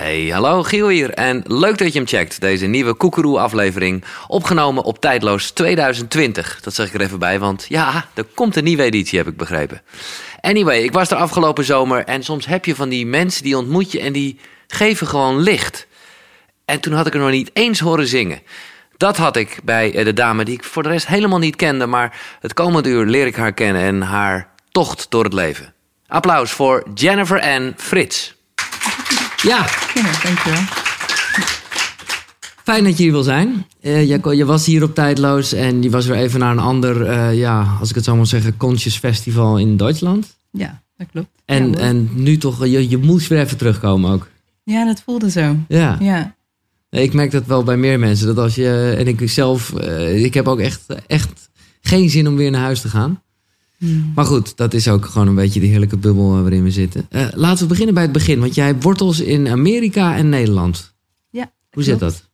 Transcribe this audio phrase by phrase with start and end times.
[0.00, 1.10] Hey, hallo, Giel hier.
[1.10, 4.04] En leuk dat je hem checkt, deze nieuwe Koekeroe-aflevering.
[4.26, 6.60] Opgenomen op Tijdloos 2020.
[6.60, 9.36] Dat zeg ik er even bij, want ja, er komt een nieuwe editie, heb ik
[9.36, 9.82] begrepen.
[10.40, 13.92] Anyway, ik was er afgelopen zomer en soms heb je van die mensen die ontmoet
[13.92, 15.86] je en die geven gewoon licht.
[16.64, 18.42] En toen had ik er nog niet eens horen zingen.
[18.96, 21.86] Dat had ik bij eh, de dame die ik voor de rest helemaal niet kende,
[21.86, 25.74] maar het komende uur leer ik haar kennen en haar tocht door het leven.
[26.06, 28.38] Applaus voor Jennifer Ann Frits.
[29.42, 30.62] Ja, Ja, dankjewel.
[32.64, 33.66] Fijn dat je hier wil zijn.
[33.80, 37.06] Eh, je, je was hier op Tijdloos en je was weer even naar een ander,
[37.06, 40.36] eh, ja, als ik het zo moet zeggen, Conscious Festival in Duitsland.
[40.50, 41.28] Ja, dat klopt.
[41.44, 44.28] En, ja, en nu toch, je, je moest weer even terugkomen ook.
[44.64, 45.56] ja, dat voelde zo.
[45.68, 45.96] Ja.
[46.00, 46.34] Ja,
[46.90, 48.26] Nee, Ik merk dat wel bij meer mensen.
[48.26, 51.50] Dat als je, en ik zelf, eh, ik heb ook echt, echt
[51.80, 53.22] geen zin om weer naar huis te gaan.
[53.80, 54.12] Hmm.
[54.14, 57.06] Maar goed, dat is ook gewoon een beetje de heerlijke bubbel eh, waarin we zitten.
[57.08, 60.94] Eh, laten we beginnen bij het begin, want jij hebt wortels in Amerika en Nederland.
[61.30, 61.52] ja.
[61.70, 62.28] Hoe zit dat?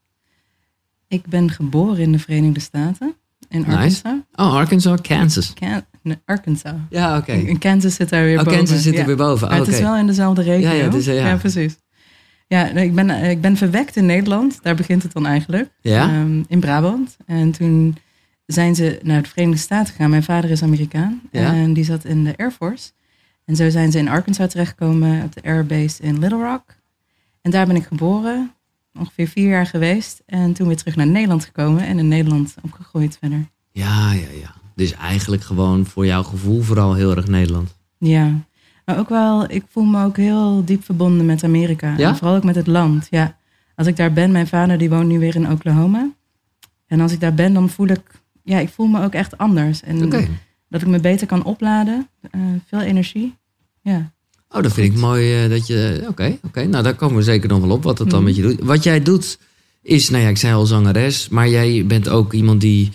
[1.08, 3.14] Ik ben geboren in de Verenigde Staten,
[3.48, 3.70] in Nice.
[3.72, 4.12] Arkansas.
[4.34, 5.52] Oh, Arkansas, Kansas.
[5.54, 6.72] Kan- nee, Arkansas.
[6.90, 7.32] Ja, oké.
[7.32, 8.58] In Kansas zit daar weer Oh, boven.
[8.58, 9.06] Kansas zit er ja.
[9.06, 9.48] weer boven.
[9.48, 10.68] Oh, het is wel in dezelfde regio.
[10.68, 11.36] Ja, ja, eh, ja.
[11.36, 11.76] precies.
[12.48, 14.58] Ja, ik ben, ik ben verwekt in Nederland.
[14.62, 15.70] Daar begint het dan eigenlijk.
[15.80, 16.08] Ja?
[16.08, 17.16] Ehm, in Brabant.
[17.26, 17.96] En toen
[18.46, 20.10] zijn ze naar de Verenigde Staten gegaan.
[20.10, 21.20] Mijn vader is Amerikaan.
[21.32, 21.52] Ja.
[21.52, 22.90] En die zat in de Air Force.
[23.44, 25.22] En zo zijn ze in Arkansas terechtgekomen.
[25.22, 26.64] Op de Airbase in Little Rock.
[27.42, 28.52] En daar ben ik geboren.
[28.98, 30.22] Ongeveer vier jaar geweest.
[30.26, 31.86] En toen weer terug naar Nederland gekomen.
[31.86, 33.48] En in Nederland opgegroeid verder.
[33.72, 34.54] Ja, ja, ja.
[34.74, 37.76] Dus eigenlijk gewoon voor jouw gevoel vooral heel erg Nederland.
[37.98, 38.32] Ja.
[38.84, 41.94] Maar ook wel, ik voel me ook heel diep verbonden met Amerika.
[41.96, 42.08] Ja?
[42.08, 43.06] En vooral ook met het land.
[43.10, 43.36] Ja.
[43.74, 46.10] Als ik daar ben, mijn vader die woont nu weer in Oklahoma.
[46.86, 49.82] En als ik daar ben, dan voel ik, ja, ik voel me ook echt anders.
[49.82, 49.98] En
[50.68, 52.08] dat ik me beter kan opladen.
[52.30, 53.34] eh, veel energie.
[53.82, 54.12] Ja.
[54.48, 56.04] Oh, dat vind ik mooi eh, dat je...
[56.08, 56.64] Oké, oké.
[56.64, 58.26] Nou, daar komen we zeker nog wel op wat het dan Mhm.
[58.28, 58.60] met je doet.
[58.60, 59.38] Wat jij doet
[59.82, 61.28] is, nou ja, ik zei al zangeres.
[61.28, 62.92] Maar jij bent ook iemand die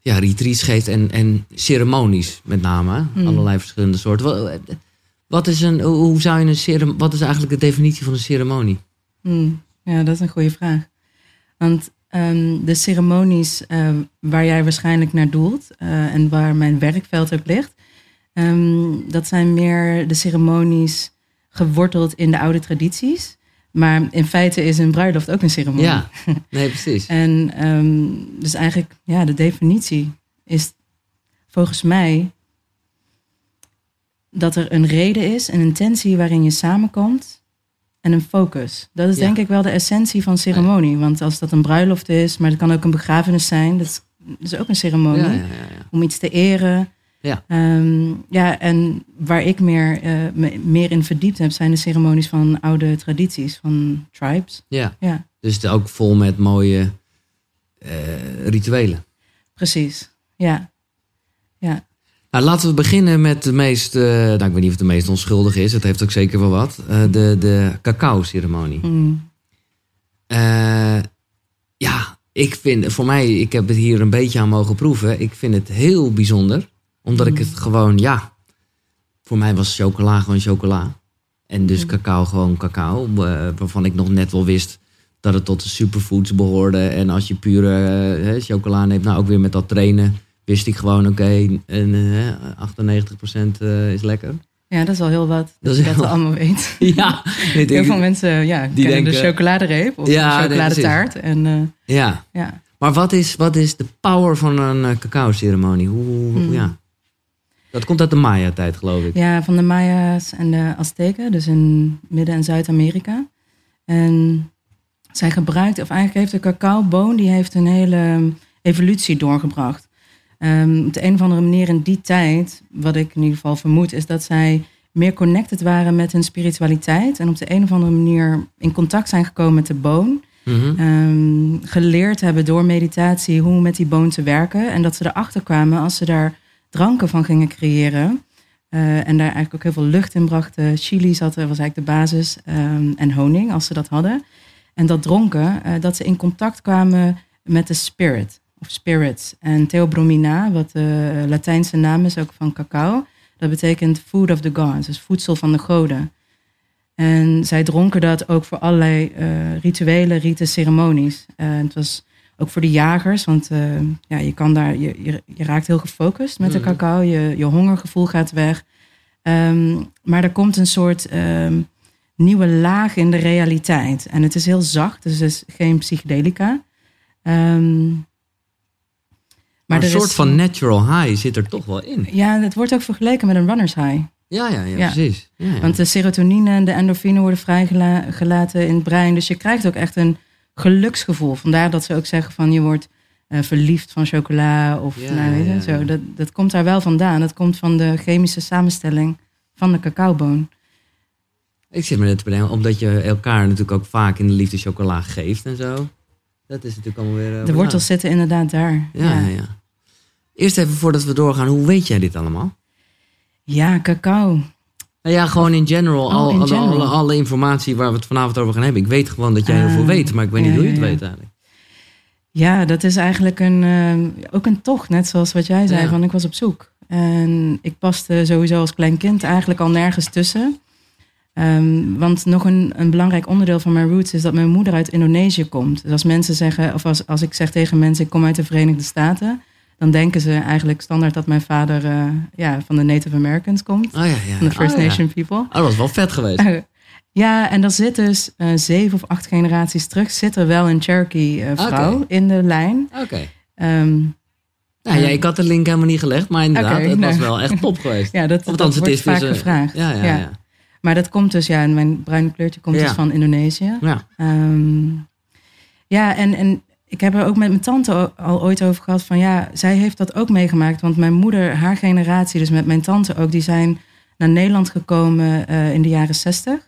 [0.00, 3.06] ja, retreats geeft en, en ceremonies met name.
[3.14, 3.26] Mhm.
[3.26, 4.26] Allerlei verschillende soorten.
[4.26, 4.60] Wat,
[5.26, 6.98] wat is een, hoe zou je een ceremonie...
[6.98, 8.78] Wat is eigenlijk de definitie van een ceremonie?
[9.20, 10.88] Hmm, ja, dat is een goede vraag.
[11.58, 17.34] Want ehm, de ceremonies eh, waar jij waarschijnlijk naar doelt eh, en waar mijn werkveld
[17.34, 17.74] ook ligt,
[18.32, 21.12] ehm, dat zijn meer de ceremonies
[21.48, 23.36] geworteld in de oude tradities.
[23.70, 25.84] Maar in feite is een bruiloft ook een ceremonie.
[25.84, 26.10] Ja,
[26.50, 27.06] nee, precies.
[27.06, 28.06] En ehm,
[28.38, 30.12] dus eigenlijk, ja, de definitie
[30.44, 30.72] is
[31.48, 32.30] volgens mij
[34.30, 37.43] dat er een reden is, een intentie waarin je samenkomt
[38.04, 38.88] en een focus.
[38.92, 39.20] Dat is Ja.
[39.20, 40.96] denk ik wel de essentie van ceremonie.
[40.96, 44.02] Want als dat een bruiloft is, maar het kan ook een begrafenis zijn, dat
[44.40, 45.22] is, ook een ceremonie.
[45.22, 45.42] Ja, ja.
[45.90, 46.88] Om iets te eren.
[47.20, 47.44] Ja.
[47.46, 52.28] Ehm, ja, en waar ik meer, eh, me meer in verdiept heb, zijn de ceremonies
[52.28, 54.62] van oude tradities, van tribes.
[54.68, 54.96] ja.
[55.00, 56.90] Ja, Dus het ook vol met mooie
[57.78, 59.04] eh, rituelen.
[59.54, 60.10] precies.
[60.36, 60.70] Ja.
[61.58, 61.86] Ja.
[62.34, 65.08] Nou, laten we beginnen met de meest, nou ik weet niet of het de meest
[65.08, 68.80] onschuldige is, het heeft ook zeker wel wat, Eh, de, de cacao-ceremonie.
[68.82, 69.28] Mm.
[70.26, 70.98] Eh,
[71.76, 75.32] ja, ik vind, voor mij, ik heb het hier een beetje aan mogen proeven, ik
[75.32, 76.68] vind het heel bijzonder,
[77.02, 77.38] omdat ik Mm.
[77.38, 78.32] het gewoon, ja,
[79.22, 81.00] voor mij was chocola gewoon chocola.
[81.46, 81.88] En dus Mm.
[81.88, 83.08] cacao gewoon cacao,
[83.56, 84.78] waarvan ik nog net wel wist
[85.20, 86.86] dat het tot de superfoods behoorde.
[86.86, 91.06] En als je pure chocola neemt, nou ook weer met dat trainen, wist ik gewoon,
[91.06, 94.34] oké, en, eh, 98% eh, is lekker.
[94.68, 95.52] Ja, dat is wel heel wat.
[95.60, 96.76] Dat Dat je allemaal weet.
[96.94, 101.14] Ja, Heel veel denk, mensen ja, Die kennen de denken- chocoladereep of Ja, de chocoladetaart.
[101.14, 102.24] En eh, ja.
[102.32, 102.60] ja.
[102.78, 105.88] Maar wat is, wat is de power van een cacao-ceremonie?
[105.88, 106.52] Hoe, hoe- Hmm.
[106.52, 106.76] ja.
[107.70, 109.14] Dat komt uit de Maya-tijd, geloof ik.
[109.16, 113.26] ja, van de Maya's en de Azteken, dus in Midden- en Zuid-Amerika.
[113.84, 114.50] En
[115.12, 118.32] zij gebruikt, of eigenlijk heeft de cacaoboon, die heeft een hele
[118.62, 119.83] evolutie doorgebracht.
[120.44, 123.56] Ehm, op de een of andere manier in die tijd, wat ik in ieder geval
[123.56, 124.62] vermoed, is dat zij
[124.92, 127.18] meer connected waren met hun spiritualiteit.
[127.20, 130.22] En op de een of andere manier in contact zijn gekomen met de boon.
[130.44, 130.80] Mhm.
[130.80, 134.72] ehm, geleerd hebben door meditatie hoe met die boon te werken.
[134.72, 136.34] En dat ze erachter kwamen als ze daar
[136.70, 138.22] dranken van gingen creëren.
[138.68, 140.76] eh, en daar eigenlijk ook heel veel lucht in brachten.
[140.76, 142.36] Chili zat er, was eigenlijk de basis.
[142.44, 144.22] ehm, en honing, als ze dat hadden.
[144.74, 148.40] En dat dronken, eh, dat ze in contact kwamen met de spirit.
[148.64, 149.34] Of spirits.
[149.40, 153.06] En theobromina, wat de Latijnse naam is ook van cacao.
[153.36, 156.12] Dat betekent food of the gods, dus voedsel van de goden.
[156.94, 161.26] En zij dronken dat ook voor allerlei eh, rituelen, riten, ceremonies.
[161.36, 162.04] Eh, het was
[162.36, 165.78] ook voor de jagers, want eh, ja, je, kan daar, je, je, je raakt heel
[165.78, 166.66] gefocust met de Mhm.
[166.68, 167.00] cacao.
[167.00, 168.64] Je, je hongergevoel gaat weg.
[169.22, 171.60] Ehm, maar er komt een soort ehm,
[172.16, 174.06] nieuwe laag in de realiteit.
[174.06, 176.62] En het is heel zacht, dus het is geen psychedelica.
[177.22, 177.90] Ehm,
[179.74, 182.06] Maar een soort is- van natural high zit er toch wel in.
[182.12, 184.02] Ja, het wordt ook vergeleken met een runner's high.
[184.28, 184.90] Ja, ja, ja, Ja.
[184.92, 185.30] precies.
[185.36, 185.60] Ja, ja.
[185.60, 189.14] Want de serotonine en de endorfine worden vrijgelaten in het brein.
[189.14, 190.16] Dus je krijgt ook echt een
[190.54, 191.34] geluksgevoel.
[191.34, 192.88] Vandaar dat ze ook zeggen van je wordt
[193.28, 194.78] eh, verliefd van chocola.
[194.78, 195.84] Of nou, weet je, zo.
[195.84, 197.20] Dat, dat komt daar wel vandaan.
[197.20, 199.18] Dat komt van de chemische samenstelling
[199.54, 200.48] van de cacaoboon.
[201.70, 204.56] Ik zit me net te bedenken, omdat je elkaar natuurlijk ook vaak in de liefde
[204.58, 205.88] chocola geeft en zo.
[206.46, 207.40] Dat is natuurlijk allemaal weer...
[207.40, 208.88] eh, De wortels zitten inderdaad daar.
[208.92, 209.26] Ja, ja.
[209.28, 209.62] ja.
[210.34, 212.56] Eerst even voordat we doorgaan, hoe weet jij dit allemaal?
[213.44, 214.40] Ja, cacao.
[215.02, 216.72] Nou ja, gewoon in general, Oh, al, in alle, general.
[216.72, 218.82] Alle, alle informatie waar we het vanavond over gaan hebben.
[218.82, 220.68] Ik weet gewoon dat jij heel veel Ah, weet, maar ik weet niet hoe je
[220.68, 221.32] het ja, weet eigenlijk.
[222.30, 224.88] Ja, dat is eigenlijk een, eh, ook een tocht.
[224.88, 225.88] Net zoals wat jij zei, Ja.
[225.88, 226.72] van ik was op zoek.
[226.88, 230.58] En ik paste sowieso als klein kind eigenlijk al nergens tussen.
[231.32, 234.88] Ehm, want nog een, een belangrijk onderdeel van mijn roots is dat mijn moeder uit
[234.88, 235.82] Indonesië komt.
[235.82, 238.44] Dus als mensen zeggen, of als, als ik zeg tegen mensen ik kom uit de
[238.44, 239.42] Verenigde Staten,
[239.84, 243.86] dan denken ze eigenlijk standaard dat mijn vader eh, ja, van de Native Americans komt.
[243.86, 244.36] Oh ja, ja.
[244.38, 244.86] Van de First oh, ja.
[244.86, 245.36] Nation people.
[245.36, 246.38] Oh, dat was wel vet geweest.
[246.38, 246.58] Eh,
[247.12, 250.82] ja, en dat zit dus eh, zeven of acht generaties terug, zit er wel een
[250.82, 252.90] Cherokee-vrouw in de lijn.
[253.02, 253.20] Oké.
[254.82, 257.60] Nou ja, ik had de link helemaal niet gelegd, maar inderdaad, het was wel echt
[257.60, 258.12] top geweest.
[258.18, 259.76] ja, dat, Of wordt is vaak dus, gevraagd.
[259.76, 260.30] Ja, ja, ja.
[260.80, 263.78] Maar dat komt dus, ja, en mijn bruine kleurtje komt dus van Indonesië.
[263.80, 264.06] Ja.
[264.16, 264.86] Ehm,
[265.86, 266.62] ja, en, en
[266.94, 269.96] ik heb er ook met mijn tante al ooit over gehad van ja, zij heeft
[269.96, 270.80] dat ook meegemaakt.
[270.80, 273.78] Want mijn moeder, haar generatie, dus met mijn tante ook, die zijn
[274.18, 276.58] naar Nederland gekomen eh, in de jaren zestig.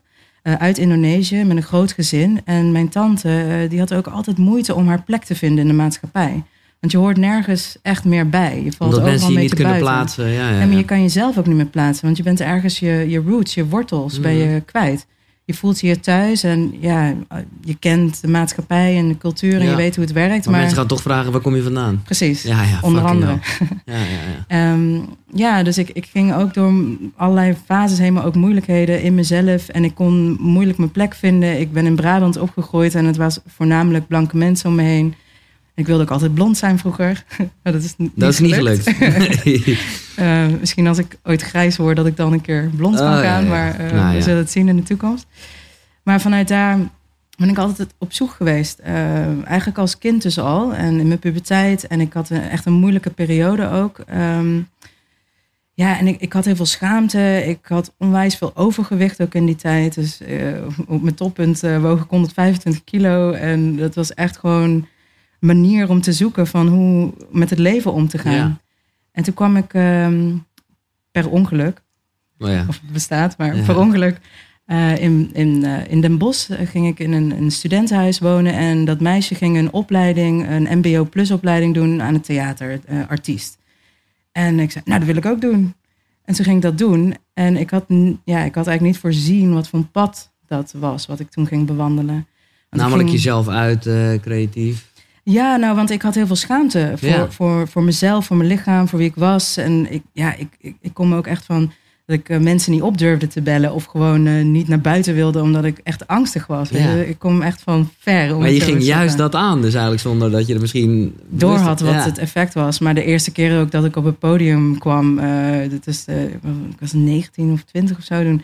[0.43, 2.40] eh, uit Indonesië met een groot gezin.
[2.44, 5.69] En mijn tante, eh, die had ook altijd moeite om haar plek te vinden in
[5.69, 6.43] de maatschappij.
[6.81, 8.62] Want je hoort nergens echt meer bij.
[8.64, 9.93] Je valt Omdat mensen je niet kunnen buiten.
[9.93, 10.29] plaatsen.
[10.29, 12.79] Ja, ja, Ja, maar je kan jezelf ook niet meer plaatsen, want je bent ergens
[12.79, 15.06] je, je roots, je wortels ben je kwijt.
[15.46, 17.14] Je voelt je hier thuis en ja,
[17.60, 19.70] je kent de maatschappij en de cultuur en Ja.
[19.70, 20.43] je weet hoe het werkt.
[20.44, 22.02] Maar, Maar, mensen gaan toch vragen, waar kom je vandaan?
[22.04, 23.38] precies, Ja, ja, onder andere.
[23.84, 24.44] ja, ja.
[24.72, 24.98] Ehm,
[25.34, 26.72] ja, dus ik, ik ging ook door
[27.16, 29.69] allerlei fases heen, maar ook moeilijkheden in mezelf.
[29.69, 31.60] En ik kon moeilijk mijn plek vinden.
[31.60, 35.14] Ik ben in Brabant opgegroeid en het was voornamelijk blanke mensen om me heen.
[35.76, 37.25] Ik wilde ook altijd blond zijn vroeger.
[37.62, 38.90] Dat is niet Dat is niet gelukt.
[40.17, 43.23] Eh, misschien als ik ooit grijs word, dat ik dan een keer blond kan Oh,
[43.23, 43.43] ja, gaan.
[43.44, 43.49] ja.
[43.49, 44.20] Maar eh, Nou, we ja.
[44.20, 45.26] zullen het zien in de toekomst.
[46.02, 46.78] Maar vanuit daar
[47.38, 48.78] ben ik altijd op zoek geweest.
[48.78, 50.75] Eh, eigenlijk als kind dus al.
[50.75, 51.87] En in mijn puberteit.
[51.87, 53.99] En ik had een, echt een moeilijke periode ook.
[53.99, 54.61] Ehm,
[55.75, 57.44] ja, en ik, ik had heel veel schaamte.
[57.46, 59.94] Ik had onwijs veel overgewicht ook in die tijd.
[59.94, 60.20] Dus
[60.87, 63.32] op mijn toppunt woog ik 125 kilo.
[63.32, 64.87] En dat was echt gewoon
[65.46, 68.32] manier om te zoeken van hoe met het leven om te gaan.
[68.34, 68.58] Ja.
[69.12, 70.34] En toen kwam ik ehm,
[71.10, 71.82] per ongeluk,
[72.38, 72.64] Oh ja.
[72.69, 73.62] of het bestaat, maar Ja.
[73.64, 74.19] per ongeluk.
[74.66, 78.52] eh, in, in, eh, in Den Bosch eh, ging ik in een, een studentenhuis wonen.
[78.52, 83.58] En dat meisje ging een opleiding, een MBO plus opleiding doen aan het theater, artiest.
[84.32, 85.75] En ik zei, nou dat wil ik ook doen.
[86.25, 87.14] En toen ging ik dat doen.
[87.34, 87.84] En ik had,
[88.25, 91.46] ja, ik had eigenlijk niet voorzien wat voor een pad dat was, wat ik toen
[91.46, 92.26] ging bewandelen.
[92.70, 93.82] Want Namelijk ging- jezelf uit,
[94.22, 94.93] creatief.
[95.32, 97.31] Ja, nou, want ik had heel veel schaamte voor, Ja.
[97.31, 99.56] voor, voor mezelf, voor mijn lichaam, voor wie ik was.
[99.56, 101.73] En ik, ja, ik, ik, ik kom ook echt van
[102.06, 105.14] dat ik eh, mensen niet op durfde te bellen of gewoon eh, niet naar buiten
[105.14, 106.69] wilde omdat ik echt angstig was.
[106.69, 106.90] Ja.
[106.90, 107.08] je.
[107.08, 108.34] Ik kom echt van ver.
[108.34, 109.19] om Maar je ging juist zeggen.
[109.19, 111.17] dat aan, dus eigenlijk zonder dat je er misschien...
[111.29, 112.05] door had wat ja.
[112.05, 112.79] het effect was.
[112.79, 116.22] Maar de eerste keer ook dat ik op het podium kwam, eh dat is, eh,
[116.22, 118.22] ik was 19 of 20 of zo.
[118.22, 118.43] Toen,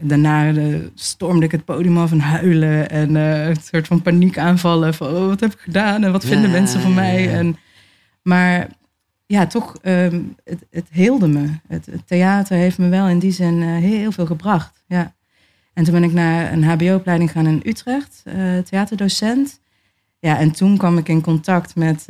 [0.00, 4.94] daarna eh, stormde ik het podium af en huilen en eh, een soort van paniekaanvallen
[4.94, 7.22] van oh, wat heb ik gedaan en wat Ja, vinden mensen van mij.
[7.22, 7.30] ja.
[7.30, 7.56] En,
[8.22, 8.68] maar
[9.26, 11.46] ja, toch, ehm, het, het heelde me.
[11.68, 14.82] Het, het theater heeft me wel in die zin eh, heel veel gebracht.
[14.86, 15.14] Ja.
[15.74, 18.22] En toen ben ik naar een HBO-opleiding gegaan in Utrecht,
[18.64, 19.60] theaterdocent.
[20.18, 22.04] Ja, en toen kwam ik in contact met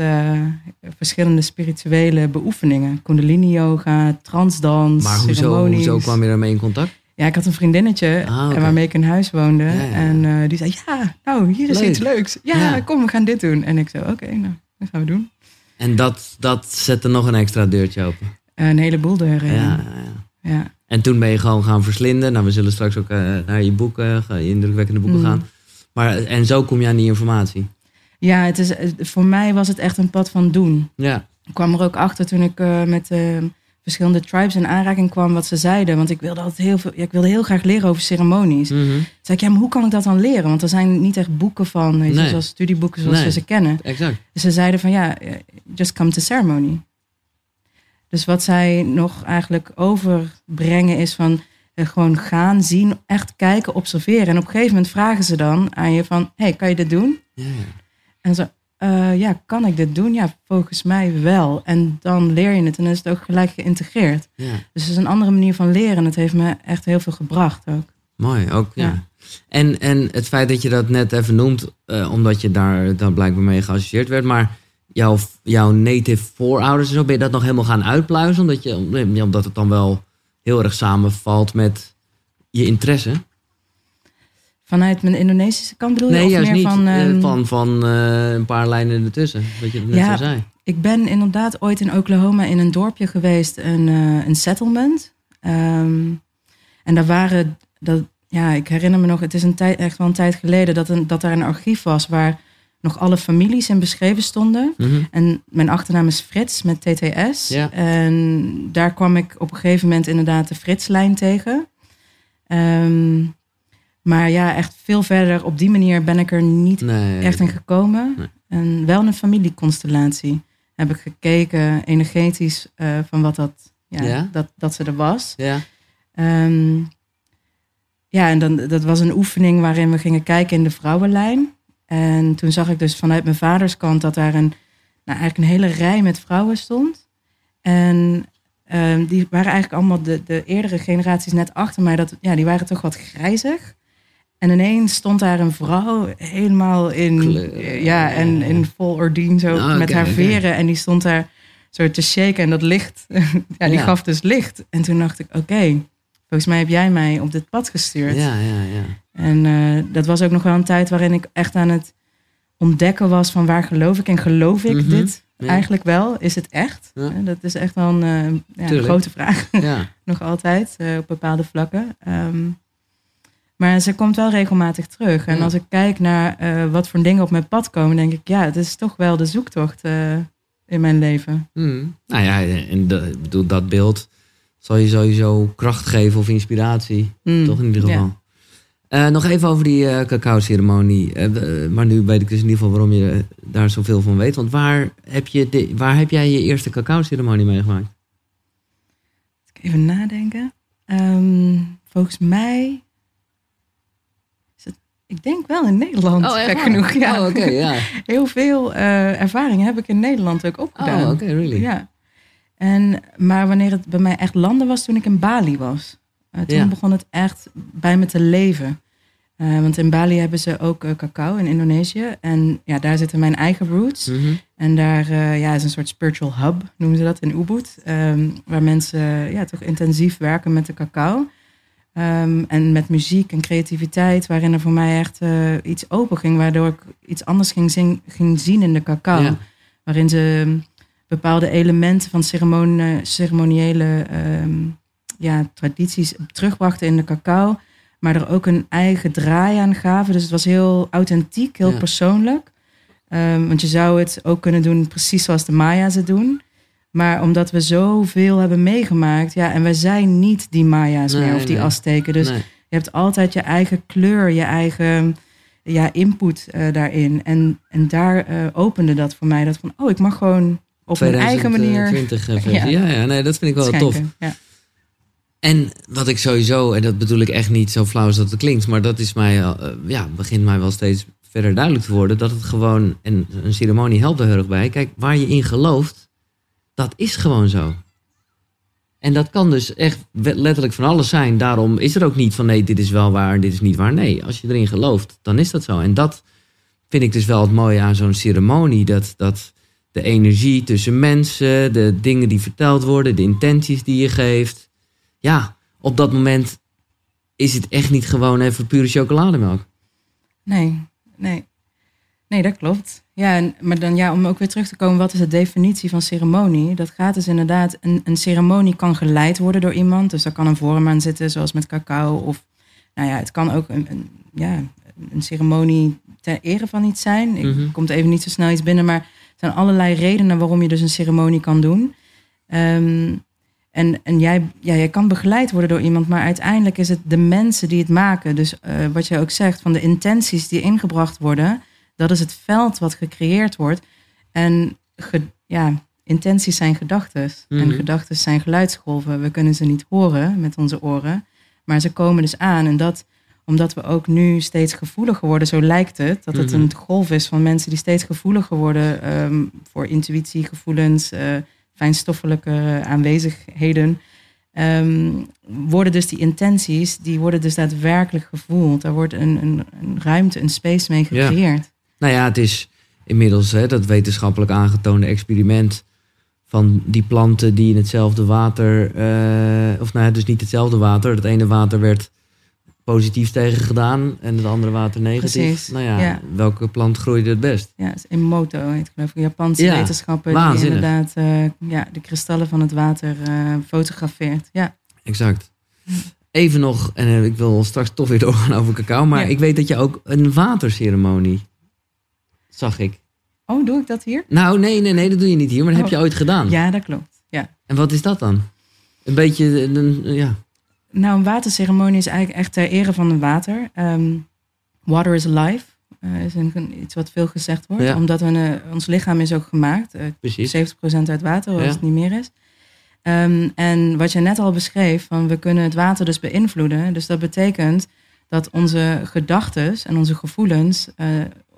[0.96, 3.02] verschillende spirituele beoefeningen.
[3.02, 5.86] Kundalini-yoga, transdans, Maar hoezo, ceremonies.
[5.86, 6.99] hoezo kwam je daarmee in contact?
[7.20, 9.64] Ja, ik had een vriendinnetje Ah, en waarmee ik in huis woonde.
[9.64, 9.92] Ja, ja, ja.
[9.92, 11.88] En eh, die zei, ja, nou, hier is Leuk.
[11.88, 12.38] iets leuks.
[12.42, 12.80] Ja, Ja.
[12.80, 13.64] kom, we gaan dit doen.
[13.64, 15.30] En ik zei, oké, nou, dat gaan we doen.
[15.76, 18.26] En dat, dat zette nog een extra deurtje open.
[18.54, 19.52] Een heleboel deuren.
[19.52, 19.80] Ja,
[20.42, 20.74] Ja.
[20.86, 22.32] En toen ben je gewoon gaan verslinden.
[22.32, 25.24] Nou, we zullen straks ook eh, naar je boeken, je indrukwekkende boeken Mm.
[25.26, 25.42] gaan.
[25.92, 27.66] Maar, en zo kom je aan die informatie.
[28.18, 30.90] Ja, het is, eh, voor mij was het echt een pad van doen.
[30.96, 33.18] Ja, Ik kwam er ook achter toen ik eh, met eh,
[33.82, 35.96] verschillende tribes in aanraking kwam wat ze zeiden.
[35.96, 38.68] Want ik wilde altijd heel veel, ja, ik wilde heel graag leren over ceremonies.
[38.68, 40.48] Toen zei ik, ja, maar hoe kan ik dat dan leren?
[40.48, 42.28] Want er zijn niet echt boeken van, weet je, Nee.
[42.28, 43.26] zoals studieboeken zoals Nee.
[43.26, 43.78] we ze kennen.
[43.82, 44.16] exact.
[44.32, 45.32] Dus ze zeiden van ja, eh,
[45.74, 46.80] just come to ceremony.
[48.08, 51.40] Dus wat zij nog eigenlijk overbrengen is van
[51.74, 54.26] Eh, gewoon gaan, zien, echt kijken, observeren.
[54.26, 56.32] En op een gegeven moment vragen ze dan aan je van...
[56.36, 57.18] hey, kan je dit doen?
[58.20, 58.48] En zo,
[58.80, 60.12] eh, ja, kan ik dit doen?
[60.12, 61.60] Ja, volgens mij wel.
[61.64, 64.28] En dan leer je het en dan is het ook gelijk geïntegreerd.
[64.34, 64.52] ja.
[64.72, 65.96] Dus het is een andere manier van leren.
[65.96, 67.92] En het heeft me echt heel veel gebracht ook.
[68.16, 68.70] Mooi, ook.
[68.74, 68.84] Ja.
[68.84, 69.04] Ja.
[69.48, 73.14] En, en het feit dat je dat net even noemt, eh, omdat je daar dan
[73.14, 74.56] blijkbaar mee geassocieerd werd, maar
[74.86, 78.42] jouw, jouw native voorouders en zo, ben je dat nog helemaal gaan uitpluizen?
[78.42, 80.02] Omdat, je, omdat het dan wel
[80.42, 81.94] heel erg samenvalt met
[82.50, 83.12] je interesse?
[84.70, 86.14] Vanuit mijn Indonesische kant bedoel je?
[86.16, 86.68] Nee, juist meer niet.
[86.68, 90.16] van, eh, ehm, van van eh, een paar lijnen ertussen, wat je net Ja.
[90.16, 90.42] zo zei.
[90.64, 95.14] Ik ben inderdaad ooit in Oklahoma in een dorpje geweest, een, eh, een settlement.
[95.40, 96.00] Ehm,
[96.84, 100.06] en daar waren, dat, ja, ik herinner me nog, het is een tijd, echt wel
[100.06, 102.40] een tijd geleden, dat, een, dat daar een archief was waar
[102.80, 104.74] nog alle families in beschreven stonden.
[104.76, 105.00] Mhm.
[105.10, 107.48] En mijn achternaam is Frits met TTS.
[107.48, 107.70] Ja.
[107.70, 111.66] En daar kwam ik op een gegeven moment inderdaad de Fritslijn tegen.
[112.46, 113.22] Ehm,
[114.02, 117.48] maar ja, echt veel verder op die manier ben ik er niet Nee, echt in
[117.48, 118.14] gekomen.
[118.16, 118.28] Nee.
[118.48, 120.42] En wel een familieconstellatie.
[120.74, 124.28] Heb ik gekeken, energetisch, eh, van wat dat, ja, Ja?
[124.32, 125.34] Dat, dat ze er was.
[125.36, 125.60] Ja,
[126.14, 126.78] Ehm,
[128.08, 131.54] ja, en dan, dat was een oefening waarin we gingen kijken in de vrouwenlijn.
[131.86, 134.52] En toen zag ik dus vanuit mijn vaders kant dat daar een,
[135.04, 137.08] nou, eigenlijk een hele rij met vrouwen stond.
[137.60, 138.26] En
[138.64, 141.96] ehm, die waren eigenlijk allemaal de, de eerdere generaties net achter mij.
[141.96, 143.74] Dat, ja, die waren toch wat grijzig.
[144.40, 147.82] En ineens stond daar een vrouw helemaal in, Kleur.
[147.82, 150.54] ja, en in vol ordine zo Ah, met haar veren.
[150.54, 151.28] En die stond daar
[151.70, 153.04] zo te shaken en dat licht,
[153.58, 153.82] ja, die Ja.
[153.84, 154.64] gaf dus licht.
[154.70, 155.82] En toen dacht ik, oké,
[156.28, 158.14] volgens mij heb jij mij op dit pad gestuurd.
[158.16, 158.62] ja, ja.
[158.74, 158.82] ja.
[159.12, 161.94] En eh, dat was ook nog wel een tijd waarin ik echt aan het
[162.58, 165.46] ontdekken was van waar geloof ik en geloof ik Mhm, dit ja.
[165.46, 166.16] eigenlijk wel?
[166.18, 166.90] Is het echt?
[166.94, 167.02] Ja.
[167.02, 168.02] Eh, Dat is echt wel een,
[168.56, 169.48] eh, ja, een grote vraag,
[170.04, 171.96] nog altijd, op bepaalde vlakken.
[171.98, 172.36] Ehm,
[173.60, 175.26] maar ze komt wel regelmatig terug.
[175.26, 178.28] En als ik kijk naar eh, wat voor dingen op mijn pad komen, denk ik,
[178.28, 180.16] ja, het is toch wel de zoektocht eh,
[180.66, 181.48] in mijn leven.
[181.52, 181.96] Hmm.
[182.06, 184.08] Nou ja, en de, bedoel, dat beeld
[184.58, 187.12] zal je sowieso kracht geven of inspiratie.
[187.22, 187.92] Mm, Toch in ieder ja.
[187.92, 188.18] geval.
[188.88, 191.12] Eh, nog even over die eh cacao-ceremonie.
[191.12, 194.36] Eh, maar nu weet ik dus in ieder geval waarom je daar zoveel van weet.
[194.36, 197.88] Want waar heb, je de, waar heb jij je eerste cacao-ceremonie meegemaakt?
[199.62, 200.52] Even nadenken.
[200.84, 202.82] Ehm, volgens mij.
[205.10, 206.92] Ik denk wel in Nederland, Oh, gek genoeg.
[206.92, 207.26] Ja.
[207.26, 207.34] Oh.
[208.06, 211.02] Heel veel eh ervaringen heb ik in Nederland ook opgedaan.
[211.02, 211.60] Oh, oké, really?
[211.60, 211.88] Ja.
[212.56, 215.98] En, maar wanneer het bij mij echt landen was, toen ik in Bali was.
[216.30, 218.80] Eh, toen begon het echt bij me te leven.
[219.36, 222.16] Eh, want in Bali hebben ze ook cacao in Indonesië.
[222.20, 224.06] En ja, daar zitten mijn eigen roots.
[224.06, 224.32] Mhm.
[224.56, 227.78] En daar ja, is een soort spiritual hub, noemen ze dat in Ubud.
[227.84, 231.28] ehm, waar mensen ja, toch intensief werken met de cacao.
[231.92, 236.36] Ehm, en met muziek en creativiteit, waarin er voor mij echt eh, iets open ging.
[236.36, 239.22] Waardoor ik iets anders ging, zing- ging zien in de cacao.
[239.22, 239.36] Ja.
[239.84, 240.58] Waarin ze ehm,
[241.08, 242.22] bepaalde elementen van
[243.02, 244.58] ceremoniële ehm,
[245.18, 247.58] ja, tradities terugbrachten in de cacao.
[247.98, 250.12] Maar er ook een eigen draai aan gaven.
[250.12, 251.78] Dus het was heel authentiek, heel Ja.
[251.78, 252.52] persoonlijk.
[253.48, 256.40] Want je zou het ook kunnen doen precies zoals de Maya's het doen.
[256.90, 261.34] Maar omdat we zoveel hebben meegemaakt, ja, en wij zijn niet die Maya's Nee, meer
[261.34, 261.64] of die nee.
[261.64, 262.12] Azteken.
[262.12, 262.38] Dus Nee.
[262.68, 265.16] je hebt altijd je eigen kleur, je eigen
[265.62, 267.24] ja, input eh, daarin.
[267.24, 269.44] En, en daar eh, opende dat voor mij.
[269.44, 272.70] Dat van, oh, ik mag gewoon op mijn eigen manier 2020 eh, versie.
[272.78, 272.86] Ja.
[272.86, 272.94] Ja.
[272.94, 273.90] ja, nee, dat vind ik wel schenken.
[273.92, 274.00] tof.
[274.18, 274.34] Ja.
[275.40, 278.38] En wat ik sowieso, en dat bedoel ik echt niet zo flauw als dat het
[278.38, 279.52] klinkt, maar dat is mij, eh,
[279.86, 284.00] ja, begint mij wel steeds verder duidelijk te worden dat het gewoon, en een ceremonie
[284.00, 284.68] helpt er heel erg bij.
[284.68, 286.08] Kijk, waar je in gelooft,
[286.74, 287.74] dat is gewoon zo.
[288.98, 291.38] En dat kan dus echt letterlijk van alles zijn.
[291.38, 293.76] Daarom is er ook niet van nee, dit is wel waar en dit is niet
[293.76, 293.92] waar.
[293.92, 295.78] Nee, als je erin gelooft, dan is dat zo.
[295.78, 296.22] En dat
[296.88, 298.84] vind ik dus wel het mooie aan zo'n ceremonie.
[298.84, 299.52] Dat, dat
[299.90, 304.70] de energie tussen mensen, de dingen die verteld worden, de intenties die je geeft.
[305.18, 306.58] Ja, op dat moment
[307.36, 309.66] is het echt niet gewoon even pure chocolademelk.
[310.44, 310.86] Nee,
[311.16, 311.44] nee.
[312.30, 313.04] Nee, dat klopt.
[313.12, 315.90] Ja, en, maar dan ja, om ook weer terug te komen, wat is de definitie
[315.90, 316.74] van ceremonie?
[316.74, 320.10] Dat gaat dus inderdaad, een, een ceremonie kan geleid worden door iemand.
[320.10, 322.16] Dus daar kan een vorm aan zitten, zoals met cacao.
[322.16, 322.44] Of
[322.94, 324.62] nou ja, het kan ook een, een, ja,
[325.10, 327.36] een ceremonie ter ere van iets zijn.
[327.36, 327.70] Ik Mhm.
[327.70, 329.06] komt even niet zo snel iets binnen, maar er
[329.36, 331.94] zijn allerlei redenen waarom je dus een ceremonie kan doen.
[332.46, 333.14] Ehm,
[333.70, 337.16] en en jij, ja, jij kan begeleid worden door iemand, maar uiteindelijk is het de
[337.16, 338.36] mensen die het maken.
[338.36, 341.62] Dus eh, wat jij ook zegt, van de intenties die ingebracht worden,
[342.00, 343.80] dat is het veld wat gecreëerd wordt.
[344.32, 347.30] En ge- ja, intenties zijn gedachten.
[347.48, 347.60] Mhm.
[347.60, 349.20] En gedachten zijn geluidsgolven.
[349.22, 351.24] We kunnen ze niet horen met onze oren,
[351.64, 352.66] Maar ze komen dus aan.
[352.66, 353.04] En dat
[353.44, 356.24] omdat we ook nu steeds gevoeliger worden, zo lijkt het.
[356.24, 356.60] Dat het Mhm.
[356.60, 361.36] een golf is van mensen die steeds gevoeliger worden ehm, voor intuïtie, gevoelens, eh,
[361.74, 364.00] fijnstoffelijke aanwezigheden.
[364.52, 365.12] Ehm,
[365.48, 368.82] worden dus die intenties, die worden dus daadwerkelijk gevoeld.
[368.82, 371.70] Daar wordt een, een, een ruimte, een space mee gecreëerd.
[372.00, 372.68] Nou ja, het is
[373.04, 375.84] inmiddels hè, dat wetenschappelijk aangetoonde experiment
[376.46, 381.14] van die planten die in hetzelfde water, eh, of nou ja, dus niet hetzelfde water.
[381.14, 382.10] Het ene water werd
[382.84, 385.32] positief tegen gedaan en het andere water negatief.
[385.46, 386.20] Precies, Nou ja, ja.
[386.34, 387.72] welke plant groeide het best?
[387.76, 389.22] Ja, het is Emoto heet geloof ik.
[389.22, 394.48] Japanse Ja, wetenschapper die inderdaad eh, ja, de kristallen van het water eh, fotografeert.
[394.52, 394.76] Ja.
[395.02, 395.50] Exact.
[396.30, 399.26] Even nog, en ik wil straks toch weer doorgaan over cacao, maar Ja.
[399.30, 401.40] ik weet dat je ook een waterceremonie
[402.50, 402.98] zag ik.
[403.46, 404.24] Oh, doe ik dat hier?
[404.28, 405.98] Nou, nee, nee, nee, dat doe je niet hier, maar dat heb Oh.
[405.98, 406.50] je ooit gedaan.
[406.50, 407.22] Ja, dat klopt.
[407.28, 407.48] Ja.
[407.66, 408.40] En wat is dat dan?
[409.04, 410.34] Een beetje, een, ja.
[410.90, 413.70] Nou, een waterceremonie is eigenlijk echt ter ere van het water.
[413.74, 414.16] Ehm,
[414.84, 415.64] water is life.
[416.00, 417.82] eh, is een, iets wat veel gezegd wordt.
[417.82, 417.96] Ja.
[417.96, 419.94] Omdat we, eh, ons lichaam is ook gemaakt.
[419.94, 420.50] eh, Precies.
[420.50, 421.68] 70% uit water, als Ja.
[421.68, 422.30] het niet meer is.
[423.02, 426.92] Ehm, en wat je net al beschreef, van we kunnen het water dus beïnvloeden.
[426.92, 427.86] Dus dat betekent
[428.28, 431.06] dat onze gedachten en onze gevoelens, eh,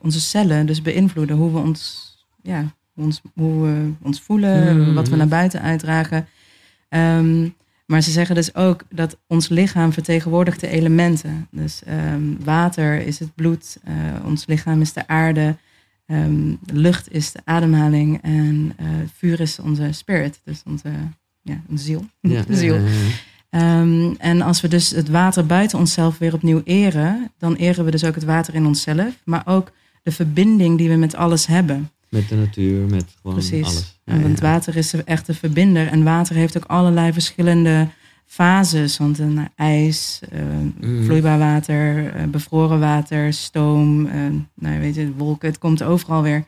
[0.03, 1.37] onze cellen dus beïnvloeden.
[1.37, 2.11] Hoe we ons,
[2.43, 4.95] ja, hoe ons, hoe we ons voelen, Mhm.
[4.95, 6.27] wat we naar buiten uitdragen.
[6.89, 7.49] Ehm,
[7.87, 11.49] maar ze zeggen dus ook dat ons lichaam vertegenwoordigt de elementen.
[11.51, 13.95] Dus ehm, water is het bloed, eh,
[14.25, 15.57] ons lichaam is de aarde,
[16.07, 20.89] ehm, lucht is de ademhaling en eh, vuur is onze spirit, dus onze,
[21.43, 22.05] ja, onze ziel.
[22.21, 22.79] Ja, de ziel.
[24.19, 28.05] en als we dus het water buiten onszelf weer opnieuw eren, dan eren we dus
[28.05, 31.91] ook het water in onszelf, maar ook de verbinding die we met alles hebben.
[32.09, 33.65] Met de natuur, met gewoon Precies.
[33.67, 34.01] alles.
[34.05, 34.45] Ja, want ja.
[34.45, 35.89] water is echt een verbinder.
[35.89, 37.89] En water heeft ook allerlei verschillende
[38.27, 38.97] fases.
[38.99, 40.41] Want een ijs, eh,
[40.81, 41.05] Mhm.
[41.05, 44.21] vloeibaar water, eh, bevroren water, stoom, eh,
[44.55, 45.49] nou, weet je, wolken.
[45.49, 46.45] Het komt overal weer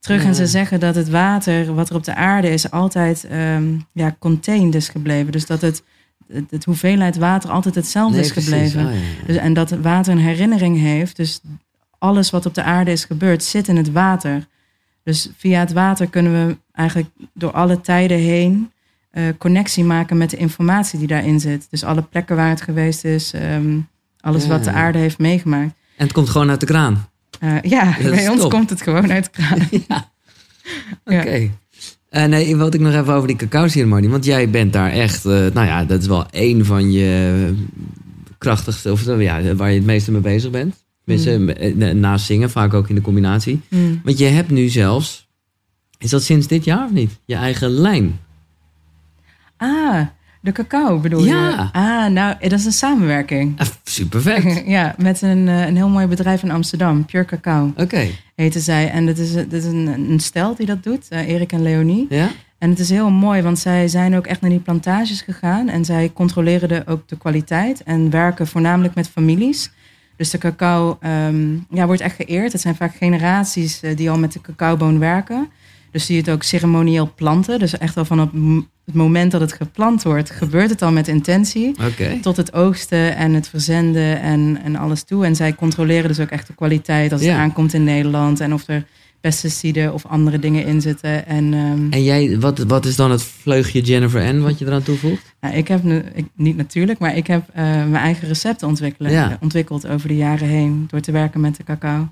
[0.00, 0.22] terug.
[0.22, 0.28] Ja.
[0.28, 4.16] En ze zeggen dat het water, wat er op de aarde is, altijd ehm, ja,
[4.18, 5.32] contained is gebleven.
[5.32, 5.82] Dus dat het,
[6.28, 8.86] het, het hoeveelheid water altijd hetzelfde Nee, is gebleven.
[8.86, 9.00] Ah, ja.
[9.26, 11.16] Dus, en dat het water een herinnering heeft.
[11.16, 11.40] Dus
[11.98, 14.46] alles wat op de aarde is gebeurd, zit in het water.
[15.04, 18.70] Dus via het water kunnen we eigenlijk door alle tijden heen
[19.10, 21.66] eh, connectie maken met de informatie die daarin zit.
[21.70, 23.78] Dus alle plekken waar het geweest is, ehm,
[24.20, 24.48] alles Ja.
[24.48, 25.72] wat de aarde heeft meegemaakt.
[25.96, 27.08] En het komt gewoon uit de kraan.
[27.40, 28.50] Eh, ja, Dat bij ons top.
[28.50, 29.68] komt het gewoon uit de kraan.
[31.04, 31.30] Oké.
[31.36, 31.48] Ja.
[32.08, 34.08] Eh, nee, wat ik nog even over die cacao-ceremonie.
[34.10, 37.54] Want jij bent daar echt, nou ja, dat is wel één van je
[38.38, 40.74] krachtigste, of ja, waar je het meeste mee bezig bent.
[41.16, 43.60] Tenminste, eh, naast zingen, vaak ook in de combinatie.
[43.68, 44.00] Mm.
[44.04, 45.28] Want je hebt nu zelfs,
[45.98, 47.18] is dat sinds dit jaar of niet?
[47.24, 48.18] Je eigen lijn.
[49.56, 50.00] Ah,
[50.40, 51.48] de cacao bedoel Ja.
[51.48, 51.78] je?
[51.78, 53.60] Ah, nou, dat is een samenwerking.
[53.60, 54.62] Ah, super vet.
[54.66, 57.72] ja, met een, eh, een heel mooi bedrijf in Amsterdam, Pure Cacao.
[57.76, 58.90] Oké, heten zij.
[58.90, 62.06] En dit is, dit is een, een stel die dat doet, eh, Erik en Leonie.
[62.08, 62.28] ja?
[62.58, 65.68] En het is heel mooi, want zij zijn ook echt naar die plantages gegaan.
[65.68, 69.70] En zij controleren de, ook de kwaliteit en werken voornamelijk met families.
[70.18, 72.52] Dus de cacao ehm, ja, wordt echt geëerd.
[72.52, 75.48] Het zijn vaak generaties eh, die al met de cacaoboon werken.
[75.90, 77.58] Dus die het ook ceremonieel planten.
[77.58, 81.74] Dus echt al van het, moment dat het geplant wordt, gebeurt het al met intentie
[82.20, 85.24] tot het oogsten en het verzenden en, en alles toe.
[85.24, 87.38] En zij controleren dus ook echt de kwaliteit als het Ja.
[87.38, 88.40] aankomt in Nederland.
[88.40, 88.84] En of er
[89.20, 91.26] pesticiden of andere dingen in zitten.
[91.26, 94.82] En ehm, En jij, wat, wat is dan het vleugje Jennifer N wat je eraan
[94.82, 95.34] toevoegt?
[95.40, 99.10] nou, ik heb, nu, ik, niet natuurlijk, maar ik heb eh, mijn eigen recepten ontwikkelen,
[99.12, 99.38] Ja.
[99.40, 100.86] ontwikkeld over de jaren heen.
[100.90, 102.08] Door te werken met de cacao.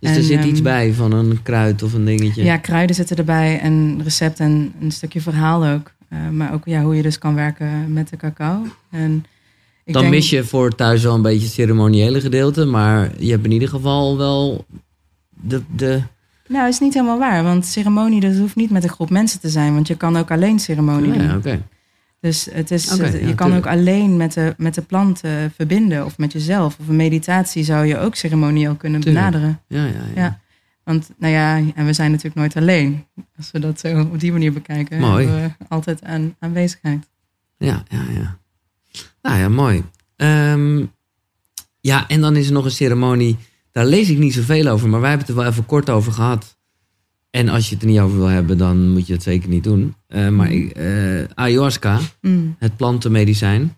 [0.00, 2.44] Dus er zit ehm, iets bij van een kruid of een dingetje.
[2.44, 5.92] Ja, kruiden zitten erbij en recept en een stukje verhaal ook.
[6.08, 8.62] Eh, maar ook ja, hoe je dus kan werken met de cacao.
[8.90, 9.24] En
[9.84, 13.30] ik dan denk- mis je voor thuis wel een beetje het ceremoniële gedeelte, maar je
[13.30, 14.64] hebt in ieder geval wel
[15.30, 16.00] de, de
[16.48, 17.42] Nou, is niet helemaal waar.
[17.42, 19.74] Want ceremonie, dat hoeft niet met een groep mensen te zijn.
[19.74, 21.36] Want je kan ook alleen ceremonie ja, doen.
[21.36, 21.62] oké.
[22.20, 23.66] Dus het is, het- ja, je kan tuurlijk.
[23.66, 26.04] ook alleen met de, met de plant eh, verbinden.
[26.04, 26.76] Of met jezelf.
[26.80, 29.24] Of een meditatie zou je ook ceremonieel kunnen Tuurlijk.
[29.30, 29.60] benaderen.
[29.68, 30.22] Ja, ja, ja.
[30.22, 30.40] Ja.
[30.84, 33.04] Want nou ja, en we zijn natuurlijk nooit alleen.
[33.36, 35.00] Als we dat zo op die manier bekijken.
[35.00, 35.26] Mooi.
[35.26, 37.08] We altijd aan, aanwezigheid.
[37.58, 38.38] Ja, ja, ja.
[39.22, 39.84] Nou ja, mooi.
[40.16, 40.84] Ehm,
[41.80, 43.36] ja, en dan is er nog een ceremonie.
[43.72, 46.12] Daar lees ik niet zoveel over, maar wij hebben het er wel even kort over
[46.12, 46.56] gehad.
[47.30, 49.64] En als je het er niet over wil hebben, dan moet je het zeker niet
[49.64, 49.94] doen.
[50.06, 52.56] Eh, maar eh, ayahuasca, Mm.
[52.58, 53.76] het plantenmedicijn.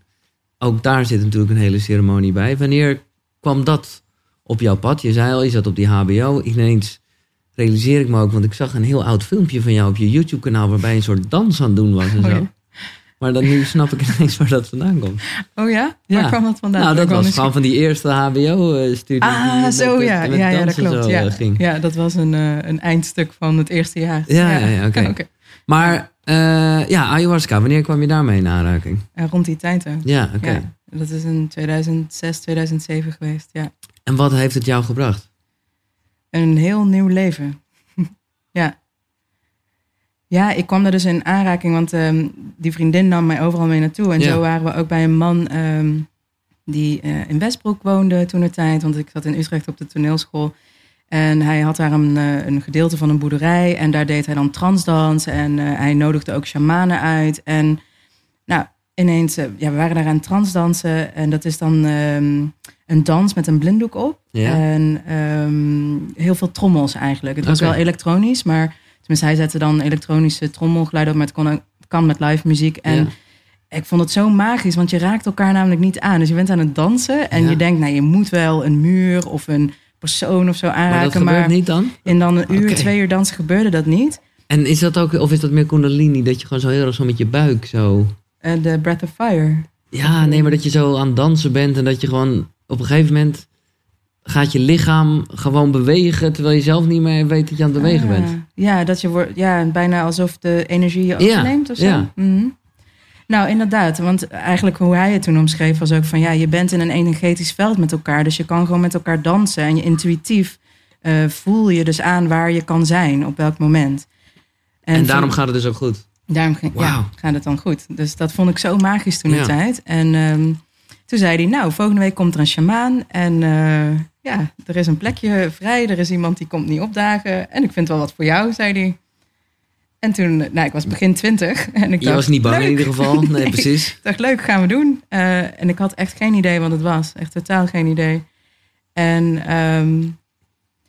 [0.58, 2.56] Ook daar zit natuurlijk een hele ceremonie bij.
[2.56, 3.02] Wanneer
[3.40, 4.02] kwam dat
[4.42, 5.02] op jouw pad?
[5.02, 6.40] Je zei al, je zat op die HBO.
[6.42, 7.00] Ineens
[7.54, 10.10] realiseer ik me ook, want ik zag een heel oud filmpje van jou op je
[10.10, 10.68] YouTube-kanaal...
[10.68, 12.30] waarbij je een soort dans aan het doen was en Oh zo.
[12.30, 12.52] ja.
[13.20, 15.22] Maar dan nu snap ik ineens waar dat vandaan komt.
[15.54, 15.96] Oh ja?
[16.06, 16.20] Ja.
[16.20, 16.82] Waar kwam dat vandaan?
[16.82, 19.22] nou, dat was gewoon van die eerste HBO-studie.
[19.22, 20.22] Ah, zo ja.
[20.22, 21.06] Ja, ja, dat klopt.
[21.06, 21.24] Ja.
[21.24, 21.58] eh, ging.
[21.58, 24.24] ja, dat was een, eh, een eindstuk van het eerste jaar.
[24.26, 25.14] Ja, ja, ja, oké.
[25.66, 28.98] Maar eh, ja, ayahuasca, wanneer kwam je daarmee in aanraking?
[29.14, 30.00] Rond die tijd ook.
[30.04, 30.72] Ja, oké.
[30.90, 33.48] Dat is in 2006, 2007 geweest.
[33.52, 33.72] Ja.
[34.02, 35.30] En wat heeft het jou gebracht?
[36.30, 37.62] Een heel nieuw leven.
[38.60, 38.79] ja.
[40.30, 43.80] Ja, ik kwam daar dus in aanraking, want ehm, die vriendin nam mij overal mee
[43.80, 44.12] naartoe.
[44.12, 44.26] En Ja.
[44.32, 45.92] zo waren we ook bij een man ehm,
[46.64, 48.82] die eh, in Westbroek woonde toen de tijd.
[48.82, 50.54] Want ik zat in Utrecht op de toneelschool.
[51.08, 53.76] En hij had daar een, eh, een gedeelte van een boerderij.
[53.76, 55.26] En daar deed hij dan transdans.
[55.26, 57.42] En eh, hij nodigde ook shamanen uit.
[57.42, 57.80] En
[58.46, 58.64] nou,
[58.94, 61.14] ineens, ja, we waren daar aan transdansen.
[61.14, 62.44] En dat is dan ehm,
[62.86, 64.20] een dans met een blinddoek op.
[64.30, 64.52] Ja.
[64.52, 65.02] En
[66.16, 67.36] heel veel trommels eigenlijk.
[67.36, 68.76] Het was wel elektronisch, maar
[69.10, 71.18] tenminste hij zette dan elektronische trommelgeluiden op.
[71.18, 72.76] Maar het kon ook, kan met live muziek.
[72.76, 73.06] En Ja.
[73.76, 76.18] ik vond het zo magisch, want je raakt elkaar namelijk niet aan.
[76.18, 77.50] Dus je bent aan het dansen en Ja.
[77.50, 80.84] je denkt, nou je moet wel een muur of een persoon of zo Maar dat
[80.84, 81.10] aanraken.
[81.12, 81.90] gebeurt Maar, niet dan?
[82.02, 84.20] in dan een uur, twee uur dansen gebeurde dat niet.
[84.46, 86.94] En is dat ook, of is dat meer kundalini, dat je gewoon zo heel erg
[86.94, 88.06] zo met je buik zo...
[88.38, 89.56] Eh, De Breath of Fire.
[89.90, 92.78] Ja, nee, maar dat je zo aan het dansen bent en dat je gewoon op
[92.80, 93.46] een gegeven moment
[94.22, 97.82] gaat je lichaam gewoon bewegen terwijl je zelf niet meer weet dat je aan het
[97.82, 98.38] bewegen Ah, bent.
[98.54, 101.84] Ja, dat je wordt, ja, bijna alsof de energie je Ja, overneemt of zo.
[101.86, 102.12] ja.
[102.14, 102.44] Mhm.
[103.26, 103.98] Nou, inderdaad.
[103.98, 106.20] Want eigenlijk hoe hij het toen omschreef was ook van...
[106.20, 108.24] ja, je bent in een energetisch veld met elkaar.
[108.24, 109.62] Dus je kan gewoon met elkaar dansen.
[109.62, 110.58] En je intuïtief
[111.00, 114.06] eh, voel je dus aan waar je kan zijn op welk moment.
[114.84, 116.06] En, daarom gaat het dus ook goed.
[116.26, 117.86] Daarom ging, ja, gaat het dan goed.
[117.88, 119.44] Dus dat vond ik zo magisch toen de Ja.
[119.44, 119.82] tijd.
[119.84, 120.52] En ehm,
[121.10, 123.04] toen zei hij, nou, volgende week komt er een sjamaan.
[123.08, 125.88] En eh, ja, er is een plekje vrij.
[125.88, 127.50] Er is iemand die komt niet opdagen.
[127.50, 128.96] En ik vind wel wat voor jou, zei hij.
[129.98, 131.70] En toen, nou, ik was begin twintig.
[131.70, 133.22] En ik Je dacht, was niet bang in ieder geval.
[133.28, 133.88] Nee, precies.
[133.88, 135.02] Ik dacht, leuk, gaan we doen.
[135.08, 137.12] Eh, en ik had echt geen idee wat het was.
[137.16, 138.22] Echt totaal geen idee.
[138.92, 139.98] En ehm,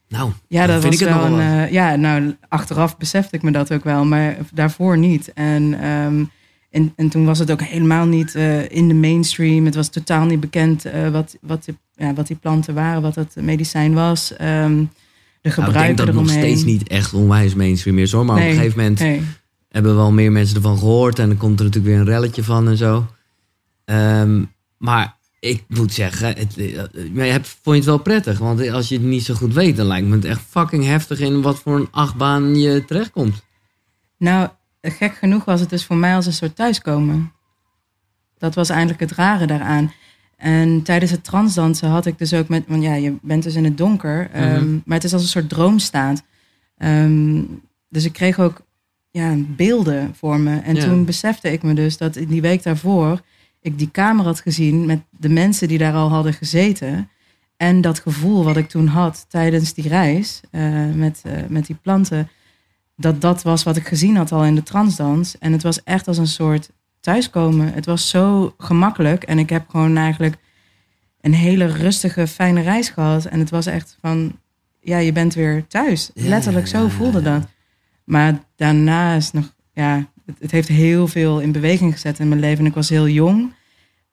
[0.07, 1.39] Nou, ja, dat vind was ik het wel een.
[1.39, 5.33] eh, ja, nou, achteraf besefte ik me dat ook wel, maar daarvoor niet.
[5.33, 6.23] En, ehm,
[6.71, 9.65] en, en toen was het ook helemaal niet eh, in de mainstream.
[9.65, 13.15] Het was totaal niet bekend eh, wat, wat, die, ja, wat die planten waren, wat
[13.15, 14.35] het medicijn was.
[14.35, 14.83] Ehm,
[15.41, 18.25] de Nou, ik denk dat het nog steeds niet echt onwijs mainstream is hoor.
[18.25, 19.21] Maar op Nee, een gegeven moment Nee.
[19.69, 21.19] hebben wel meer mensen ervan gehoord.
[21.19, 23.05] En dan komt er natuurlijk weer een relletje van en zo.
[23.85, 24.43] Ehm,
[24.77, 26.81] maar ik moet zeggen, het, eh,
[27.13, 28.37] maar je hebt, vond je het wel prettig?
[28.39, 31.19] Want als je het niet zo goed weet, dan lijkt me het echt fucking heftig
[31.19, 33.43] in wat voor een achtbaan je terechtkomt.
[34.17, 34.49] Nou,
[34.81, 37.31] gek genoeg was het dus voor mij als een soort thuiskomen.
[38.37, 39.91] Dat was eigenlijk het rare daaraan.
[40.37, 42.63] En tijdens het transdansen had ik dus ook met...
[42.67, 44.29] Want ja, je bent dus in het donker.
[44.31, 44.77] ehm, Mhm.
[44.85, 46.23] maar het is als een soort droomstaat.
[46.77, 47.41] Ehm,
[47.89, 48.61] dus ik kreeg ook
[49.11, 50.57] ja, beelden voor me.
[50.59, 50.83] En Ja.
[50.83, 53.21] toen besefte ik me dus dat in die week daarvoor...
[53.61, 57.09] ik die kamer had gezien met de mensen die daar al hadden gezeten.
[57.57, 61.75] En dat gevoel wat ik toen had tijdens die reis eh, met, eh, met die
[61.81, 62.29] planten
[63.01, 65.37] dat dat was wat ik gezien had al in de transdans.
[65.37, 67.73] En het was echt als een soort thuiskomen.
[67.73, 69.23] Het was zo gemakkelijk.
[69.23, 70.37] En ik heb gewoon eigenlijk
[71.21, 73.25] een hele rustige, fijne reis gehad.
[73.25, 74.39] En het was echt van,
[74.79, 76.11] ja, je bent weer thuis.
[76.13, 77.33] Ja, Letterlijk zo ja, voelde ja.
[77.33, 77.47] dat.
[78.03, 82.39] Maar daarna is nog, ja, het, het heeft heel veel in beweging gezet in mijn
[82.39, 82.59] leven.
[82.59, 83.53] En ik was heel jong.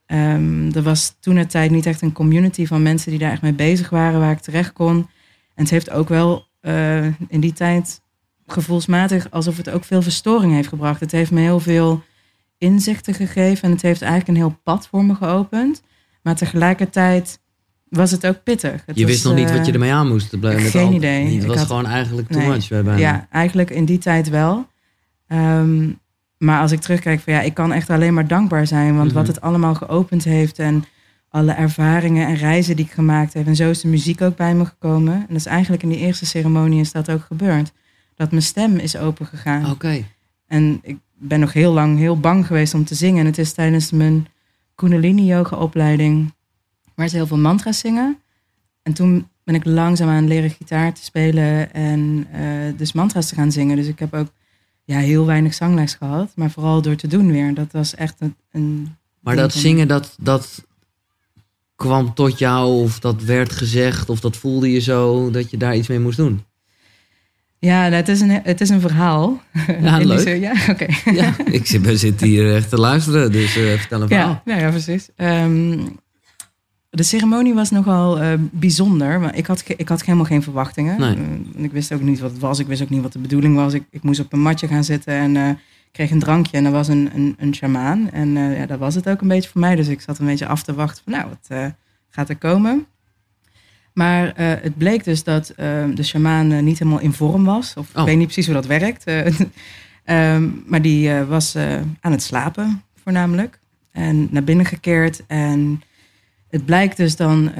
[0.07, 3.42] Ehm, er was toen de tijd niet echt een community van mensen die daar echt
[3.42, 4.96] mee bezig waren, waar ik terecht kon.
[5.55, 8.01] En het heeft ook wel eh, in die tijd
[8.52, 11.00] gevoelsmatig alsof het ook veel verstoring heeft gebracht.
[11.00, 12.02] Het heeft me heel veel
[12.58, 15.82] inzichten gegeven en het heeft eigenlijk een heel pad voor me geopend.
[16.22, 17.40] Maar tegelijkertijd
[17.88, 18.82] was het ook pittig.
[18.87, 20.37] Het je was, wist nog niet eh, wat je ermee aan moest.
[20.40, 21.34] Met geen al- idee.
[21.37, 22.48] Het was had- gewoon eigenlijk too Nee.
[22.48, 22.68] much.
[22.68, 22.96] bijna.
[22.96, 24.66] Ja, eigenlijk in die tijd wel.
[25.26, 25.90] Ehm,
[26.38, 28.96] maar als ik terugkijk, van ja, ik kan echt alleen maar dankbaar zijn.
[28.96, 29.16] Want Mhm.
[29.16, 30.84] wat het allemaal geopend heeft en
[31.28, 33.46] alle ervaringen en reizen die ik gemaakt heb.
[33.46, 35.14] En zo is de muziek ook bij me gekomen.
[35.14, 37.72] En dat is eigenlijk in die eerste ceremonie is dat ook gebeurd.
[38.18, 39.70] Dat mijn stem is opengegaan.
[39.70, 40.04] Oké.
[40.46, 43.20] En ik ben nog heel lang heel bang geweest om te zingen.
[43.20, 44.26] En het is tijdens mijn
[44.74, 46.35] Kundalini yoga opleiding
[46.94, 48.18] waar ze heel veel mantra's zingen.
[48.83, 53.35] En toen ben ik langzaam aan leren gitaar te spelen en eh, dus mantra's te
[53.35, 53.76] gaan zingen.
[53.76, 54.28] Dus ik heb ook
[54.85, 57.54] ja, heel weinig zangles gehad, maar vooral door te doen weer.
[57.54, 58.35] Dat was echt een.
[58.50, 60.64] een Maar dat zingen, dat, dat
[61.76, 65.76] kwam tot jou of dat werd gezegd of dat voelde je zo dat je daar
[65.76, 66.44] iets mee moest doen?
[67.61, 69.40] Ja, nou, het, is een, het is een verhaal.
[69.81, 70.18] Ja, leuk.
[70.18, 70.87] zin- ja, oké.
[71.12, 74.29] Ja, ik zit, hier echt te luisteren, dus eh, vertel een verhaal.
[74.29, 75.09] Ja, nou ja, precies.
[75.16, 75.79] Ehm,
[76.90, 79.21] de ceremonie was nogal eh, bijzonder.
[79.21, 81.01] Maar ik had, ik had helemaal geen verwachtingen.
[81.01, 81.14] Nee.
[81.57, 82.59] Eh, ik wist ook niet wat het was.
[82.59, 83.73] Ik wist ook niet wat de bedoeling was.
[83.75, 85.59] Ik, ik moest op een matje gaan zitten en
[85.92, 88.11] kreeg een drankje en er was een, een, een shamaan.
[88.11, 89.77] En ja, dat was het ook een beetje voor mij.
[89.77, 91.73] Dus ik zat een beetje af te wachten van nou, wat
[92.11, 92.87] gaat er komen?
[93.98, 97.74] Maar eh, het bleek dus dat eh, de shamaan eh, niet helemaal in vorm was.
[97.76, 98.00] Of Oh.
[98.00, 99.04] ik weet niet precies hoe dat werkt.
[99.04, 99.26] Eh,
[100.04, 101.56] ehm, maar die was
[102.00, 103.58] aan het slapen voornamelijk.
[103.92, 105.22] En naar binnen gekeerd.
[105.26, 105.82] En
[106.50, 107.52] het blijkt dus dan,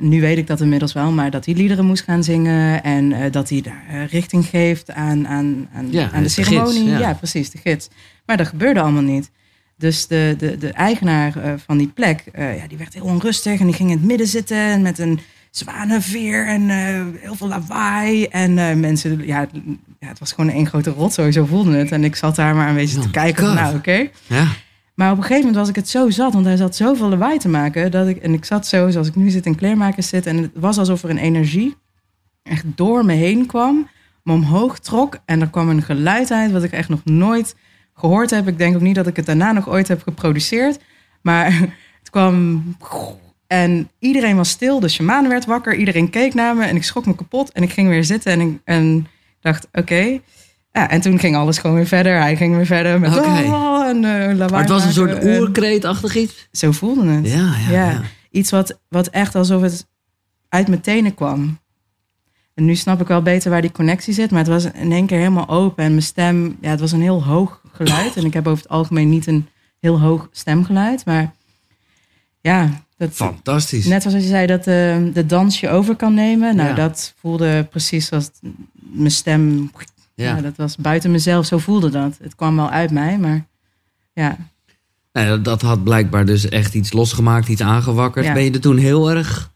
[0.00, 2.82] nu weet ik dat inmiddels wel, maar dat hij liederen moest gaan zingen.
[2.82, 6.84] En dat hij daar richting geeft aan, aan, aan, Ja, aan de de gids, ceremonie.
[6.88, 6.98] ja.
[6.98, 7.12] ja.
[7.14, 7.88] precies, de gids.
[8.26, 9.30] Maar dat gebeurde allemaal niet.
[9.76, 11.32] Dus de, de, de eigenaar
[11.66, 14.56] van die plek, ja, die werd heel onrustig en die ging in het midden zitten
[14.56, 15.20] en met een
[15.56, 18.24] zwanenveer en eh, heel veel lawaai.
[18.24, 19.46] En eh, mensen, ja,
[20.00, 21.92] ja, het was gewoon één grote rotzooi, zo voelde het.
[21.92, 24.08] En ik zat daar maar een beetje Oh te my kijken, van, nou oké.
[24.26, 24.46] Ja.
[24.94, 27.38] Maar op een gegeven moment was ik het zo zat, want hij zat zoveel lawaai
[27.38, 27.90] te maken.
[27.90, 30.26] Dat ik, en ik zat zo, zoals ik nu zit in kleermakers zit.
[30.26, 31.76] En het was alsof er een energie
[32.42, 33.88] echt door me heen kwam,
[34.22, 35.18] me omhoog trok.
[35.24, 37.56] En er kwam een geluid uit wat ik echt nog nooit
[37.94, 38.48] gehoord heb.
[38.48, 40.78] Ik denk ook niet dat ik het daarna nog ooit heb geproduceerd.
[41.22, 41.52] Maar
[42.00, 42.62] het kwam...
[43.46, 45.74] En iedereen was stil, de shaman werd wakker.
[45.76, 47.52] Iedereen keek naar me en ik schrok me kapot.
[47.52, 49.06] En ik ging weer zitten en ik en
[49.40, 50.20] dacht, oké...
[50.72, 52.20] Ja, en toen ging alles gewoon weer verder.
[52.20, 53.26] Hij ging weer verder met Oké.
[53.28, 56.48] oh, en eh, lawaai Maar het was een soort en- oerkreetachtig iets.
[56.52, 57.26] Zo voelde het.
[57.26, 57.36] Ja,
[57.68, 57.90] ja, Ja.
[57.90, 58.02] ja.
[58.30, 59.86] Iets wat, wat echt alsof het
[60.48, 61.58] uit mijn tenen kwam.
[62.54, 64.30] En nu snap ik wel beter waar die connectie zit.
[64.30, 65.84] Maar het was in één keer helemaal open.
[65.84, 68.16] En mijn stem, ja, het was een heel hoog geluid.
[68.16, 69.48] En ik heb over het algemeen niet een
[69.80, 71.04] heel hoog stemgeluid.
[71.04, 71.32] Maar
[72.40, 73.86] ja, dat, Fantastisch.
[73.86, 76.56] net zoals je zei dat de, de dans je over kan nemen.
[76.56, 76.74] Nou, Ja.
[76.74, 78.30] dat voelde precies als
[78.74, 79.70] mijn stem.
[80.14, 80.40] Ja.
[80.40, 81.46] dat was buiten mezelf.
[81.46, 82.18] Zo voelde dat.
[82.22, 83.46] Het kwam wel uit mij, maar
[84.12, 84.36] ja.
[85.12, 88.24] Nou, dat- had blijkbaar dus echt iets losgemaakt, iets aangewakkerd.
[88.26, 88.32] Ja.
[88.32, 89.50] Ben je er toen heel erg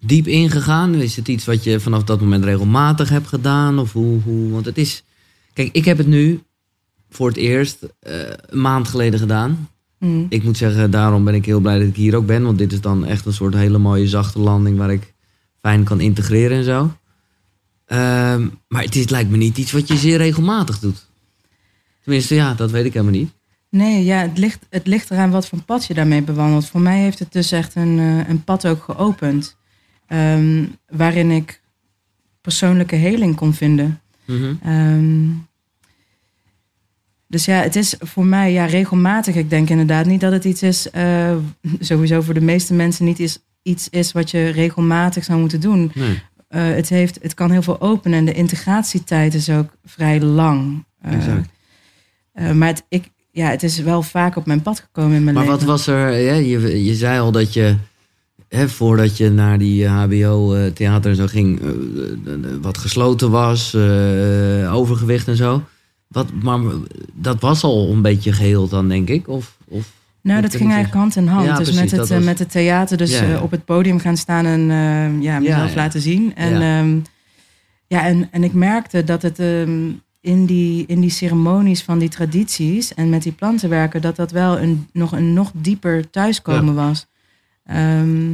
[0.00, 0.94] diep ingegaan?
[0.94, 3.78] Is het iets wat je vanaf dat moment regelmatig hebt gedaan?
[3.78, 4.50] Of hoe, hoe?
[4.50, 5.02] Want het is...
[5.52, 6.42] Kijk, ik heb het nu
[7.10, 8.12] voor het eerst eh,
[8.46, 9.68] een maand geleden gedaan.
[10.00, 10.26] Mm.
[10.28, 12.42] Ik moet zeggen, daarom ben ik heel blij dat ik hier ook ben.
[12.42, 15.14] Want dit is dan echt een soort hele mooie zachte landing waar ik
[15.60, 16.92] fijn kan integreren en zo.
[17.86, 21.06] Ehm, maar het is, lijkt me niet iets wat je zeer regelmatig doet.
[22.02, 23.30] Tenminste, ja, dat weet ik helemaal niet.
[23.70, 26.66] Nee, ja, het ligt, het ligt eraan wat voor pad je daarmee bewandelt.
[26.66, 29.58] Voor mij heeft het dus echt een, eh, een pad ook geopend.
[30.06, 31.60] ehm, waarin ik
[32.40, 34.00] persoonlijke heling kon vinden.
[34.62, 35.28] Ehm,
[37.30, 39.34] dus ja, het is voor mij ja, regelmatig.
[39.34, 41.36] Ik denk inderdaad niet dat het iets is, eh,
[41.80, 45.92] sowieso voor de meeste mensen niet is, iets is wat je regelmatig zou moeten doen.
[45.94, 46.22] Nee.
[46.48, 50.84] Eh, het, heeft, het kan heel veel openen en de integratietijd is ook vrij lang.
[51.02, 51.48] Exact.
[52.32, 55.34] eh, maar het, ik, ja, het is wel vaak op mijn pad gekomen in mijn
[55.34, 55.58] Maar leven.
[55.58, 57.76] wat was er, ja, je, je zei al dat je,
[58.48, 61.60] hè, voordat je naar die HBO-theater en zo ging,
[62.60, 63.74] wat gesloten was,
[64.70, 65.62] overgewicht en zo.
[66.10, 66.60] Wat, maar
[67.12, 69.28] dat was al een beetje geheeld dan, denk ik?
[69.28, 71.46] Of, of, Nou, dat ging eigenlijk hand in hand.
[71.46, 73.34] Ja, dus precies, met, het, eh, was- met het theater, dus Ja, ja.
[73.36, 76.34] eh, op het podium gaan staan en eh, ja, mezelf laten zien.
[76.34, 76.80] En, Ja.
[76.80, 76.96] ja.
[77.86, 79.88] ja, en, en ik merkte dat het ehm,
[80.20, 84.30] in, die, in die ceremonies van die tradities en met die planten werken, dat dat
[84.30, 87.06] wel een, nog een nog dieper thuiskomen was.
[87.64, 88.32] Ehm,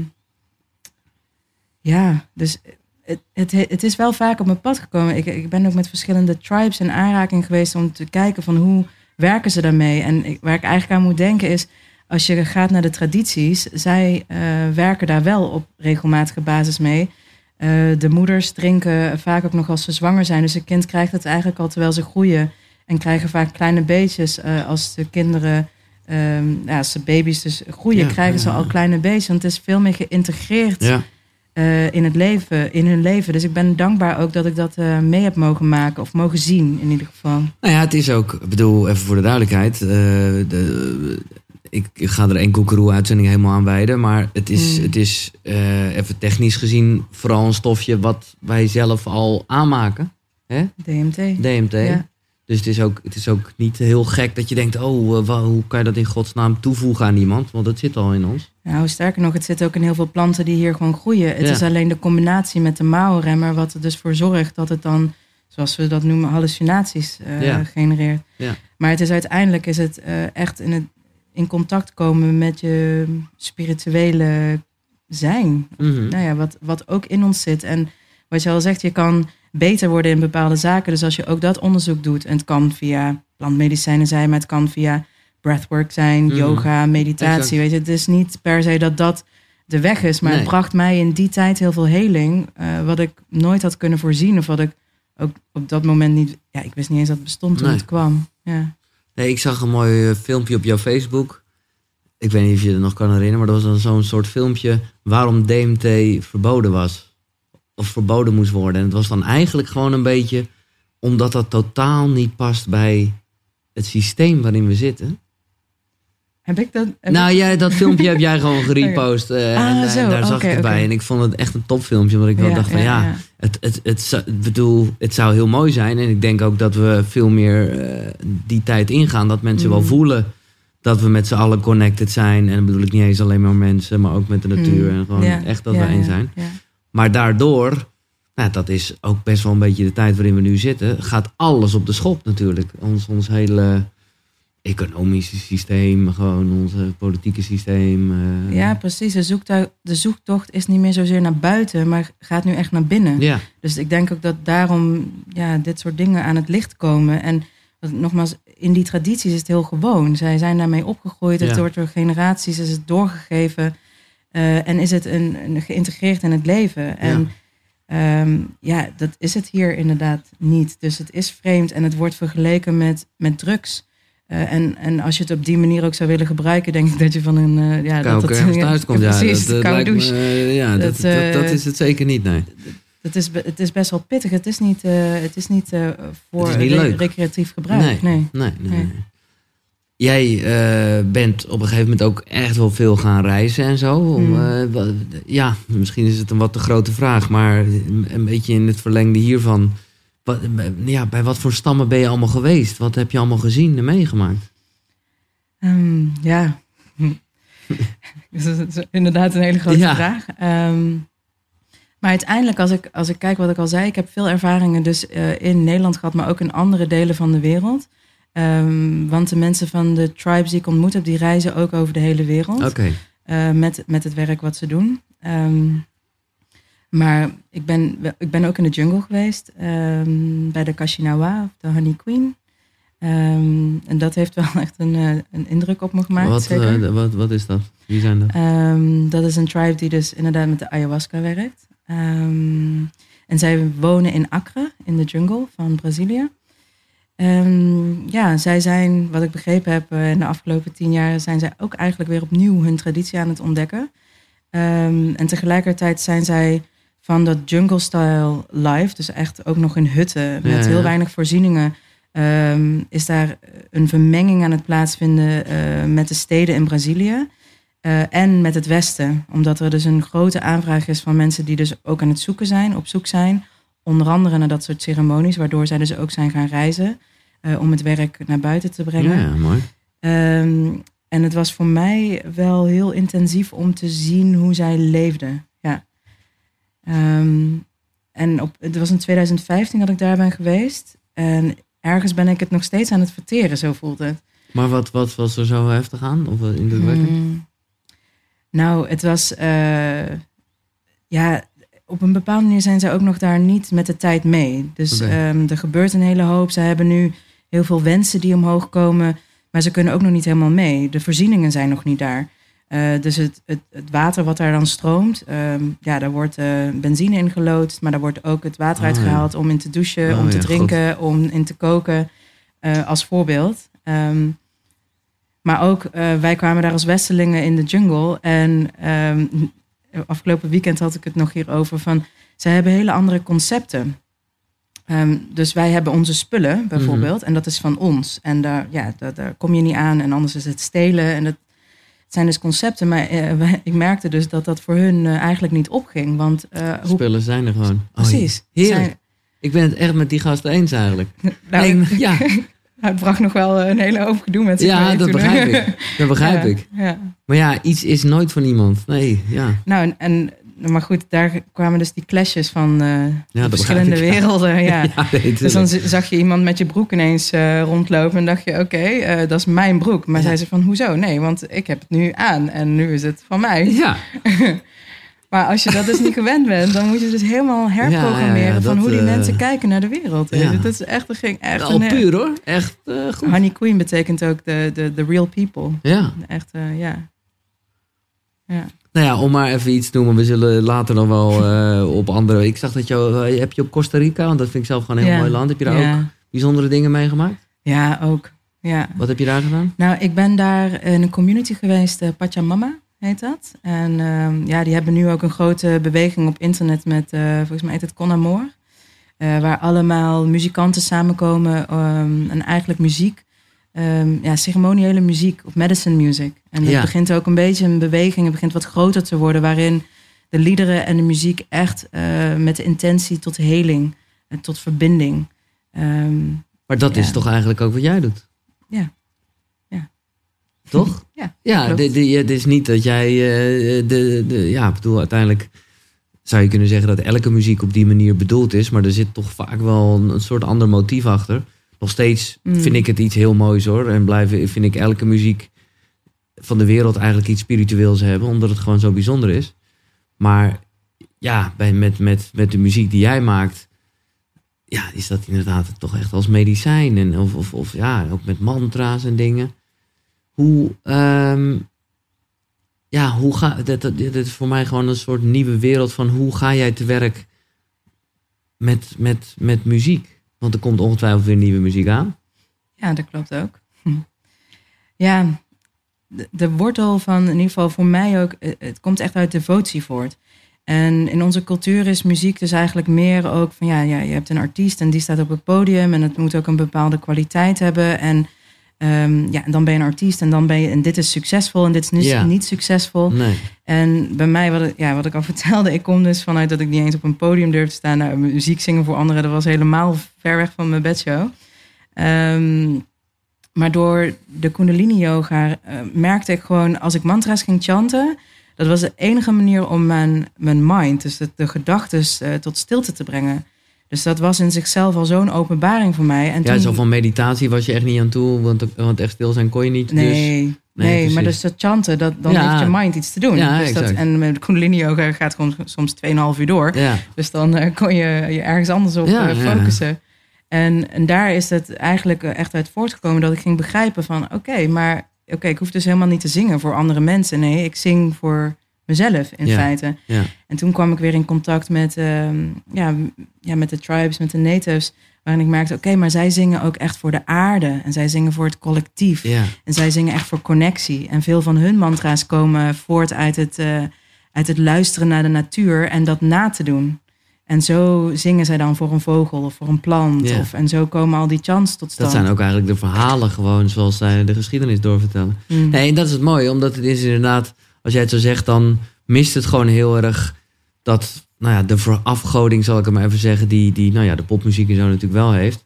[1.81, 2.59] ja, dus
[3.07, 5.17] het, het, het is wel vaak op mijn pad gekomen.
[5.17, 8.85] Ik, ik ben ook met verschillende tribes in aanraking geweest om te kijken van hoe
[9.17, 10.03] werken ze daarmee.
[10.03, 11.67] En ik, waar ik eigenlijk aan moet denken is,
[12.09, 14.39] als je gaat naar de tradities, zij eh,
[14.75, 17.11] werken daar wel op regelmatige basis mee.
[17.57, 20.43] Eh, de moeders drinken vaak ook nog als ze zwanger zijn.
[20.43, 22.53] Dus een kind krijgt het eigenlijk al terwijl ze groeien.
[22.87, 25.69] En krijgen vaak kleine beetjes eh, als de kinderen,
[26.05, 29.27] ehm, ja, als de baby's dus groeien, Ja, krijgen ze al kleine beetjes.
[29.27, 31.03] Want het is veel meer geïntegreerd ja.
[31.57, 33.33] Eh, in het leven, in hun leven.
[33.33, 36.39] Dus ik ben dankbaar ook dat ik dat eh, mee heb mogen maken of mogen
[36.39, 37.43] zien in ieder geval.
[37.61, 39.83] Nou ja, het is ook, ik bedoel, even voor de duidelijkheid.
[39.83, 39.89] eh,
[40.49, 41.19] de,
[41.71, 44.01] ik, ga er één koekeroe-uitzending helemaal aan wijden.
[44.01, 44.83] Maar het is, Mm.
[44.85, 45.31] het is
[45.97, 50.13] even technisch gezien vooral een stofje wat wij zelf al aanmaken.
[50.47, 50.67] Hè?
[50.85, 51.17] DMT.
[51.43, 51.73] DMT.
[51.73, 52.09] Ja.
[52.47, 54.77] Dus het is, ook, het is ook niet heel gek dat je denkt...
[54.77, 57.51] oh, eh, hoe kan je dat in godsnaam toevoegen aan iemand?
[57.51, 58.53] Want het zit al in ons.
[58.63, 61.29] Nou, sterker nog, het zit ook in heel veel planten die hier gewoon groeien.
[61.37, 61.51] Het Ja.
[61.53, 65.13] is alleen de combinatie met de mouwremmer wat er dus voor zorgt dat het dan,
[65.49, 67.65] zoals we dat noemen, hallucinaties eh, Ja.
[67.65, 68.21] genereert.
[68.37, 68.57] Ja.
[68.79, 70.83] Maar het is uiteindelijk is het eh, echt in, het,
[71.33, 73.05] in contact komen met je
[73.37, 74.61] spirituele
[75.09, 75.69] zijn.
[75.79, 76.09] Mhm.
[76.09, 77.63] Nou ja, wat, wat ook in ons zit.
[77.63, 77.89] En
[78.29, 80.93] wat je al zegt, je kan beter worden in bepaalde zaken.
[80.93, 84.49] Dus als je ook dat onderzoek doet, en het kan via plantmedicijnen zijn, maar het
[84.49, 85.05] kan via
[85.41, 86.37] breathwork zijn, Mhm.
[86.37, 87.37] yoga, meditatie.
[87.37, 87.51] Exact.
[87.61, 89.25] Weet je, het is niet per se dat dat
[89.67, 90.41] de weg is, maar Nee.
[90.41, 93.99] het bracht mij in die tijd heel veel heling, eh, wat ik nooit had kunnen
[93.99, 94.71] voorzien of wat ik
[95.17, 97.77] ook op dat moment niet, ja, ik wist niet eens dat het bestond toen Nee.
[97.77, 98.29] het kwam.
[98.43, 98.77] Ja.
[99.15, 101.45] Nee, ik zag een mooi eh, filmpje op jouw Facebook.
[102.19, 104.27] Ik weet niet of je het nog kan herinneren, maar dat was dan zo'n soort
[104.27, 105.87] filmpje waarom DMT
[106.25, 107.06] verboden was.
[107.79, 108.77] Of verboden moest worden.
[108.81, 110.47] En het was dan eigenlijk gewoon een beetje
[110.99, 113.13] omdat dat totaal niet past bij
[113.73, 115.19] het systeem waarin we zitten.
[116.43, 116.87] Heb ik dat?
[117.01, 119.31] heb nou ik- dat filmpje heb jij gewoon gerepost.
[119.31, 120.85] eh, Ah, en, zo, daar zag ik het bij.
[120.85, 122.17] En ik vond het echt een topfilmpje.
[122.17, 125.99] Omdat ik wel dacht van ja, Het, het, het, bedoel, het zou heel mooi zijn.
[125.99, 128.11] En ik denk ook dat we veel meer eh,
[128.47, 129.29] die tijd ingaan.
[129.29, 129.87] Dat mensen wel Mm.
[129.87, 130.27] voelen
[130.81, 132.49] dat we met z'n allen connected zijn.
[132.49, 134.93] En dan bedoel ik niet eens alleen maar mensen, maar ook met de natuur.
[134.93, 136.33] Mm, En gewoon echt dat we één ja, zijn.
[136.97, 137.89] Maar daardoor,
[138.35, 141.03] nou, dat is ook best wel een beetje de tijd waarin we nu zitten.
[141.03, 142.71] Gaat alles op de schop natuurlijk.
[142.79, 143.85] Ons, ons hele
[144.63, 148.13] economische systeem, gewoon ons eh, politieke systeem.
[148.13, 149.13] eh, Ja, precies.
[149.13, 152.85] De zoektocht, de zoektocht is niet meer zozeer naar buiten, maar gaat nu echt naar
[152.85, 153.21] binnen.
[153.21, 153.39] ja.
[153.61, 157.23] Dus ik denk ook dat daarom ja, dit soort dingen aan het licht komen.
[157.23, 157.43] En
[157.91, 160.17] nogmaals, in die tradities is het heel gewoon.
[160.17, 161.57] Zij zijn daarmee opgegroeid, het Ja.
[161.59, 163.77] wordt door generaties, is het doorgegeven.
[164.37, 166.99] Eh, en is het een, een geïntegreerd in het leven.
[166.99, 167.31] En
[167.89, 168.25] ja.
[168.61, 170.77] ja, dat is het hier inderdaad niet.
[170.81, 173.87] Dus het is vreemd en het wordt vergeleken met, met drugs.
[174.27, 176.99] Eh, en, en als je het op die manier ook zou willen gebruiken, denk ik
[176.99, 177.59] dat je van een.
[177.59, 179.01] eh ja, Koude dat, ergens thuis komt.
[179.01, 180.15] Ja, Precies, dat, dat me, douche.
[180.55, 182.45] ja, dat, Dat, dat, dat, is het zeker niet, nee.
[183.01, 184.31] Het is, het is best wel pittig.
[184.31, 185.69] Het is niet, het is niet
[186.31, 187.81] voor Het is niet recreatief gebruik.
[187.83, 187.99] Nee.
[188.03, 188.79] Nee, nee, Nee.
[188.79, 188.93] nee.
[189.97, 193.97] Jij eh, bent op een gegeven moment ook echt wel veel gaan reizen en zo.
[193.99, 194.77] Om, Hmm.
[194.77, 194.87] eh,
[195.27, 197.59] ja, misschien is het een wat te grote vraag, maar
[198.09, 199.73] een beetje in het verlengde hiervan.
[200.25, 200.39] Wat,
[200.85, 202.79] ja, bij wat voor stammen ben je allemaal geweest?
[202.79, 204.53] Wat heb je allemaal gezien en meegemaakt?
[205.59, 206.61] Ehm, ja.
[208.31, 209.95] Dat is inderdaad een hele grote Ja.
[209.95, 210.27] vraag.
[210.39, 210.91] Ehm,
[211.99, 214.83] maar uiteindelijk, als ik, als ik kijk wat ik al zei, ik heb veel ervaringen
[214.83, 217.89] dus eh, in Nederland gehad, maar ook in andere delen van de wereld.
[218.37, 221.93] Ehm, want de mensen van de tribes die ik ontmoet heb, die reizen ook over
[221.93, 222.65] de hele wereld.
[222.65, 225.01] Oké, eh, met, met het werk wat ze doen.
[225.21, 225.67] Ehm,
[226.89, 231.51] maar ik ben, ik ben ook in de jungle geweest, ehm, bij de Kashinawa, of
[231.61, 232.37] de Honey Queen.
[232.99, 236.29] En dat heeft wel echt een, eh, een indruk op me gemaakt.
[236.29, 236.85] wat, zeker.
[236.85, 237.61] eh, wat, wat is dat?
[237.87, 238.33] Wie zijn dat?
[239.11, 241.67] Dat is een tribe die dus inderdaad met de ayahuasca werkt.
[243.27, 246.29] En zij wonen in Accra, in de jungle van Brazilië.
[247.17, 251.39] Ehm, ja, zij zijn, wat ik begrepen heb, eh, in de afgelopen tien jaar zijn
[251.39, 253.91] zij ook eigenlijk weer opnieuw hun traditie aan het ontdekken.
[254.51, 256.63] Ehm, en tegelijkertijd zijn zij
[257.01, 260.67] van dat jungle-style life, dus echt ook nog in hutten met Ja, ja.
[260.67, 261.75] heel weinig voorzieningen,
[262.13, 263.39] ehm, is daar
[263.71, 267.29] een vermenging aan het plaatsvinden eh, met de steden in Brazilië.
[267.81, 269.25] eh, en met het Westen.
[269.33, 272.47] Omdat er dus een grote aanvraag is van mensen die dus ook aan het zoeken
[272.47, 273.45] zijn, op zoek zijn.
[273.87, 277.01] Onder andere naar dat soort ceremonies, waardoor zij dus ook zijn gaan reizen.
[277.41, 279.19] eh, om het werk naar buiten te brengen.
[279.19, 279.63] Ja, mooi.
[280.01, 280.75] Ehm,
[281.09, 285.47] en het was voor mij wel heel intensief om te zien hoe zij leefden.
[285.61, 285.87] Ja.
[286.83, 287.47] Ehm,
[288.13, 290.97] en op, het was in 2015 dat ik daar ben geweest.
[291.13, 294.23] En ergens ben ik het nog steeds aan het verteren, zo voelt het.
[294.53, 296.27] Maar wat, wat was er zo heftig aan?
[296.27, 297.09] Of eh, indrukwekkend?
[297.09, 297.47] Hmm.
[298.51, 299.35] Nou, het was.
[299.35, 300.13] eh,
[301.07, 301.45] ja,
[301.87, 304.71] op een bepaalde manier zijn zij ook nog daar niet met de tijd mee.
[304.75, 306.51] Dus ehm, er gebeurt een hele hoop.
[306.51, 307.13] Ze hebben nu
[307.49, 309.17] heel veel wensen die omhoog komen.
[309.51, 310.89] Maar ze kunnen ook nog niet helemaal mee.
[310.89, 312.29] De voorzieningen zijn nog niet daar.
[312.69, 316.47] Eh, dus het, het, het water wat daar dan stroomt, ehm, ja, daar wordt eh,
[316.75, 318.95] benzine in geloodst, maar daar wordt ook het water Oh, ja.
[318.95, 322.09] uitgehaald om in te douchen, Oh, om te ja, drinken, om in te koken,
[322.61, 323.69] eh, als voorbeeld.
[323.83, 324.29] Ehm,
[325.43, 325.89] maar ook,
[326.21, 328.71] wij kwamen daar als Westelingen in de jungle en
[330.07, 332.05] afgelopen weekend had ik het nog hierover van,
[332.37, 333.97] zij hebben hele andere concepten.
[334.85, 338.19] Ehm, dus wij hebben onze spullen bijvoorbeeld, en dat is van ons.
[338.23, 341.05] En daar, ja, daar, daar kom je niet aan en anders is het stelen.
[341.05, 341.33] En dat
[342.05, 345.17] het zijn dus concepten, maar eh, wij- ik merkte dus dat dat voor hun eh,
[345.17, 346.17] eigenlijk niet opging.
[346.17, 347.75] Want eh, hoe Spullen zijn er gewoon.
[347.75, 348.43] Oh, precies.
[348.53, 348.85] heerlijk.
[348.85, 348.99] Zijn-
[349.41, 351.09] Ik ben het echt met die gasten eens eigenlijk.
[351.51, 352.17] nou, Nee, ja,
[352.81, 355.21] het bracht nog wel eh, een hele hoop gedoe met zich ja mee dat toen.
[355.21, 355.75] begrijp ik.
[355.99, 356.67] Dat begrijp Ja, ik.
[356.73, 356.99] Ja.
[357.25, 358.87] Maar ja, iets is nooit van iemand.
[358.87, 359.55] Nee, ja.
[359.65, 364.11] Nou, en, maar goed, daar kwamen dus die clashes van eh, dat verschillende ja.
[364.11, 364.63] werelden.
[364.63, 364.83] Ja.
[364.97, 368.45] ja nee, Dus dan zag je iemand met je broek ineens eh, rondlopen en dacht
[368.45, 370.07] je, oké, dat is mijn broek.
[370.07, 370.27] Maar Ja.
[370.27, 370.95] zei ze van, hoezo?
[370.97, 373.71] Nee, want ik heb het nu aan en nu is het van mij.
[373.73, 373.97] Ja,
[375.31, 378.47] Maar als je dat dus niet gewend bent, dan moet je dus helemaal herprogrammeren Ja,
[378.47, 380.31] ja, ja, van hoe die eh, mensen kijken naar de wereld.
[380.63, 382.33] Dat is echt, dat ging echt al een, puur hoor.
[382.45, 383.31] Echt eh, goed.
[383.31, 385.71] Honey Queen betekent ook de, de, de real people.
[385.83, 386.13] Ja.
[386.27, 387.09] Echt, eh, ja.
[388.47, 388.67] Ja.
[388.93, 390.17] Nou ja, om maar even iets te noemen.
[390.17, 392.47] We zullen later nog wel eh, op andere...
[392.47, 393.27] Ik zag dat jou...
[393.27, 395.31] eh, heb je op Costa Rica, want dat vind ik zelf gewoon een heel mooi
[395.31, 395.49] land.
[395.49, 397.47] Heb je daar ook bijzondere dingen meegemaakt?
[397.63, 398.31] Ja, ook.
[398.61, 398.89] ja.
[398.97, 399.75] Wat heb je daar gedaan?
[399.77, 403.53] Nou, ik ben daar in een community geweest, Pachamama heet dat.
[403.63, 407.63] En ehm, ja, die hebben nu ook een grote beweging op internet met, eh, volgens
[407.63, 408.49] mij heet het Con Amor.
[409.17, 413.25] Eh, waar allemaal muzikanten samenkomen um, en eigenlijk muziek,
[413.73, 416.33] um, ja, ceremoniële muziek of medicine music.
[416.51, 416.81] En het Ja.
[416.81, 419.83] begint ook een beetje een beweging, het begint wat groter te worden, waarin
[420.29, 423.95] de liederen en de muziek echt eh, met de intentie tot heling
[424.29, 425.27] en tot verbinding.
[425.73, 426.27] Ehm,
[426.67, 427.01] Maar dat Ja.
[427.01, 428.26] is toch eigenlijk ook wat jij doet?
[430.71, 431.05] Toch?
[431.15, 434.51] ja, Ja, het is niet dat jij eh, de, de.
[434.51, 435.49] Ja, ik bedoel, uiteindelijk
[436.23, 438.71] zou je kunnen zeggen dat elke muziek op die manier bedoeld is.
[438.71, 441.43] Maar er zit toch vaak wel een, een soort ander motief achter.
[441.79, 442.55] Nog steeds Mm.
[442.55, 443.89] vind ik het iets heel moois hoor.
[443.89, 445.51] En blijven, vind ik elke muziek
[446.35, 448.29] van de wereld eigenlijk iets spiritueels hebben.
[448.29, 449.55] Omdat het gewoon zo bijzonder is.
[450.17, 450.61] Maar
[451.19, 453.69] ja, bij, met, met, met de muziek die jij maakt.
[454.65, 456.99] Ja, is dat inderdaad toch echt als medicijn.
[456.99, 459.51] En, of, of, of ja, ook met mantra's en dingen.
[460.37, 461.59] Hoe, ehm,
[462.89, 466.37] ja, hoe ga, dit, dit, is voor mij gewoon een soort nieuwe wereld van hoe
[466.37, 467.27] ga jij te werk
[468.57, 470.21] met, met, met muziek?
[470.39, 472.17] Want er komt ongetwijfeld weer nieuwe muziek aan.
[472.75, 473.61] Ja, dat klopt ook.
[473.83, 473.99] Hm.
[474.97, 475.41] Ja,
[476.07, 479.33] de, de wortel van in ieder geval voor mij ook, eh, het komt echt uit
[479.33, 480.19] devotie voort.
[480.65, 484.29] En in onze cultuur is muziek dus eigenlijk meer ook van ja, ja je hebt
[484.29, 487.59] een artiest en die staat op het podium en het moet ook een bepaalde kwaliteit
[487.59, 487.99] hebben.
[487.99, 488.27] En
[488.79, 491.11] ehm, ja, en dan ben je een artiest en dan ben je, en dit is
[491.11, 492.25] succesvol en dit is niet, Ja.
[492.25, 493.11] niet succesvol.
[493.11, 493.35] Nee.
[493.65, 496.61] En bij mij, wat, ik- ja, wat ik al vertelde, ik kom dus vanuit dat
[496.61, 497.99] ik niet eens op een podium durfde te staan.
[497.99, 501.29] Nou, muziek zingen voor anderen, dat was helemaal ver weg van mijn bedshow.
[501.93, 502.75] Ehm,
[503.53, 508.17] maar door de Kundalini yoga eh, merkte ik gewoon, als ik mantra's ging chanten,
[508.55, 512.57] dat was de enige manier om mijn, mijn mind, dus de, de gedachten, eh, tot
[512.59, 513.45] stilte te brengen.
[513.89, 516.33] Dus dat was in zichzelf al zo'n openbaring voor mij.
[516.33, 519.13] En Ja, toen, zo van meditatie was je echt niet aan toe, want, want echt
[519.13, 519.93] stil zijn kon je niet.
[519.93, 520.05] Nee,
[520.45, 521.15] Dus, nee, precies.
[521.15, 522.51] maar dus dat chanten, dat, dan Ja.
[522.51, 523.37] heeft je mind iets te doen.
[523.37, 525.95] Ja, dus dat, en met Kundalini yoga gaat gewoon soms
[526.35, 526.77] 2,5 uur door.
[526.77, 530.01] ja, Dus dan eh, kon je je ergens anders op eh, focussen.
[530.49, 534.29] En, en daar is het eigenlijk eh, echt uit voortgekomen dat ik ging begrijpen van...
[534.35, 537.41] oké, maar oké, ik hoef dus helemaal niet te zingen voor andere mensen.
[537.41, 538.55] Nee, ik zing voor
[538.87, 539.97] mezelf in feite.
[540.05, 540.23] ja.
[540.47, 542.95] En toen kwam ik weer in contact met, ehm, ja,
[543.41, 544.93] ja, met de tribes, met de natives...
[545.23, 547.81] waarin ik merkte, oké, maar zij zingen ook echt voor de aarde.
[547.85, 549.25] En zij zingen voor het collectief.
[549.65, 551.09] En zij zingen echt voor connectie.
[551.09, 553.83] En veel van hun mantra's komen voort uit het, eh,
[554.33, 556.99] uit het luisteren naar de natuur en dat na te doen.
[557.47, 560.39] En zo zingen zij dan voor een vogel of voor een plant.
[560.39, 562.11] Of, en zo komen al die chants tot stand.
[562.11, 565.37] Dat zijn ook eigenlijk de verhalen gewoon zoals zij de geschiedenis doorvertellen.
[565.49, 565.69] Mm.
[565.69, 567.55] Nee, en dat is het mooie, omdat het is inderdaad,
[567.87, 570.35] als jij het zo zegt, dan mist het gewoon heel erg
[570.83, 574.15] dat, nou ja, de verafgoding, zal ik het maar even zeggen, die, die nou ja,
[574.15, 575.63] de popmuziek en zo natuurlijk wel heeft.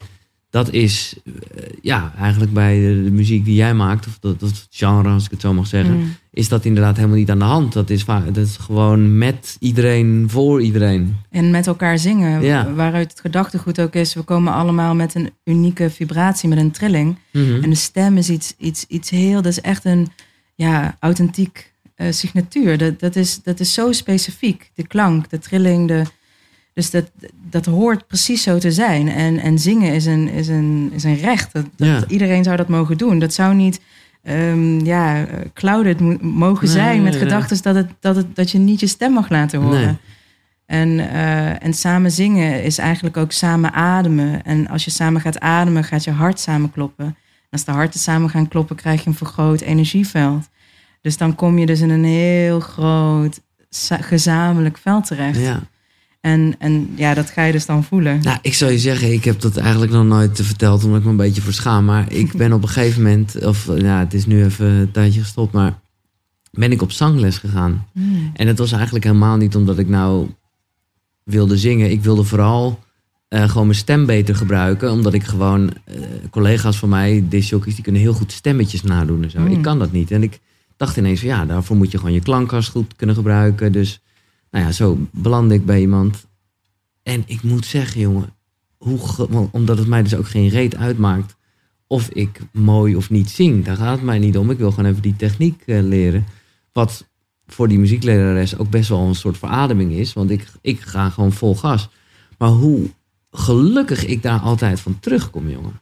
[0.50, 4.66] Dat is, eh, ja, eigenlijk bij de, de muziek die jij maakt, of dat, dat
[4.70, 6.14] genre, als ik het zo mag zeggen, Mm.
[6.30, 7.72] is dat inderdaad helemaal niet aan de hand.
[7.72, 11.16] Dat is, dat is gewoon met iedereen, voor iedereen.
[11.30, 12.42] En met elkaar zingen.
[12.42, 12.72] Ja.
[12.74, 17.18] Waaruit het gedachtegoed ook is, we komen allemaal met een unieke vibratie, met een trilling.
[17.32, 17.62] Mhm.
[17.62, 20.08] En de stem is iets, iets, iets heel, dat is echt een
[20.54, 21.69] ja, authentiek
[22.00, 22.78] eh, signatuur.
[22.78, 24.70] Dat, dat, is, dat is zo specifiek.
[24.74, 26.02] De klank, de trilling, de,
[26.72, 27.10] dus dat,
[27.50, 29.08] dat hoort precies zo te zijn.
[29.08, 31.52] En, en zingen is een, is een, is een recht.
[31.52, 32.04] Dat, dat Ja.
[32.08, 33.18] Iedereen zou dat mogen doen.
[33.18, 33.80] Dat zou niet
[34.22, 37.30] ehm, ja, clouded mo- mogen Nee, zijn met nee, nee.
[37.30, 39.98] gedachten dat, het, dat, het, dat je niet je stem mag laten horen.
[40.66, 44.44] En, eh, en samen zingen is eigenlijk ook samen ademen.
[44.44, 47.04] En als je samen gaat ademen, gaat je hart samen kloppen.
[47.06, 47.14] En
[47.50, 50.48] als de harten samen gaan kloppen, krijg je een vergroot energieveld.
[51.00, 53.40] Dus dan kom je dus in een heel groot
[54.00, 55.40] gezamenlijk veld terecht.
[55.40, 55.62] Ja.
[56.20, 58.20] En, en ja, dat ga je dus dan voelen.
[58.22, 61.10] Nou, ik zou je zeggen, ik heb dat eigenlijk nog nooit verteld, omdat ik me
[61.10, 61.84] een beetje verschaam.
[61.84, 65.20] Maar ik ben op een gegeven moment, of nou, het is nu even een tijdje
[65.20, 65.80] gestopt, maar
[66.50, 67.86] ben ik op zangles gegaan.
[67.92, 68.30] Mm.
[68.34, 70.28] En het was eigenlijk helemaal niet omdat ik nou
[71.24, 71.90] wilde zingen.
[71.90, 72.78] Ik wilde vooral
[73.28, 74.92] eh, gewoon mijn stem beter gebruiken.
[74.92, 75.94] Omdat ik gewoon, eh,
[76.30, 79.38] collega's van mij, discjockeys, die kunnen heel goed stemmetjes nadoen en zo.
[79.38, 79.46] Mm.
[79.46, 80.10] Ik kan dat niet.
[80.10, 80.40] En ik
[80.80, 83.72] dacht ineens van ja, daarvoor moet je gewoon je klankkast goed kunnen gebruiken.
[83.72, 84.00] Dus
[84.50, 86.26] nou ja, zo belandde ik bij iemand.
[87.02, 88.34] En ik moet zeggen, jongen,
[88.76, 88.98] hoe
[89.50, 91.36] omdat het mij dus ook geen reet uitmaakt
[91.86, 93.64] of ik mooi of niet zing.
[93.64, 94.50] Daar gaat het mij niet om.
[94.50, 96.26] Ik wil gewoon even die techniek eh, leren.
[96.72, 97.06] Wat
[97.46, 100.12] voor die muzieklerares ook best wel een soort verademing is.
[100.12, 101.88] Want ik, ik ga gewoon vol gas.
[102.38, 102.90] Maar hoe
[103.30, 105.80] gelukkig ik daar altijd van terugkom, jongen.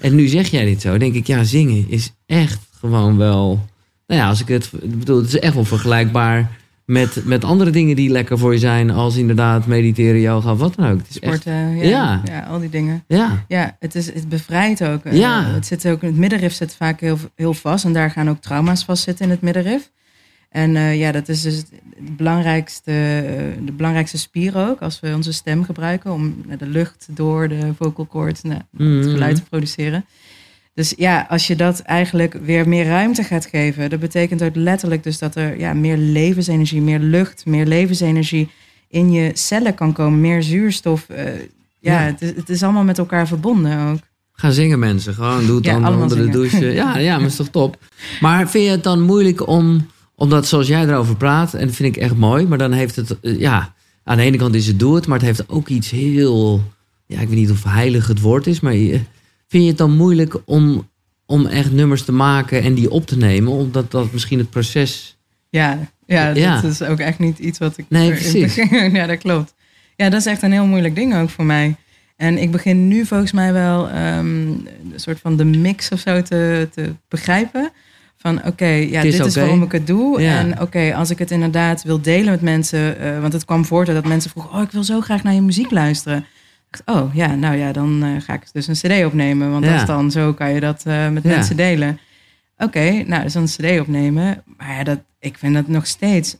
[0.00, 3.72] En nu zeg jij dit zo, denk ik, ja, zingen is echt gewoon wel...
[4.06, 4.70] Nou ja, als ik het...
[4.82, 6.50] bedoel, het is echt wel vergelijkbaar
[6.84, 10.74] met, met andere dingen die lekker voor je zijn, als inderdaad mediteren, yoga of wat
[10.74, 10.98] dan ook.
[10.98, 12.22] Het is echt, Sporten, ja, Ja.
[12.24, 12.40] ja.
[12.40, 13.04] al die dingen.
[13.08, 15.04] ja, Ja, het, is, het bevrijdt ook.
[15.04, 15.44] Eh, Ja.
[15.44, 16.02] Het, zit ook.
[16.02, 17.84] Het middenrif zit vaak heel, heel vast.
[17.84, 19.90] En daar gaan ook trauma's vastzitten in het middenrif.
[20.50, 24.80] En eh, ja, dat is dus het belangrijkste, eh, de belangrijkste spier ook.
[24.80, 29.02] Als we onze stem gebruiken om de lucht door de vocal cords nou, het Mhm.
[29.02, 30.04] geluid te produceren.
[30.74, 35.02] Dus ja, als je dat eigenlijk weer meer ruimte gaat geven, dat betekent ook letterlijk
[35.02, 38.50] dus dat er ja, meer levensenergie, meer lucht, meer levensenergie
[38.88, 41.08] in je cellen kan komen, meer zuurstof.
[41.08, 41.40] eh, ja,
[41.80, 41.98] Ja.
[42.00, 43.98] Het, is, het is allemaal met elkaar verbonden ook.
[44.32, 45.14] Ga zingen mensen.
[45.14, 46.66] Gewoon doe het Ja, dan onder de douche.
[46.72, 47.78] Ja, ja, maar is toch top.
[48.20, 51.96] Maar vind je het dan moeilijk om, omdat zoals jij erover praat, en dat vind
[51.96, 54.78] ik echt mooi, maar dan heeft het, eh, ja, aan de ene kant is het
[54.78, 56.62] doe het, maar het heeft ook iets heel,
[57.06, 58.74] ja, ik weet niet of heilig het woord is, maar
[59.54, 60.88] vind je het dan moeilijk om,
[61.26, 65.16] om echt nummers te maken en die op te nemen, omdat dat misschien het proces...
[65.50, 66.60] Ja, ja, Ja.
[66.60, 67.84] dat is ook echt niet iets wat ik.
[67.88, 68.54] Nee, precies.
[68.54, 69.54] begin- ja, dat klopt.
[69.96, 71.76] Ja, dat is echt een heel moeilijk ding ook voor mij.
[72.16, 76.22] En ik begin nu volgens mij wel ehm, een soort van de mix of zo
[76.22, 77.70] te, te begrijpen.
[78.16, 80.20] Van oké, ja, is dit is waarom ik het doe.
[80.20, 80.38] Ja.
[80.38, 82.98] En oké, als ik het inderdaad wil delen met mensen.
[82.98, 85.40] eh, want het kwam voort dat mensen vroegen: Oh, ik wil zo graag naar je
[85.42, 86.24] muziek luisteren.
[86.84, 89.50] Oh ja, nou ja, dan eh, ga ik dus een CD opnemen.
[89.50, 89.70] Want Ja.
[89.70, 91.28] dat is dan zo kan je dat eh, met Ja.
[91.28, 91.98] mensen delen.
[92.58, 94.42] Oké, nou, dus dan een CD opnemen.
[94.56, 96.36] Maar ja, dat, ik vind dat nog steeds,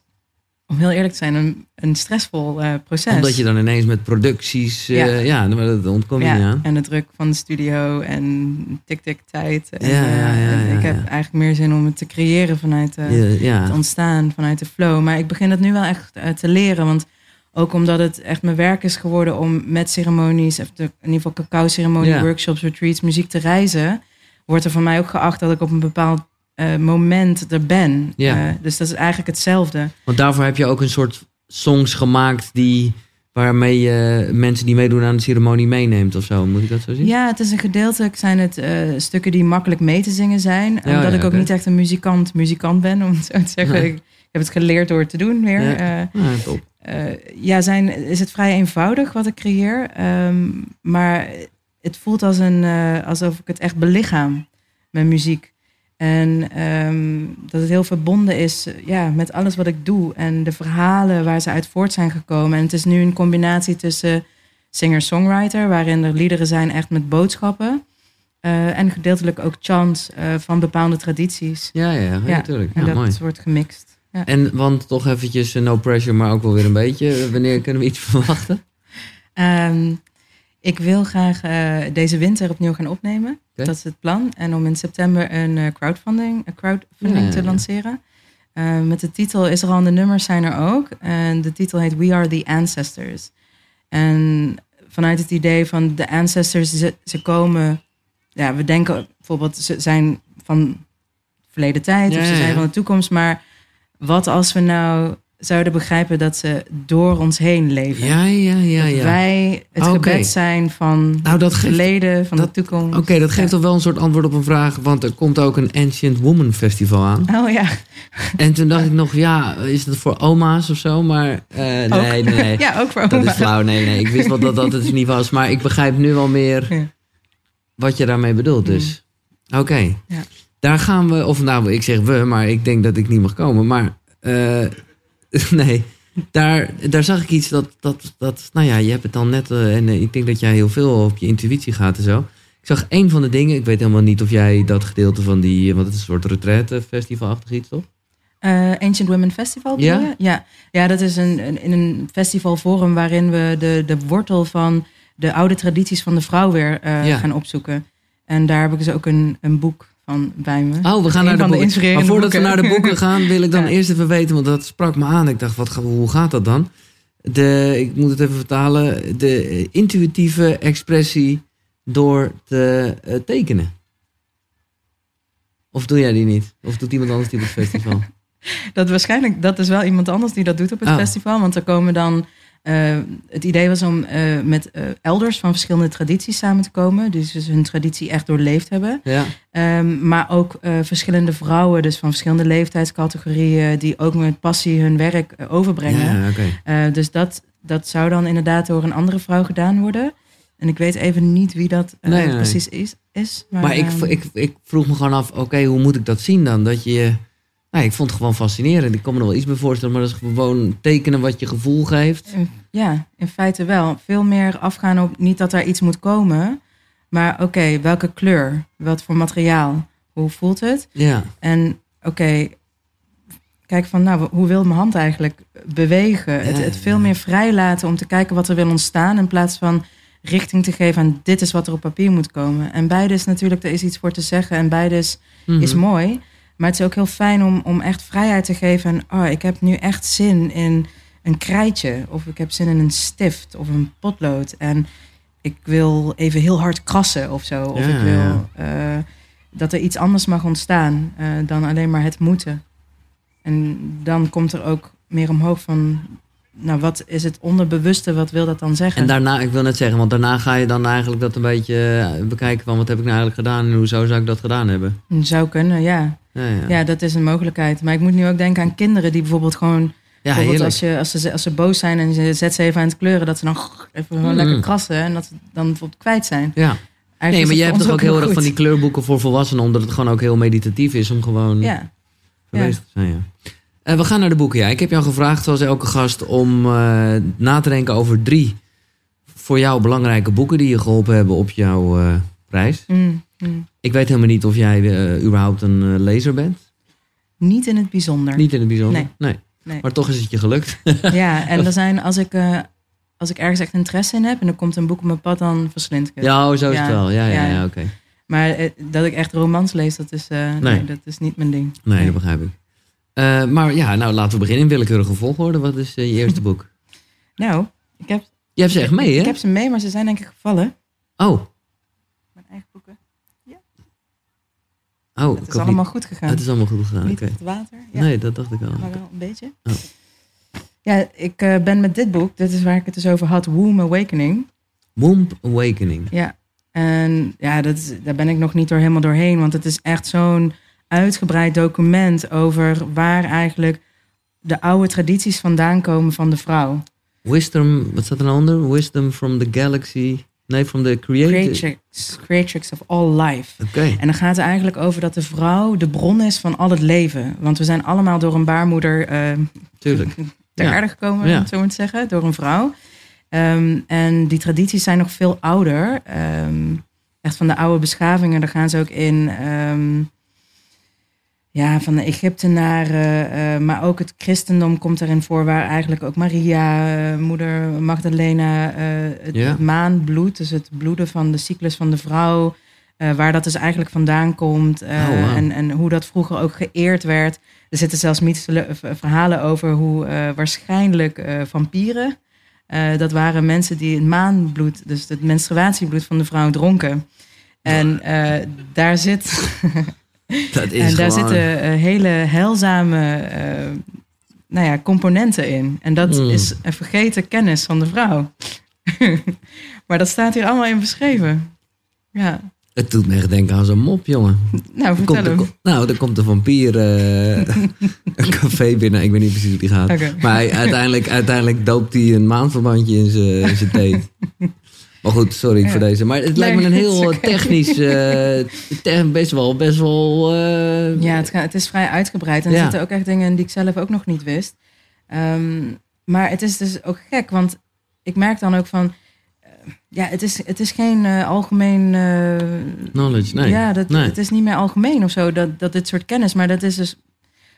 [0.66, 3.14] om heel eerlijk te zijn, een, een stressvol eh, proces.
[3.14, 5.06] Omdat je dan ineens met producties, Ja.
[5.06, 9.68] ja, dat ontkom je ja, en de druk van de studio en tik-tik tijd.
[9.70, 12.58] En, Ja, ja, ja, en ja, ik heb eigenlijk meer zin om het te creëren
[12.58, 15.02] vanuit het ontstaan, vanuit de flow.
[15.02, 17.06] Maar ik begin het nu wel echt te leren, want
[17.54, 21.32] ook omdat het echt mijn werk is geworden om met ceremonies, of in ieder geval
[21.32, 22.20] cacao-ceremonie, Ja.
[22.22, 24.02] workshops, retreats, muziek te reizen,
[24.46, 26.20] wordt er van mij ook geacht dat ik op een bepaald
[26.54, 28.12] eh, moment er ben.
[28.16, 28.48] Ja.
[28.48, 29.88] Eh, dus dat is eigenlijk hetzelfde.
[30.04, 32.92] Want daarvoor heb je ook een soort songs gemaakt die,
[33.32, 36.46] waarmee je mensen die meedoen aan de ceremonie meeneemt of zo.
[36.46, 37.06] Moet ik dat zo zien?
[37.06, 40.72] Ja, het is een gedeeltelijk zijn het eh, stukken die makkelijk mee te zingen zijn.
[40.72, 43.52] Ja, omdat ja, ik ook niet echt een muzikant muzikant ben, om het zo te
[43.54, 43.74] zeggen.
[43.74, 43.88] Nee.
[43.88, 44.02] Ik, ik
[44.34, 45.60] heb het geleerd door het te doen weer.
[45.60, 45.76] Ja.
[46.12, 46.60] Eh, Ja, top.
[46.78, 47.04] eh,
[47.40, 49.90] ja, zijn, is het vrij eenvoudig wat ik creëer.
[49.90, 50.46] ehm,
[50.80, 51.28] maar
[51.80, 54.46] het voelt als een, eh, alsof ik het echt belichaam,
[54.90, 55.52] mijn muziek.
[55.96, 57.18] En ehm,
[57.50, 60.14] dat het heel verbonden is ja, met alles wat ik doe.
[60.14, 62.58] En de verhalen waar ze uit voort zijn gekomen.
[62.58, 64.24] En het is nu een combinatie tussen
[64.70, 65.68] singer-songwriter...
[65.68, 67.82] waarin er liederen zijn echt met boodschappen...
[68.74, 71.70] en gedeeltelijk ook chants van bepaalde tradities.
[71.72, 72.70] Ja, ja, ja, Ja, natuurlijk.
[72.74, 73.10] En Ja, dat mooi.
[73.20, 73.83] wordt gemixt.
[74.14, 74.24] Ja.
[74.24, 77.30] En want toch eventjes eh, no pressure, maar ook wel weer een beetje.
[77.30, 78.62] Wanneer kunnen we iets verwachten?
[79.32, 79.92] Ehm,
[80.60, 83.38] ik wil graag eh, deze winter opnieuw gaan opnemen.
[83.54, 84.32] Dat is het plan.
[84.36, 88.00] En om in september een eh, crowdfunding, een crowdfunding Ja, te lanceren.
[88.52, 90.88] Eh, met de titel is er al, de nummers zijn er ook.
[91.00, 93.30] En de titel heet We Are the Ancestors.
[93.88, 94.54] En
[94.88, 97.82] vanuit het idee van de ancestors, ze, ze komen...
[98.30, 100.76] Ja, we denken bijvoorbeeld, ze zijn van
[101.50, 102.54] verleden tijd Ja, of ze ja, zijn ja.
[102.54, 103.10] van de toekomst.
[103.10, 103.42] Maar
[104.04, 108.06] wat als we nou zouden begrijpen dat ze door ons heen leven?
[108.06, 109.02] Ja, ja, ja, Dat ja.
[109.02, 110.10] wij het Oké.
[110.10, 112.98] gebed zijn van Nou, dat het verleden, van dat- de toekomst.
[112.98, 113.54] Oké, dat geeft Ja.
[113.56, 114.76] toch wel een soort antwoord op een vraag.
[114.82, 117.26] Want er komt ook een Ancient Woman Festival aan.
[117.34, 117.68] Oh ja.
[118.36, 121.02] En toen dacht ik nog, ja, is dat voor oma's of zo?
[121.02, 123.62] Maar eh, nee, nee, ja, ook voor Dat is flauw.
[123.62, 123.98] Nee, nee.
[123.98, 125.30] Ik wist wel dat dat het niet was.
[125.30, 126.86] Maar ik begrijp nu wel meer Ja.
[127.74, 128.66] wat je daarmee bedoelt.
[128.66, 129.04] Dus,
[129.56, 129.74] oké.
[130.08, 130.22] Ja.
[130.64, 133.34] Daar gaan we, of nou, ik zeg we, maar ik denk dat ik niet mag
[133.34, 133.66] komen.
[133.66, 134.66] Maar, eh,
[135.50, 135.82] nee.
[136.30, 139.50] Daar, daar zag ik iets dat, dat, dat, nou ja, je hebt het dan net,
[139.50, 142.18] eh, en eh, ik denk dat jij heel veel op je intuïtie gaat en zo.
[142.60, 145.40] Ik zag een van de dingen, ik weet helemaal niet of jij dat gedeelte van
[145.40, 147.84] die, want het is een soort retraite festivalachtig iets, toch?
[148.78, 150.00] Ancient Women Festival Ja?
[150.00, 150.14] je?
[150.18, 150.44] Ja.
[150.70, 154.86] ja, dat is een, een, in een festivalforum waarin we de, de wortel van
[155.16, 157.18] de oude tradities van de vrouw weer Ja.
[157.18, 157.86] gaan opzoeken.
[158.24, 160.78] En daar heb ik dus ook een, een boek van bij me.
[160.82, 161.94] Oh, we gaan naar de boeken.
[161.94, 163.68] maar voordat we naar de boeken gaan, wil ik dan Ja.
[163.68, 165.28] eerst even weten, want dat sprak me aan.
[165.28, 166.68] Ik dacht, wat, hoe gaat dat dan?
[167.20, 169.18] De, ik moet het even vertalen.
[169.18, 171.42] De intuïtieve expressie
[171.84, 173.72] door te eh, tekenen.
[175.70, 176.54] Of doe jij die niet?
[176.62, 178.02] Of doet iemand anders die op het festival?
[178.72, 180.96] Dat waarschijnlijk, dat is wel iemand anders die dat doet op het Oh.
[180.96, 181.40] festival.
[181.40, 182.26] Want er komen dan.
[182.64, 182.98] Eh,
[183.28, 187.10] het idee was om eh, met eh, elders van verschillende tradities samen te komen.
[187.10, 189.00] Dus, dus hun traditie echt doorleefd hebben.
[189.04, 194.96] Ja, Ehm, maar ook verschillende vrouwen, dus van verschillende leeftijdscategorieën, die ook met passie hun
[194.96, 196.34] werk overbrengen.
[196.64, 200.12] ja dus dat, dat zou dan inderdaad door een andere vrouw gedaan worden.
[200.58, 202.36] En ik weet even niet wie dat Nee, nee, nee.
[202.36, 202.94] precies is.
[203.12, 206.06] is maar Maar ik, ehm, ik, ik vroeg me gewoon af, oké, hoe moet ik
[206.06, 206.64] dat zien dan?
[206.64, 207.14] Dat je,
[207.74, 208.94] Nou, ik vond het gewoon fascinerend.
[208.94, 211.46] Ik kan me er wel iets bij voorstellen, maar dat is gewoon tekenen wat je
[211.46, 212.34] gevoel geeft.
[212.70, 213.98] Ja, in feite wel.
[214.04, 216.60] Veel meer afgaan op niet dat er iets moet komen,
[217.08, 220.88] maar oké, welke kleur, wat voor materiaal, hoe voelt het?
[220.92, 222.48] Ja, En oké,
[223.66, 225.40] kijk van nou, hoe wil mijn hand eigenlijk
[225.74, 226.44] bewegen?
[226.44, 229.84] Het, het veel meer vrijlaten om te kijken wat er wil ontstaan in plaats van
[230.22, 232.72] richting te geven aan dit is wat er op papier moet komen.
[232.72, 235.60] En beide is natuurlijk, er is iets voor te zeggen en beide is, Mhm.
[235.62, 236.20] is mooi.
[236.56, 238.90] Maar het is ook heel fijn om, om echt vrijheid te geven.
[238.90, 240.86] En, oh, ik heb nu echt zin in
[241.22, 242.04] een krijtje.
[242.08, 244.54] Of ik heb zin in een stift of een potlood.
[244.58, 244.86] En
[245.40, 247.64] ik wil even heel hard krassen of zo.
[247.64, 248.46] Of Ja, ik wil ja.
[248.96, 249.02] eh,
[249.50, 252.62] dat er iets anders mag ontstaan eh, dan alleen maar het moeten.
[253.42, 256.00] En dan komt er ook meer omhoog van...
[256.56, 258.14] Nou, wat is het onderbewuste?
[258.14, 259.02] Wat wil dat dan zeggen?
[259.02, 262.08] En daarna, ik wil net zeggen, want daarna ga je dan eigenlijk dat een beetje
[262.18, 264.68] eh, bekijken van wat heb ik nou eigenlijk gedaan en hoezo zou ik dat gedaan
[264.68, 265.00] hebben.
[265.20, 266.18] Zou kunnen, ja.
[266.34, 266.68] Ja, ja.
[266.68, 267.82] Ja, dat is een mogelijkheid.
[267.82, 269.80] Maar ik moet nu ook denken aan kinderen die bijvoorbeeld gewoon...
[269.82, 269.90] ja
[270.22, 270.64] bijvoorbeeld heerlijk.
[270.64, 272.96] als, je, als, ze, als ze boos zijn en je zet ze even aan het
[272.96, 273.26] kleuren...
[273.26, 273.56] dat ze dan
[273.92, 274.36] even gewoon Mm.
[274.36, 276.52] lekker krassen en dat ze dan bijvoorbeeld kwijt zijn.
[276.54, 276.62] Ja.
[276.64, 276.78] Eigenlijk
[277.18, 279.90] Nee, maar jij hebt toch ook heel erg van die kleurboeken voor volwassenen, omdat het
[279.92, 281.90] gewoon ook heel meditatief is om gewoon Ja,
[282.50, 283.08] geweest te zijn.
[283.08, 283.50] Ja.
[283.82, 284.58] Eh, we gaan naar de boeken.
[284.58, 284.68] Ja.
[284.68, 288.56] Ik heb jou gevraagd, zoals elke gast, om eh, na te denken over drie
[289.34, 292.14] voor jou belangrijke boeken die je geholpen hebben op jouw eh,
[292.48, 292.84] reis.
[292.86, 293.66] Mm, mm.
[293.84, 294.80] Ik weet helemaal niet of jij
[295.16, 296.58] eh, überhaupt een eh, lezer bent.
[297.36, 298.36] niet in het bijzonder.
[298.36, 299.06] Niet in het bijzonder.
[299.18, 299.38] Nee.
[299.62, 299.80] Nee.
[299.82, 300.78] Maar toch is het je gelukt.
[301.12, 302.60] Ja, en er zijn, als ik, eh,
[303.16, 304.40] als ik ergens echt interesse in heb...
[304.40, 306.24] en er komt een boek op mijn pad, dan verslind ik het.
[306.24, 306.82] ja, oh, zo is Ja.
[306.82, 307.10] het wel.
[307.10, 307.82] Ja, ja, Ja, oké.
[308.26, 308.56] Maar
[308.90, 310.60] dat ik echt romans lees, dat is, nee.
[310.60, 310.84] Nee.
[310.84, 311.78] dat is niet mijn ding.
[311.82, 312.50] Nee, dat begrijp ik.
[313.50, 315.58] Maar ja, nou laten we beginnen in willekeurige volgorde.
[315.58, 316.66] Wat is je eerste boek?
[317.36, 317.66] Nou,
[317.96, 318.24] ik heb,
[318.54, 319.26] Je hebt ze echt mee, ik hè?
[319.26, 320.74] heb ze mee, maar ze zijn denk ik gevallen.
[321.16, 321.40] Oh,
[322.32, 322.98] Mijn eigen boeken.
[325.14, 325.34] Oh.
[325.38, 326.28] Het is allemaal niet- goed gegaan.
[326.28, 327.06] Het is allemaal goed gegaan.
[327.06, 327.78] Niet het water.
[327.92, 328.00] Ja.
[328.00, 328.68] Nee, dat dacht ik al.
[328.80, 329.52] Maar wel een beetje.
[329.62, 329.72] Oh.
[330.80, 333.46] Ja, ik eh, ben met dit boek, dit is waar ik het dus over had,
[333.46, 334.46] Womb Awakening.
[334.92, 336.06] Womb Awakening.
[336.10, 336.36] Ja,
[336.70, 339.78] en ja, dat is, daar ben ik nog niet door helemaal doorheen, want het is
[339.82, 340.52] echt zo'n
[340.88, 343.80] uitgebreid document over waar eigenlijk
[344.40, 346.82] de oude tradities vandaan komen van de vrouw.
[347.20, 348.70] Wisdom, wat staat er nou onder?
[348.70, 350.24] Wisdom from the galaxy.
[350.46, 351.32] Nee, from the creator.
[351.40, 353.62] Creatrix, creatrix of all life.
[353.62, 353.80] Oké.
[353.80, 356.80] En dan gaat het eigenlijk over dat de vrouw de bron is van al het
[356.80, 357.36] leven.
[357.38, 359.32] Want we zijn allemaal door een baarmoeder eh,
[359.78, 360.14] Tuurlijk.
[360.54, 360.74] ter Ja.
[360.74, 361.34] aarde gekomen, Ja.
[361.34, 362.74] om het zo maar te zeggen, door een vrouw.
[363.28, 366.00] Ehm, en die tradities zijn nog veel ouder.
[366.04, 366.74] Ehm,
[367.20, 369.28] echt van de oude beschavingen, daar gaan ze ook in.
[369.28, 370.02] ehm,
[371.54, 376.16] ja, van de Egyptenaren, eh, maar ook het christendom komt erin voor, waar eigenlijk ook
[376.16, 381.96] Maria, eh, moeder Magdalena, eh, het, maanbloed, dus het bloeden van de cyclus van de
[381.96, 382.54] vrouw,
[382.96, 386.52] eh, waar dat dus eigenlijk vandaan komt eh, Oh, en, en hoe dat vroeger ook
[386.54, 387.38] geëerd werd.
[387.70, 392.16] Er zitten zelfs mythische verhalen over hoe eh, waarschijnlijk eh, vampieren,
[392.66, 397.06] eh, dat waren mensen die het maanbloed, dus het menstruatiebloed van de vrouw dronken.
[397.62, 399.24] En eh, daar zit
[400.52, 401.28] Dat is en daar gewoon...
[401.28, 403.70] zitten eh, hele heilzame eh,
[404.48, 405.78] nou ja, componenten in.
[405.82, 406.30] En dat Mm.
[406.30, 408.32] is een vergeten kennis van de vrouw.
[409.86, 411.50] maar dat staat hier allemaal in beschreven.
[412.12, 412.40] Ja,
[412.74, 414.38] Het doet me echt denken aan zo'n mop, jongen.
[414.74, 415.50] nou Er vertel komt, hem.
[415.62, 417.36] nou, er komt een vampier eh,
[418.16, 419.02] een café binnen.
[419.02, 419.88] Ik weet niet precies hoe die gaat.
[420.22, 424.02] Maar hij, uiteindelijk, uiteindelijk doopt hij een maanverbandje in zijn in zijn thee.
[425.04, 425.68] Maar goed, sorry Ja.
[425.68, 426.04] voor deze.
[426.04, 427.18] Maar het lijkt me een heel oké.
[427.20, 427.68] technisch...
[427.68, 427.76] eh,
[428.82, 430.32] te- best wel, best wel...
[430.34, 432.44] eh, Ja, het, het is vrij uitgebreid.
[432.44, 432.56] En Ja.
[432.56, 434.54] er zitten ook echt dingen in die ik zelf ook nog niet wist.
[435.06, 435.62] Ehm,
[436.04, 437.56] maar het is dus ook gek, want
[438.02, 438.92] ik merk dan ook van...
[439.40, 439.50] eh,
[439.88, 441.94] ja, het is, het is geen eh, algemeen...
[441.94, 442.36] eh,
[442.92, 443.50] Knowledge, nee.
[443.50, 444.04] Ja, dat, nee.
[444.04, 446.34] het is niet meer algemeen of zo, dat, dat dit soort kennis.
[446.34, 446.96] Maar dat is dus,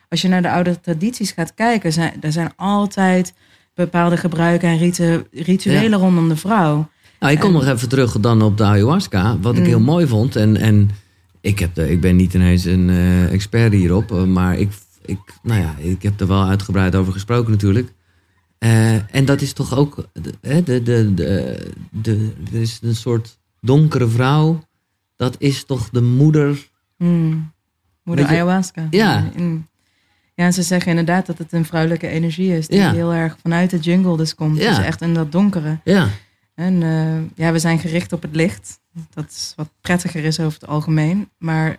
[0.09, 3.33] als je naar de oude tradities gaat kijken, zijn, er zijn altijd
[3.75, 4.93] bepaalde gebruiken en
[5.33, 6.89] rituelen rondom de vrouw.
[7.21, 9.39] Nou, ik kom En- nog even terug dan op de ayahuasca.
[9.39, 9.67] Wat ik Mm.
[9.67, 10.37] heel mooi vond.
[10.37, 10.91] En, en
[11.41, 14.12] ik, heb de, ik ben niet ineens een eh, expert hierop.
[14.12, 14.73] eh, Maar ik,
[15.05, 17.93] ik, nou ja, ik heb er wel uitgebreid over gesproken natuurlijk.
[18.59, 20.09] Eh, en dat is toch ook...
[20.12, 21.59] De, de, de, de,
[21.91, 24.64] de, er is een soort donkere vrouw.
[25.17, 26.69] Dat is toch de moeder...
[26.97, 27.53] Hmm.
[28.03, 28.87] Moeder je- ayahuasca.
[28.91, 29.31] Ja.
[29.37, 29.67] Mm.
[30.35, 32.67] Ja, en ze zeggen inderdaad dat het een vrouwelijke energie is.
[32.69, 32.93] Die Ja.
[32.93, 34.59] heel erg vanuit de jungle dus komt.
[34.59, 34.69] Ja.
[34.77, 35.79] Dus echt in dat donkere.
[35.85, 36.09] Ja,
[36.57, 38.81] En eh, ja, we zijn gericht op het licht.
[39.15, 41.29] Dat is wat prettiger is over het algemeen.
[41.39, 41.77] Maar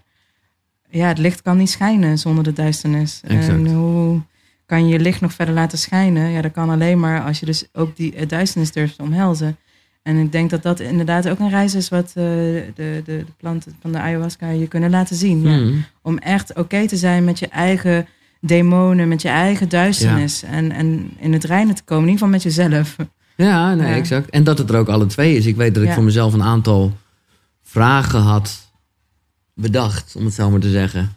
[0.90, 3.22] ja, het licht kan niet schijnen zonder de duisternis.
[3.24, 3.48] Exact.
[3.48, 4.22] En hoe
[4.66, 6.30] kan je je licht nog verder laten schijnen?
[6.30, 9.58] Ja, dat kan alleen maar als je dus ook die eh, duisternis durft te omhelzen.
[10.04, 13.26] En ik denk dat dat inderdaad ook een reis is wat eh, de, de, de
[13.38, 15.42] planten van de ayahuasca je kunnen laten zien.
[15.42, 15.58] Ja.
[15.58, 15.84] Mm.
[16.02, 18.08] Om echt oké te zijn met je eigen
[18.42, 20.44] demonen, met je eigen duisternis.
[20.44, 22.96] En, en in het reinen te komen, in ieder geval met jezelf.
[23.38, 23.96] Ja, nee, Ja.
[23.96, 24.30] exact.
[24.30, 25.46] En dat het er ook alle twee is.
[25.46, 25.96] Ik weet dat ik Ja.
[25.96, 26.98] voor mezelf een aantal
[27.64, 28.72] vragen had
[29.54, 31.12] bedacht, om het zo maar te zeggen.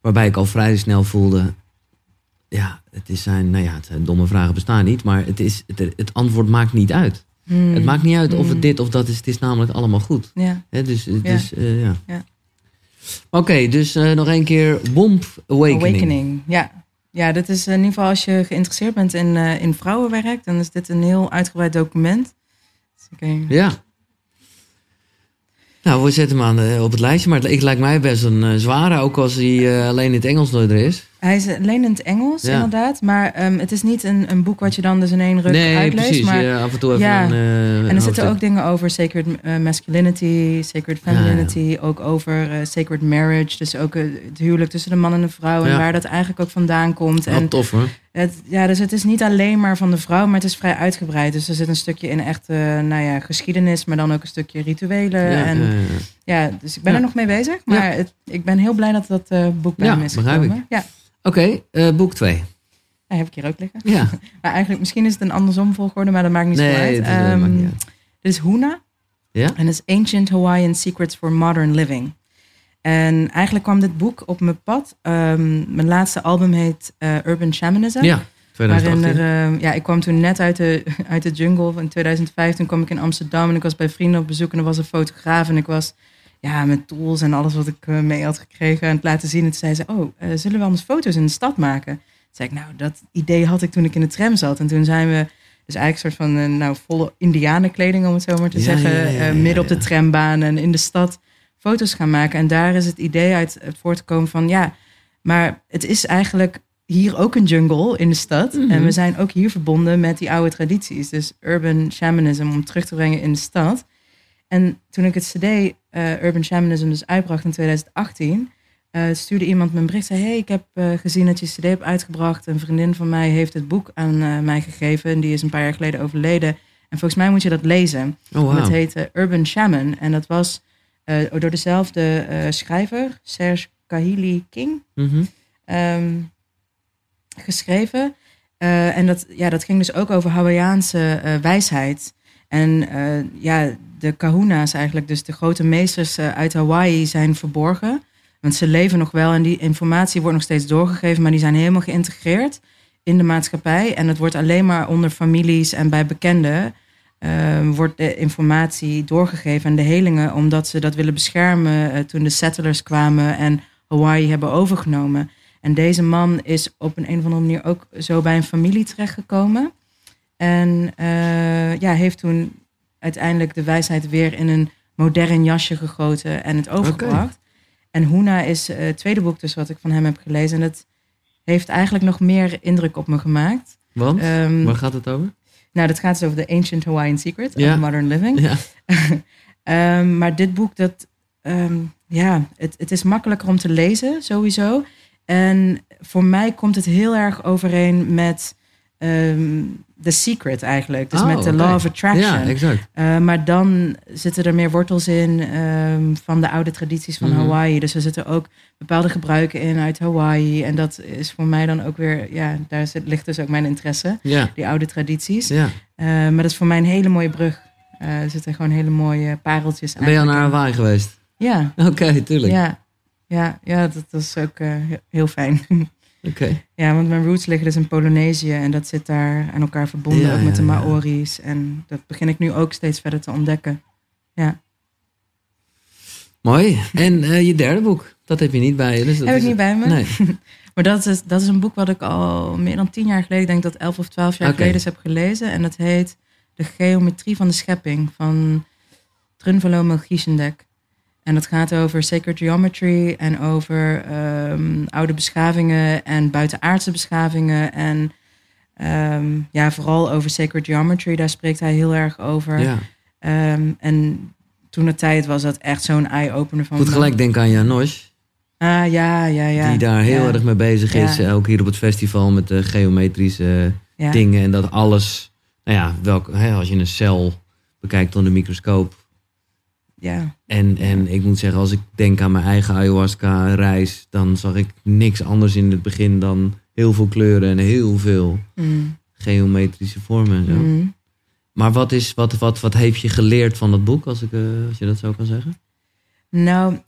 [0.00, 1.54] Waarbij ik al vrij snel voelde.
[2.48, 5.62] Ja, het is zijn, nou ja, het zijn domme vragen bestaan niet, maar het, is,
[5.66, 7.24] het, het antwoord maakt niet uit.
[7.44, 7.74] Hmm.
[7.74, 8.60] Het maakt niet uit of het Hmm.
[8.60, 9.16] dit of dat is.
[9.16, 10.30] Het is namelijk allemaal goed.
[10.34, 10.62] Ja.
[10.70, 11.94] Dus, dus ja.
[12.06, 12.24] Ja.
[13.30, 15.82] Oké, dus eh, nog één keer Womb Awakening.
[15.86, 16.42] Awakening.
[16.46, 16.84] Ja.
[17.16, 20.58] Ja, dit is in ieder geval als je geïnteresseerd bent in, eh, in vrouwenwerk, dan
[20.58, 22.34] is dit een heel uitgebreid document.
[22.96, 23.84] Dus eh, Ja.
[25.82, 27.30] Nou, we zetten hem aan, eh, op het lijstje.
[27.30, 30.70] Maar het, lijkt mij best een zware, ook als hij alleen in het Engels er
[30.70, 31.06] is.
[31.26, 32.52] Hij is alleen in het Engels, Ja.
[32.54, 33.02] inderdaad.
[33.02, 35.52] Maar ehm, het is niet een, een boek wat je dan dus in één ruk
[35.52, 36.06] nee, uitleest.
[36.08, 36.24] precies.
[36.26, 37.24] Maar, Ja, af en toe even Ja.
[37.24, 41.12] een, eh, en er een zitten ook dingen over sacred eh, masculinity, sacred ja.
[41.12, 41.76] femininity.
[41.80, 43.56] Ook over eh, sacred marriage.
[43.58, 45.64] Dus ook het huwelijk tussen de man en de vrouw.
[45.64, 47.24] En waar dat eigenlijk ook vandaan komt.
[47.24, 47.88] Wel En tof hoor.
[48.12, 50.74] Het, ja, dus het is niet alleen maar van de vrouw, maar het is vrij
[50.74, 51.32] uitgebreid.
[51.32, 54.28] Dus er zit een stukje in echt, eh, nou ja, geschiedenis, maar dan ook een
[54.28, 55.30] stukje rituelen.
[55.30, 55.72] Ja, en,
[56.24, 59.06] ja, dus ik ben er nog mee bezig, maar het, ik ben heel blij dat
[59.08, 59.28] dat
[59.62, 60.66] boek bij me is begrijp gekomen.
[60.68, 60.84] Ja,
[61.26, 62.44] Oké, eh, boek 2.
[63.08, 63.80] dat heb ik hier ook liggen.
[63.84, 64.08] Ja.
[64.42, 66.96] Maar eigenlijk, misschien is het een andersom volgorde, maar dat maakt niet zo uit.
[66.96, 67.84] het is, eh, Ehm, maakt niet uit.
[68.20, 68.82] dit is Huna.
[69.32, 69.50] Ja?
[69.56, 72.12] En het is Ancient Hawaiian Secrets for Modern Living.
[72.80, 74.96] En eigenlijk kwam dit boek op mijn pad.
[75.02, 78.02] Ehm, mijn laatste album heet eh, Urban Shamanism.
[78.04, 78.22] Ja,
[78.56, 79.20] Waarin 2018.
[79.22, 81.80] er, eh, ja, ik kwam toen net uit de, uit de jungle.
[81.80, 84.58] In 2005 toen kwam ik in Amsterdam en ik was bij vrienden op bezoek en
[84.58, 85.94] er was een fotograaf en ik was
[86.46, 89.44] ja, met tools en alles wat ik eh, mee had gekregen aan het laten zien.
[89.44, 91.94] En toen zei ze, oh, eh, zullen we anders foto's in de stad maken?
[91.94, 94.60] Toen zei ik, nou, dat idee had ik toen ik in de tram zat.
[94.60, 95.26] En toen zijn we
[95.66, 98.64] dus eigenlijk een soort van eh, nou, volle indianenkleding, om het zo maar te Ja,
[98.64, 101.20] zeggen, ja, ja, ja, midden op de trambaan en in de stad
[101.58, 102.38] foto's gaan maken.
[102.38, 104.74] En daar is het idee uit voortgekomen van, ja,
[105.22, 108.52] maar het is eigenlijk hier ook een jungle in de stad.
[108.52, 108.70] Mhm.
[108.70, 111.08] En we zijn ook hier verbonden met die oude tradities.
[111.08, 113.84] Dus urban shamanism om terug te brengen in de stad.
[114.48, 115.44] En toen ik het cd
[115.90, 118.50] eh, Urban Shamanism dus uitbracht in 2018...
[118.90, 120.06] eh, stuurde iemand me een bericht.
[120.06, 122.46] Zei, hey, ik heb eh, gezien dat je cd hebt uitgebracht.
[122.46, 125.10] Een vriendin van mij heeft het boek aan mij gegeven.
[125.10, 126.48] En die is een paar jaar geleden overleden.
[126.88, 128.18] En volgens mij moet je dat lezen.
[128.32, 128.56] oh, wow.
[128.56, 129.98] Dat heette Urban Shaman.
[129.98, 130.62] En dat was
[131.30, 135.22] door dezelfde schrijver, Serge Kahili King Mhm.
[135.64, 136.14] ehm,
[137.38, 138.14] geschreven.
[138.58, 142.14] En dat, ja, dat ging dus ook over Hawaïaanse wijsheid.
[142.48, 142.88] En
[143.38, 143.76] ja,
[144.06, 148.02] de kahuna's eigenlijk, dus de grote meesters eh, uit Hawaii, zijn verborgen.
[148.40, 151.54] Want ze leven nog wel en die informatie wordt nog steeds doorgegeven, maar die zijn
[151.54, 152.60] helemaal geïntegreerd
[153.02, 153.94] in de maatschappij.
[153.94, 156.74] En het wordt alleen maar onder families en bij bekenden
[157.18, 162.22] eh, wordt de informatie doorgegeven en de helingen, omdat ze dat willen beschermen eh, toen
[162.22, 165.30] de settlers kwamen en Hawaii hebben overgenomen.
[165.60, 168.84] En deze man is op een, een of andere manier ook zo bij een familie
[168.84, 169.72] terechtgekomen.
[170.36, 170.92] En
[171.78, 172.52] ja, heeft toen
[172.98, 177.38] uiteindelijk de wijsheid weer in een modern jasje gegoten en het overgebracht.
[177.90, 180.62] En Huna is eh, het tweede boek dus wat ik van hem heb gelezen.
[180.62, 180.86] En dat
[181.44, 183.78] heeft eigenlijk nog meer indruk op me gemaakt.
[183.92, 184.20] Want?
[184.20, 185.34] Ehm, Waar gaat het over?
[185.72, 187.72] nou, dat gaat dus over de Ancient Hawaiian Secret Ja.
[187.72, 188.40] of Modern Living.
[188.40, 188.56] Ja.
[189.62, 191.06] Ehm, maar dit boek, dat,
[191.42, 191.76] ehm,
[192.06, 194.84] ja, het, het is makkelijker om te lezen, sowieso.
[195.24, 198.54] En voor mij komt het heel erg overeen met
[198.98, 199.62] ehm
[200.02, 201.10] The Secret eigenlijk.
[201.10, 201.56] Dus Oh, met de oké.
[201.56, 202.22] Law of Attraction.
[202.22, 202.88] Ja, exact.
[202.92, 207.38] Eh, maar dan zitten er meer wortels in ehm, van de oude tradities van Mhm.
[207.38, 207.78] Hawaii.
[207.80, 208.46] Dus er zitten ook
[208.78, 210.62] bepaalde gebruiken in uit Hawaii.
[210.64, 213.64] En dat is voor mij dan ook weer, ja, daar zit, ligt dus ook mijn
[213.64, 214.18] interesse.
[214.22, 214.50] Ja.
[214.54, 215.48] Die oude tradities.
[215.48, 215.68] ja.
[215.94, 217.60] Eh, maar dat is voor mij een hele mooie brug.
[217.98, 220.36] Eh, er zitten gewoon hele mooie pareltjes Ben je al naar.
[220.40, 221.20] Hawaii geweest?
[221.36, 222.52] Ja, Oké, tuurlijk.
[222.52, 222.78] ja,
[223.26, 225.60] ja, ja, dat, is ook he- heel fijn.
[226.26, 226.62] Oké.
[226.74, 230.26] ja, want mijn roots liggen dus in Polynesië en dat zit daar aan elkaar verbonden,
[230.26, 230.78] Ja, ook met ja, de ja.
[230.78, 231.40] Maori's.
[231.40, 233.82] En dat begin ik nu ook steeds verder te ontdekken.
[236.46, 236.78] Mooi.
[236.94, 239.04] En eh, je derde boek, dat heb je niet bij je.
[239.04, 239.86] Dus dat Heb ik niet bij me.
[239.86, 240.06] Nee.
[240.74, 243.40] Maar dat is, dat is een boek wat ik al meer dan tien jaar geleden,
[243.40, 245.52] ik denk dat elf of twaalf jaar geleden, eens heb gelezen.
[245.52, 246.16] En dat heet
[246.54, 248.64] De Geometrie van de Schepping van
[249.36, 250.65] Trunvalo Melchizedek.
[251.26, 257.72] En dat gaat over sacred geometry en over ehm, oude beschavingen en buitenaardse beschavingen.
[257.72, 258.12] En
[258.74, 262.58] ehm, ja, vooral over sacred geometry, daar spreekt hij heel erg over.
[262.58, 262.78] Ja.
[263.18, 264.18] Ehm, en
[264.70, 266.76] toen de tijd was dat echt zo'n eye-opener van...
[266.76, 268.04] Moet gelijk denken aan Janosch,
[268.58, 269.68] Ah, ja, ja, ja.
[269.70, 271.16] die daar heel ja, erg mee bezig is.
[271.16, 271.24] Ja.
[271.24, 274.10] eh, Ook hier op het festival met de geometrische ja.
[274.10, 274.42] dingen.
[274.42, 275.32] En dat alles,
[275.64, 277.32] nou ja, welk, hè, als je een cel
[277.80, 278.94] bekijkt onder de microscoop,
[280.06, 280.36] ja.
[280.46, 284.66] En, en ik moet zeggen, als ik denk aan mijn eigen ayahuasca-reis, dan zag ik
[284.82, 288.96] niks anders in het begin dan heel veel kleuren en heel veel Mm.
[289.12, 290.36] geometrische vormen.
[290.38, 290.52] En zo.
[290.52, 290.94] Mm.
[291.52, 294.40] Maar wat, is, wat, wat, wat heeft je geleerd van dat boek, als, ik, eh,
[294.68, 295.58] als je dat zo kan zeggen?
[296.30, 296.78] Nou,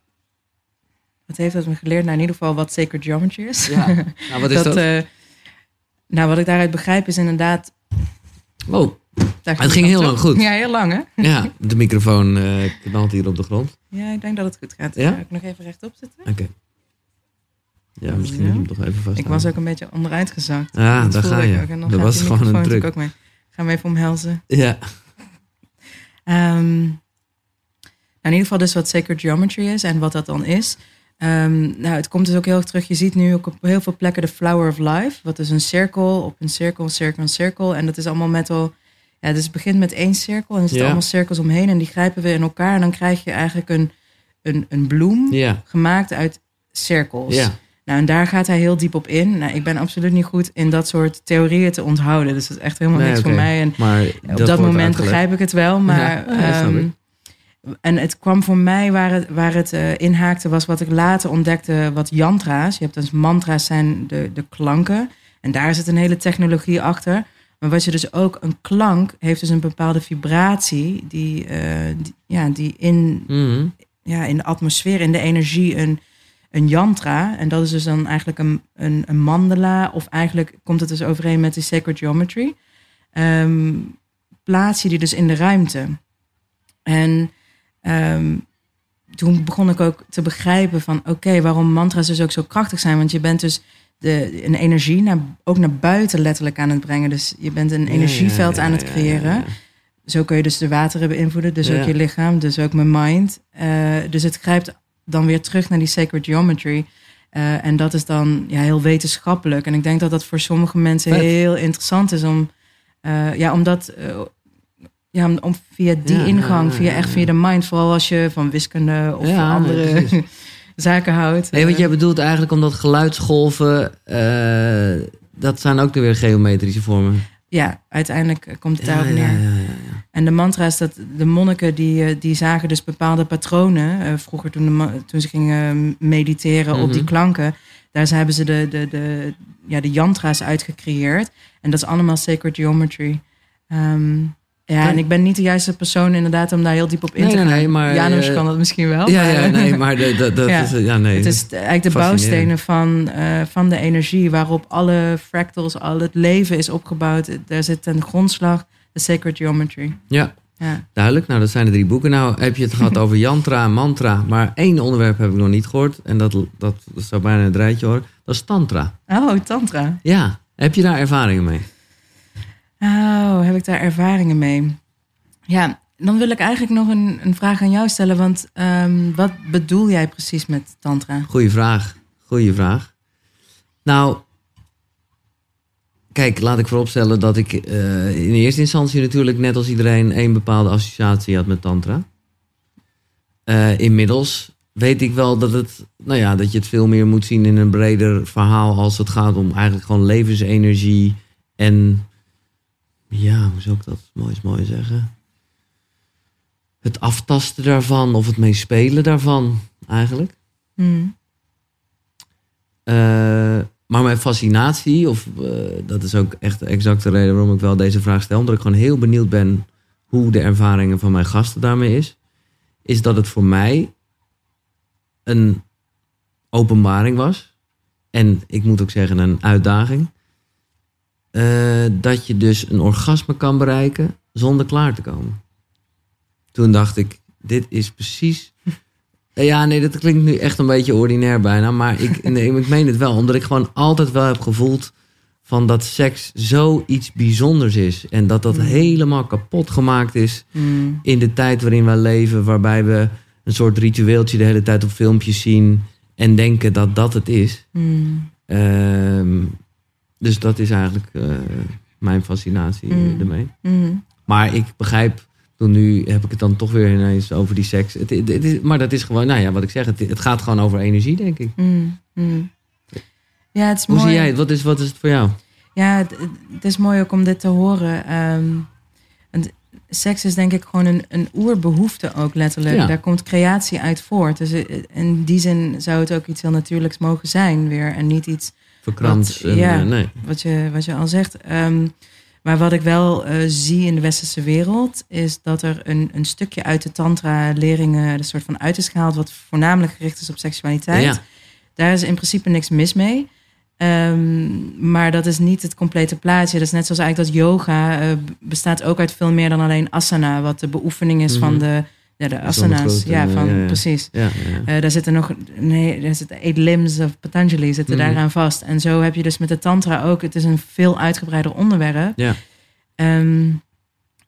[1.27, 2.03] wat heeft dat me geleerd?
[2.05, 3.71] Nou, in ieder geval wat sacred geometry is.
[3.71, 4.77] Nou, wat is dat?
[4.77, 5.03] eh,
[6.09, 7.73] nou, wat ik daaruit begrijp is inderdaad...
[8.69, 8.93] oh,
[9.57, 10.41] daar het ging heel lang goed.
[10.41, 11.23] Ja, heel lang hè?
[11.23, 13.77] ja, de microfoon eh, knalt hier op de grond.
[13.89, 14.95] Ja, ik denk dat het goed gaat.
[14.95, 15.11] Ja?
[15.11, 16.27] Ga ik nog even rechtop zitten?
[16.33, 16.49] Oké.
[18.01, 18.53] Ja, misschien Ja.
[18.53, 19.19] moet je hem toch even vast.
[19.19, 20.77] Ik was ook een beetje onderuit gezakt.
[20.77, 21.61] Ja, Dat daar ga ik je.
[21.63, 21.69] ook.
[21.69, 22.85] En dan Dat was gewoon een druk.
[22.85, 23.07] ook mee.
[23.07, 23.13] Ik
[23.51, 24.43] ga hem even omhelzen.
[24.47, 24.79] Ja.
[26.25, 26.99] Ehm, nou,
[28.23, 30.77] in ieder geval dus wat sacred geometry is en wat dat dan is.
[31.17, 32.89] Ehm, nou, het komt dus ook heel erg terug.
[32.89, 35.21] Je ziet nu ook op heel veel plekken de flower of life.
[35.23, 37.77] Wat is een cirkel op een cirkel, een cirkel, een cirkel.
[37.77, 38.75] En dat is allemaal met al...
[39.21, 40.85] Ja, dus het begint met één cirkel en er zitten Ja.
[40.85, 41.69] allemaal cirkels omheen.
[41.69, 42.75] En die grijpen we in elkaar.
[42.75, 43.91] En dan krijg je eigenlijk een,
[44.43, 45.63] een, een bloem Ja.
[45.65, 46.41] gemaakt uit
[46.73, 47.35] cirkels.
[47.35, 47.51] Ja.
[47.85, 49.39] Nou, en daar gaat hij heel diep op in.
[49.39, 52.35] Nou, ik ben absoluut niet goed in dat soort theorieën te onthouden.
[52.35, 53.61] Dus dat is echt helemaal Nee, niks voor mij.
[53.61, 54.97] En Maar op dat, moment uitgelegd.
[54.97, 56.01] begrijp ik het wel, maar.
[56.41, 56.87] Ja, ehm,
[57.81, 61.31] en het kwam voor mij waar het, waar het eh, inhaakte, was wat ik later
[61.31, 62.79] ontdekte, wat yantra's.
[62.79, 65.11] Je hebt dus mantra's zijn de, de klanken.
[65.41, 67.25] En daar zit een hele technologie achter.
[67.59, 72.15] Maar wat je dus ook, een klank heeft dus een bepaalde vibratie die, eh, die-
[72.27, 73.67] ja, die in, Mhm.
[74.03, 76.01] ja, in de atmosfeer, in de energie, een,
[76.51, 77.39] een yantra.
[77.39, 81.03] En dat is dus dan eigenlijk een, een, een mandala, of eigenlijk komt het dus
[81.03, 82.55] overeen met die sacred geometry.
[83.13, 83.75] Ehm,
[84.43, 85.87] plaats je die dus in de ruimte.
[86.83, 87.31] En
[87.81, 88.37] ehm,
[89.15, 92.97] toen begon ik ook te begrijpen van, oké, waarom mantra's dus ook zo krachtig zijn.
[92.97, 93.61] Want je bent dus
[93.99, 97.11] de, een energie naar, ook naar buiten letterlijk aan het brengen.
[97.11, 99.45] Dus je bent een energieveld ja, ja, aan het creëren.
[100.07, 103.41] Zo kun je dus de wateren beïnvloeden, dus ook je lichaam, dus ook mijn mind.
[103.51, 104.75] Eh, dus het grijpt
[105.05, 106.85] dan weer terug naar die sacred geometry.
[107.31, 109.67] Eh, en dat is dan ja, heel wetenschappelijk.
[109.67, 111.21] En ik denk dat dat voor sommige mensen Vet.
[111.21, 112.51] heel interessant is om,
[113.01, 113.93] eh, ja, omdat,
[115.11, 118.51] ja, om, om via die ingang, via echt via de mind, vooral als je van
[118.51, 120.07] wiskunde of Ja, andere.
[120.83, 121.51] zaken houdt.
[121.51, 125.07] Nee, wat Eh, jij bedoelt eigenlijk omdat geluidsgolven, eh,
[125.37, 127.23] dat zijn ook weer geometrische vormen.
[127.49, 129.23] ja, uiteindelijk komt het daarop ja, neer.
[129.33, 130.05] ja, ja, ja.
[130.11, 134.19] En de mantra's, dat, de monniken die, eh, die zagen dus bepaalde patronen.
[134.19, 137.11] vroeger toen, de, toen ze gingen mediteren op die Mhm.
[137.11, 137.55] klanken.
[137.93, 139.35] Daar hebben ze de, de, de,
[139.67, 141.31] ja, de yantra's uitgecreëerd.
[141.61, 143.21] En dat is allemaal sacred geometry.
[143.69, 144.19] Ehm,
[144.77, 147.23] ja, en ik ben niet de juiste persoon inderdaad om daar heel diep op in
[147.23, 147.47] Nee, te gaan.
[147.47, 149.11] nee, maar, Janus eh, kan dat misschien wel.
[149.11, 150.63] Ja, maar- ja, nee, maar dat Ja.
[150.63, 151.17] is, ja, nee.
[151.17, 156.15] Het is eigenlijk de bouwstenen van, eh, van de energie waarop alle fractals, al het
[156.15, 157.29] leven is opgebouwd.
[157.47, 159.97] Daar zit ten grondslag de sacred geometry.
[160.09, 160.85] Ja, Ja.
[160.93, 161.27] duidelijk.
[161.27, 162.11] Nou, dat zijn de drie boeken.
[162.11, 164.25] Nou, heb je het gehad over yantra en mantra.
[164.29, 165.99] Maar één onderwerp heb ik nog niet gehoord.
[166.05, 168.03] En dat, dat, dat zou bijna het rijtje horen.
[168.25, 168.95] Dat is tantra.
[169.07, 169.99] Oh, tantra.
[170.03, 171.61] Ja, heb je daar ervaringen mee?
[172.79, 174.77] Oh, heb ik daar ervaringen mee?
[175.43, 178.17] Ja, dan wil ik eigenlijk nog een, een vraag aan jou stellen.
[178.17, 181.21] Want ehm, wat bedoel jij precies met tantra?
[181.21, 181.97] Goeie vraag.
[182.25, 182.95] Goeie vraag.
[183.83, 184.17] Nou,
[186.13, 190.33] kijk, laat ik vooropstellen dat ik eh, in eerste instantie natuurlijk net als iedereen één
[190.33, 192.03] bepaalde associatie had met tantra.
[193.45, 197.25] Eh, inmiddels weet ik wel dat, het, nou ja, dat je het veel meer moet
[197.25, 201.15] zien in een breder verhaal als het gaat om eigenlijk gewoon levensenergie
[201.57, 202.07] en
[203.09, 205.17] ja, hoe zou ik dat mooi, mooi zeggen?
[206.79, 210.37] Het aftasten daarvan of het meespelen daarvan eigenlijk.
[210.75, 211.17] Hmm.
[212.83, 212.95] Eh,
[213.87, 217.77] maar mijn fascinatie, of eh, dat is ook echt de exacte reden waarom ik wel
[217.77, 219.67] deze vraag stel, omdat ik gewoon heel benieuwd ben
[220.05, 222.19] hoe de ervaringen van mijn gasten daarmee is,
[222.83, 223.95] is dat het voor mij
[225.25, 225.63] een
[226.51, 227.57] openbaring was.
[228.11, 230.11] En ik moet ook zeggen, een uitdaging.
[231.31, 235.41] Eh, dat je dus een orgasme kan bereiken zonder klaar te komen.
[236.51, 238.53] Toen dacht ik, dit is precies
[239.45, 241.71] ja, nee, dat klinkt nu echt een beetje ordinair bijna.
[241.71, 243.15] Maar ik, nee, ik meen het wel.
[243.17, 244.93] Omdat ik gewoon altijd wel heb gevoeld
[245.43, 248.07] van dat seks zoiets bijzonders is.
[248.09, 248.63] En dat dat Mm.
[248.63, 250.99] helemaal kapot gemaakt is Hmm.
[251.03, 252.45] in de tijd waarin wij leven.
[252.45, 253.09] Waarbij we
[253.45, 255.83] een soort ritueeltje de hele tijd op filmpjes zien.
[256.15, 257.67] En denken dat dat het is.
[257.71, 258.31] Hmm.
[258.47, 259.45] Ehm,
[260.19, 261.23] dus dat is eigenlijk eh,
[261.99, 263.21] mijn fascinatie Mm.
[263.21, 263.49] ermee.
[263.61, 264.05] Hmm.
[264.25, 267.95] Maar ik begrijp, toen nu heb ik het dan toch weer ineens over die seks.
[267.95, 270.21] Het, het- het is, maar dat is gewoon, nou ja, wat ik zeg, het, het
[270.21, 271.49] gaat gewoon over energie, denk ik.
[271.57, 271.99] Hmm.
[272.13, 272.51] Hmm.
[273.53, 274.09] Ja, het is Hoe mooi.
[274.09, 274.37] zie jij het?
[274.37, 275.29] Wat is, wat is het voor jou?
[275.75, 276.15] Ja, het,
[276.53, 278.05] het is mooi ook om dit te horen.
[278.07, 278.45] Ehm,
[279.31, 279.43] en
[279.89, 282.77] seks is denk ik gewoon een, een oerbehoefte ook letterlijk.
[282.77, 282.87] Ja.
[282.87, 284.37] Daar komt creatie uit voort.
[284.39, 287.93] Dus eh, in die zin zou het ook iets heel natuurlijks mogen zijn weer.
[287.95, 288.53] En niet iets
[289.43, 289.79] Wat- en, ja.
[289.81, 290.09] eh, nee.
[290.25, 291.37] wat je, wat je al zegt.
[291.37, 291.87] Ehm,
[292.43, 295.05] maar wat ik wel eh, zie in de westerse wereld...
[295.09, 298.09] is dat er een, een stukje uit de tantra-leringen...
[298.19, 299.15] een soort van uit is gehaald...
[299.15, 301.05] wat voornamelijk gericht is op seksualiteit.
[301.05, 301.21] Ja.
[301.75, 303.29] Daar is in principe niks mis mee.
[303.77, 306.59] Ehm, maar dat is niet het complete plaatje.
[306.59, 308.09] Dat is net zoals eigenlijk dat yoga eh,
[308.41, 311.59] bestaat ook uit veel meer dan alleen asana, wat de beoefening is van Mhm.
[311.59, 311.85] de,
[312.19, 313.03] ja, de asana's.
[313.03, 313.67] Ja, van, ja, ja.
[313.67, 314.09] precies.
[314.13, 314.29] Ja.
[314.65, 318.05] Eh, daar zitten nog, nee, daar zitten eight limbs of Patanjali zitten Mhm.
[318.07, 318.63] daaraan vast.
[318.63, 320.23] En zo heb je dus met de tantra ook.
[320.23, 322.13] Het is een veel uitgebreider onderwerp.
[322.17, 322.35] Ja.
[322.95, 323.49] Ehm,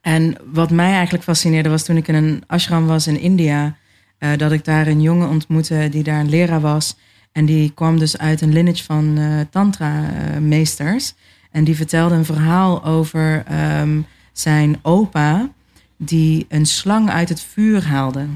[0.00, 3.76] en wat mij eigenlijk fascineerde was toen ik in een ashram was in India,
[4.18, 6.96] eh, dat ik daar een jongen ontmoette die daar een leraar was.
[7.32, 11.14] En die kwam dus uit een lineage van eh, tantra-meesters.
[11.50, 14.00] en die vertelde een verhaal over ehm,
[14.32, 15.48] zijn opa,
[16.02, 18.26] die een slang uit het vuur haalde.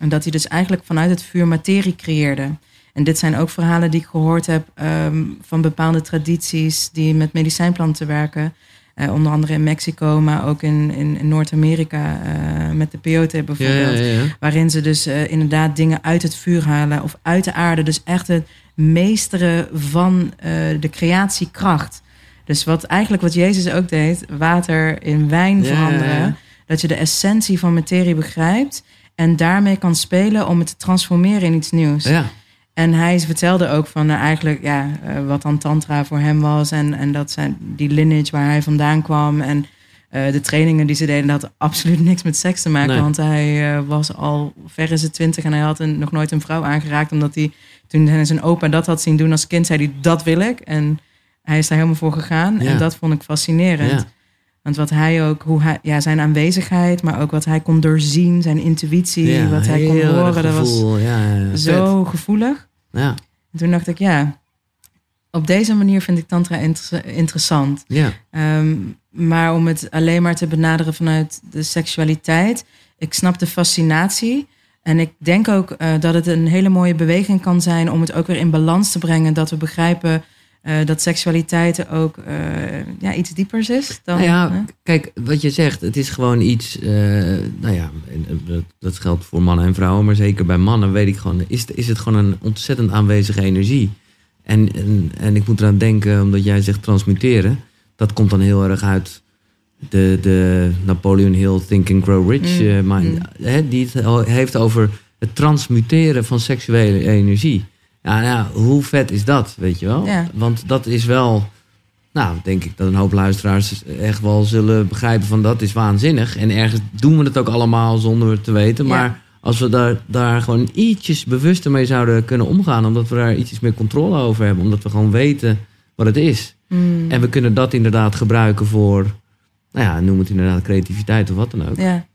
[0.00, 2.50] En dat hij dus eigenlijk vanuit het vuur materie creëerde.
[2.92, 7.32] En dit zijn ook verhalen die ik gehoord heb ehm, van bepaalde tradities die met
[7.32, 8.54] medicijnplanten werken.
[8.94, 13.42] Eh, onder andere in Mexico, maar ook in, in, in Noord-Amerika eh, met de peyote
[13.42, 13.98] bijvoorbeeld.
[13.98, 14.22] ja, ja.
[14.40, 17.82] Waarin ze dus eh, inderdaad dingen uit het vuur halen of uit de aarde.
[17.82, 20.32] Dus echt het meesteren van
[20.80, 22.02] de creatiekracht.
[22.44, 26.36] Dus wat eigenlijk wat Jezus ook deed, water in wijn veranderen.
[26.70, 28.82] Dat je de essentie van materie begrijpt
[29.14, 32.04] en daarmee kan spelen om het te transformeren in iets nieuws.
[32.04, 32.24] Ja.
[32.74, 36.70] En hij vertelde ook van eh, eigenlijk ja, eh, wat dan tantra voor hem was.
[36.70, 39.40] En, en dat zijn die lineage waar hij vandaan kwam.
[39.40, 39.66] En
[40.10, 42.92] eh, de trainingen die ze deden, dat had absoluut niks met seks te maken.
[42.92, 43.00] Nee.
[43.00, 46.30] Want hij eh, was al ver in zijn twintig en hij had een, nog nooit
[46.30, 47.12] een vrouw aangeraakt.
[47.12, 47.52] Omdat hij
[47.86, 50.60] toen hij zijn opa dat had zien doen als kind, zei hij dat wil ik.
[50.60, 50.98] En
[51.42, 52.58] hij is daar helemaal voor gegaan.
[52.60, 52.70] Ja.
[52.70, 53.90] En dat vond ik fascinerend.
[53.90, 54.06] Ja.
[54.62, 58.42] Want wat hij ook, hoe hij, ja, zijn aanwezigheid, maar ook wat hij kon doorzien,
[58.42, 60.82] zijn intuïtie, Ja, wat hij kon horen, dat was.
[61.02, 62.68] Ja, zo gevoelig.
[62.92, 63.14] Ja,
[63.52, 64.38] En toen dacht ik, ja,
[65.30, 67.84] op deze manier vind ik tantra inter- interessant.
[67.86, 68.12] ja.
[68.30, 68.76] Ehm,
[69.10, 72.64] maar om het alleen maar te benaderen vanuit de seksualiteit,
[72.98, 74.48] ik snap de fascinatie.
[74.82, 78.12] En ik denk ook eh, dat het een hele mooie beweging kan zijn om het
[78.12, 79.34] ook weer in balans te brengen.
[79.34, 80.22] Dat we begrijpen
[80.62, 82.34] eh, dat seksualiteit ook eh,
[83.00, 84.00] ja, iets diepers is.
[84.04, 84.60] Dan, Nou ja, hè?
[84.82, 86.78] kijk, wat je zegt, het is gewoon iets.
[86.78, 86.88] eh,
[87.60, 87.90] nou ja,
[88.78, 91.44] dat, geldt voor mannen en vrouwen, maar zeker bij mannen weet ik gewoon.
[91.46, 93.90] Is, is het gewoon een ontzettend aanwezige energie.
[94.42, 97.60] En, en, en ik moet eraan denken, omdat jij zegt transmuteren,
[97.96, 99.22] dat komt dan heel erg uit
[99.88, 102.60] de, de Napoleon Hill Think and Grow Rich.
[102.60, 103.68] Mm, maar, mm.
[103.68, 107.64] die het heeft over het transmuteren van seksuele energie.
[108.02, 110.06] Ja, nou, hoe vet is dat, weet je wel?
[110.06, 110.26] Ja.
[110.34, 111.48] Want dat is wel.
[112.12, 116.36] Nou, denk ik dat een hoop luisteraars echt wel zullen begrijpen van dat is waanzinnig.
[116.36, 118.86] En ergens doen we het ook allemaal zonder het te weten.
[118.86, 118.90] Ja.
[118.96, 123.34] Maar als we daar, daar gewoon ietsjes bewuster mee zouden kunnen omgaan, omdat we daar
[123.36, 125.58] ietsjes meer controle over hebben, omdat we gewoon weten
[125.94, 126.54] wat het is.
[126.68, 129.06] Mm, En we kunnen dat inderdaad gebruiken voor,
[129.72, 131.76] nou ja, noem het inderdaad creativiteit of wat dan ook.
[131.76, 132.06] ja,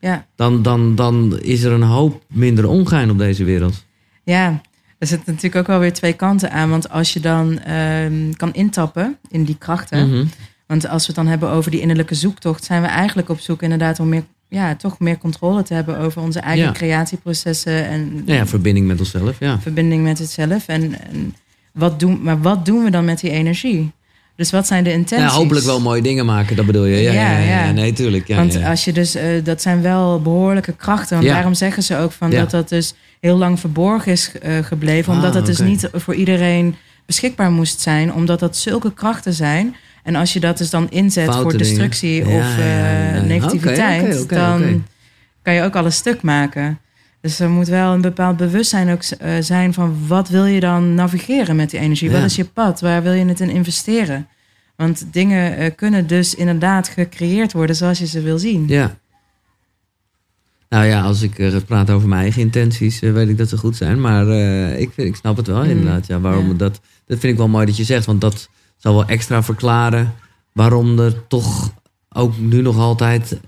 [0.00, 3.84] ja, Dan, dan, dan is er een hoop minder ongein op deze wereld.
[4.24, 4.60] ja.
[4.98, 6.70] Er zitten natuurlijk ook wel weer twee kanten aan.
[6.70, 10.08] Want als je dan ehm, kan intappen in die krachten.
[10.10, 10.24] Mhm.
[10.66, 13.62] Want als we het dan hebben over die innerlijke zoektocht, zijn we eigenlijk op zoek
[13.62, 16.72] inderdaad om meer, ja, toch meer controle te hebben over onze eigen Ja.
[16.72, 19.60] creatieprocessen en ja, verbinding met onszelf, ja.
[19.60, 20.66] verbinding met het zelf.
[20.68, 21.34] En, en
[21.72, 23.92] wat doen, maar wat doen we dan met die energie?
[24.36, 25.30] Dus wat zijn de intenties?
[25.32, 26.96] Ja, hopelijk wel mooie dingen maken, dat bedoel je.
[26.96, 28.26] Ja, ja, Ja, nee, tuurlijk.
[28.26, 31.16] Ja, Want als je dus, eh, dat zijn wel behoorlijke krachten.
[31.16, 35.12] Want daarom zeggen ze ook van dat dat dus heel lang verborgen is eh, gebleven.
[35.12, 36.74] Ah, Omdat het dus niet voor iedereen
[37.06, 38.12] beschikbaar moest zijn.
[38.12, 39.76] Omdat dat zulke krachten zijn.
[40.02, 43.20] En als je dat dus dan inzet Foute voor destructie of eh, ja, ja, ja.
[43.20, 44.84] negativiteit, dan
[45.42, 46.78] kan je ook alles stuk maken.
[47.20, 50.94] Dus er moet wel een bepaald bewustzijn ook eh, zijn van wat wil je dan
[50.94, 52.10] navigeren met die energie?
[52.10, 52.16] Ja.
[52.16, 52.80] Wat is je pad?
[52.80, 54.28] Waar wil je het in investeren?
[54.76, 58.64] Want dingen kunnen dus inderdaad gecreëerd worden zoals je ze wil zien.
[58.68, 58.96] Ja.
[60.68, 63.56] Nou ja, als ik eh, praat over mijn eigen intenties, eh, weet ik dat ze
[63.56, 64.00] goed zijn.
[64.00, 65.70] Maar eh, ik, ik snap het wel Mm.
[65.70, 66.06] inderdaad.
[66.06, 66.54] Ja, waarom Ja.
[66.54, 68.06] Dat, dat vind ik wel mooi dat je zegt.
[68.06, 70.12] Want dat zal wel extra verklaren
[70.52, 71.72] waarom er toch
[72.08, 73.40] ook nu nog altijd...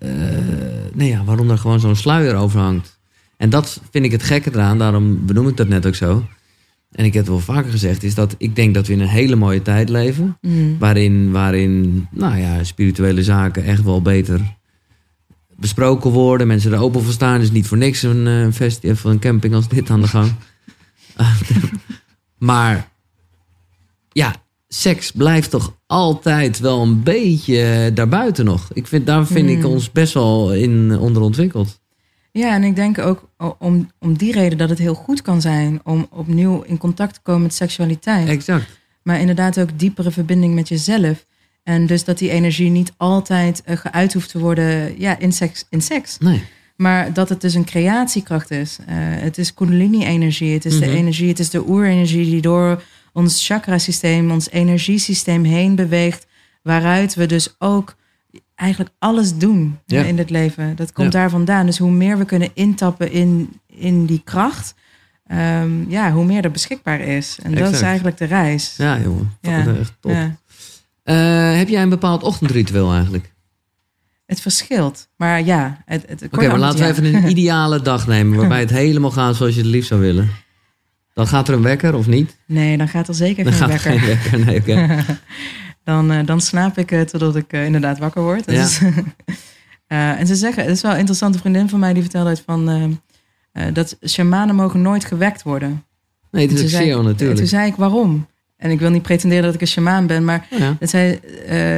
[0.94, 2.98] nee ja, waarom er gewoon zo'n sluier over hangt.
[3.36, 4.78] En dat vind ik het gekke eraan.
[4.78, 6.24] Daarom benoem ik dat net ook zo.
[6.92, 8.02] En ik heb het wel vaker gezegd.
[8.02, 10.36] Is dat ik denk dat we in een hele mooie tijd leven.
[10.40, 10.76] Mm.
[10.78, 14.40] Waarin, waarin nou ja, spirituele zaken echt wel beter
[15.59, 16.46] besproken worden.
[16.46, 17.40] Mensen er open voor staan.
[17.40, 20.09] Dus niet voor niks een, eh, een festival of een camping als dit aan de
[20.09, 20.32] gang.
[22.38, 22.88] maar
[24.12, 24.34] ja,
[24.68, 28.70] seks blijft toch altijd wel een beetje daarbuiten nog.
[28.72, 29.70] Ik vind, daar vind ik Hmm.
[29.70, 31.80] ons best wel in onderontwikkeld.
[32.32, 33.28] Ja, en ik denk ook
[33.59, 37.20] om, om die reden dat het heel goed kan zijn om opnieuw in contact te
[37.22, 38.28] komen met seksualiteit.
[38.28, 38.78] Exact.
[39.02, 41.24] Maar inderdaad ook diepere verbinding met jezelf.
[41.68, 45.64] En dus dat die energie niet altijd eh, geuit hoeft te worden ja, in, seks,
[45.70, 46.18] in seks.
[46.18, 46.42] Nee.
[46.76, 48.78] Maar dat het dus een creatiekracht is.
[48.86, 50.52] Eh, het is kundalini-energie.
[50.54, 50.94] Het is de Mhm.
[50.96, 56.26] energie, het is de oerenergie die door ons chakrasysteem, ons energiesysteem heen beweegt.
[56.62, 57.96] Waaruit we dus ook
[58.54, 60.02] eigenlijk alles doen Ja.
[60.02, 60.76] in dit leven.
[60.76, 61.18] Dat komt Ja.
[61.20, 61.66] daar vandaan.
[61.66, 64.74] Dus hoe meer we kunnen intappen in, in die kracht,
[65.26, 67.38] ehm, ja, hoe meer er beschikbaar is.
[67.42, 68.74] En dat is eigenlijk de reis.
[68.76, 69.36] Ja, jongen.
[69.40, 69.62] Ja.
[69.62, 70.16] Dat is echt top.
[71.09, 73.32] Eh, heb jij een bepaald ochtendritueel eigenlijk?
[74.26, 75.09] Het verschilt.
[75.16, 78.70] Maar ja, het, het Oké, maar laten we even een ideale dag nemen waarbij het
[78.70, 80.30] helemaal gaat zoals je het liefst zou willen.
[81.14, 82.36] Dan gaat er een wekker of niet?
[82.46, 84.16] Nee, dan gaat er zeker Dan geen gaat er wekker.
[84.16, 84.76] geen wekker.
[84.76, 85.04] Nee,
[85.84, 88.50] dan, eh, dan slaap ik eh, totdat ik inderdaad wakker word.
[88.50, 88.62] Ja.
[88.62, 88.80] Dus,
[90.20, 93.00] en ze zeggen, het is wel een interessante vriendin van mij die vertelde het van
[93.72, 95.84] dat shamanen mogen nooit gewekt worden.
[96.30, 97.38] Nee, het is ook zei zeer natuurlijk.
[97.38, 98.26] Toen zei ik waarom?
[98.59, 100.76] En ik wil niet pretenderen dat ik een shamaan ben, maar Ja.
[100.80, 101.76] het zei, eh,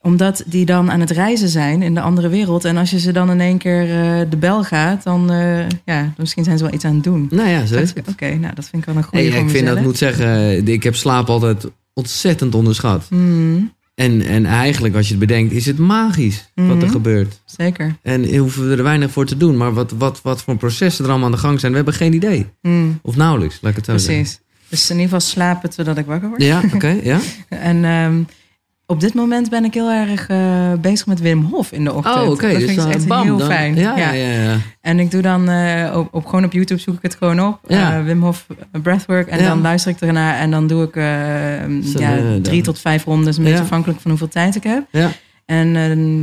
[0.00, 2.64] omdat die dan aan het reizen zijn in de andere wereld.
[2.64, 6.12] En als je ze dan in één keer eh, de bel gaat, dan, eh, ja,
[6.16, 7.26] misschien zijn ze wel iets aan het doen.
[7.30, 9.80] Nou ja, zo Oké, nou dat vind ik wel een goede Hey, ik vind dat,
[9.80, 13.06] moet zeggen, ik heb slaap altijd ontzettend onderschat.
[13.08, 16.88] Hmm, En, en eigenlijk, als je het bedenkt, is het magisch wat er Mhm.
[16.90, 17.40] gebeurt.
[17.44, 17.96] zeker.
[18.02, 19.56] En hoeven we er weinig voor te doen.
[19.56, 22.12] Maar wat, wat, wat voor processen er allemaal aan de gang zijn, we hebben geen
[22.12, 22.46] idee.
[22.62, 24.26] Hmm, Of nauwelijks, laat ik het zo zeggen.
[24.68, 26.42] Dus in ieder geval slapen totdat ik wakker word.
[26.42, 27.18] Ja, oké, ja.
[27.48, 28.22] En ehm,
[28.86, 32.16] op dit moment ben ik heel erg eh, bezig met Wim Hof in de ochtend.
[32.16, 32.50] Oh, oké.
[32.50, 33.74] Dat dus vind ik echt bam, heel dan- fijn.
[33.76, 34.42] Ja, ja, ja.
[34.42, 34.56] ja.
[34.80, 37.60] En ik doe dan eh, op, op, gewoon op YouTube zoek ik het gewoon op.
[37.66, 37.98] Ja.
[37.98, 38.46] Eh, Wim Hof
[38.82, 39.28] Breathwork.
[39.28, 40.38] En dan luister ik ernaar.
[40.38, 40.94] En dan doe ik
[41.98, 43.36] ja, drie tot vijf rondes.
[43.36, 44.86] Een beetje afhankelijk van hoeveel tijd ik heb.
[44.90, 45.10] Ja.
[45.44, 46.20] En ehm,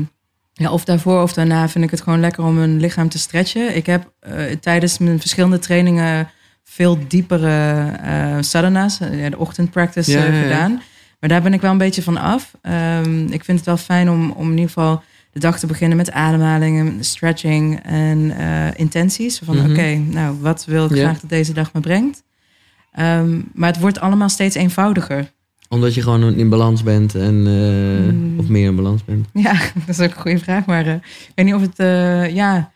[0.54, 3.76] ja, of daarvoor of daarna vind ik het gewoon lekker om mijn lichaam te stretchen.
[3.76, 4.12] Ik heb
[4.60, 6.30] tijdens mijn verschillende trainingen
[6.64, 10.42] veel diepere eh sadhana's, eh, de ochtendpractice Ja, eh, ja, ja.
[10.44, 10.82] gedaan.
[11.20, 12.52] Maar daar ben ik wel een beetje van af.
[12.62, 15.98] Ehm, ik vind het wel fijn om, om in ieder geval de dag te beginnen
[15.98, 18.34] met ademhalingen, stretching en
[18.76, 19.42] intenties.
[19.44, 19.72] Van Mhm.
[19.72, 22.24] oké, nou wat wil ik graag dat deze dag me brengt?
[22.92, 25.32] Ehm, maar het wordt allemaal steeds eenvoudiger.
[25.70, 28.40] Omdat je gewoon in balans bent en Mm.
[28.40, 29.28] of meer in balans bent.
[29.34, 29.54] Ja,
[29.86, 30.66] dat is ook een goede vraag.
[30.66, 31.78] Maar ik weet niet of het,
[32.34, 32.72] ja.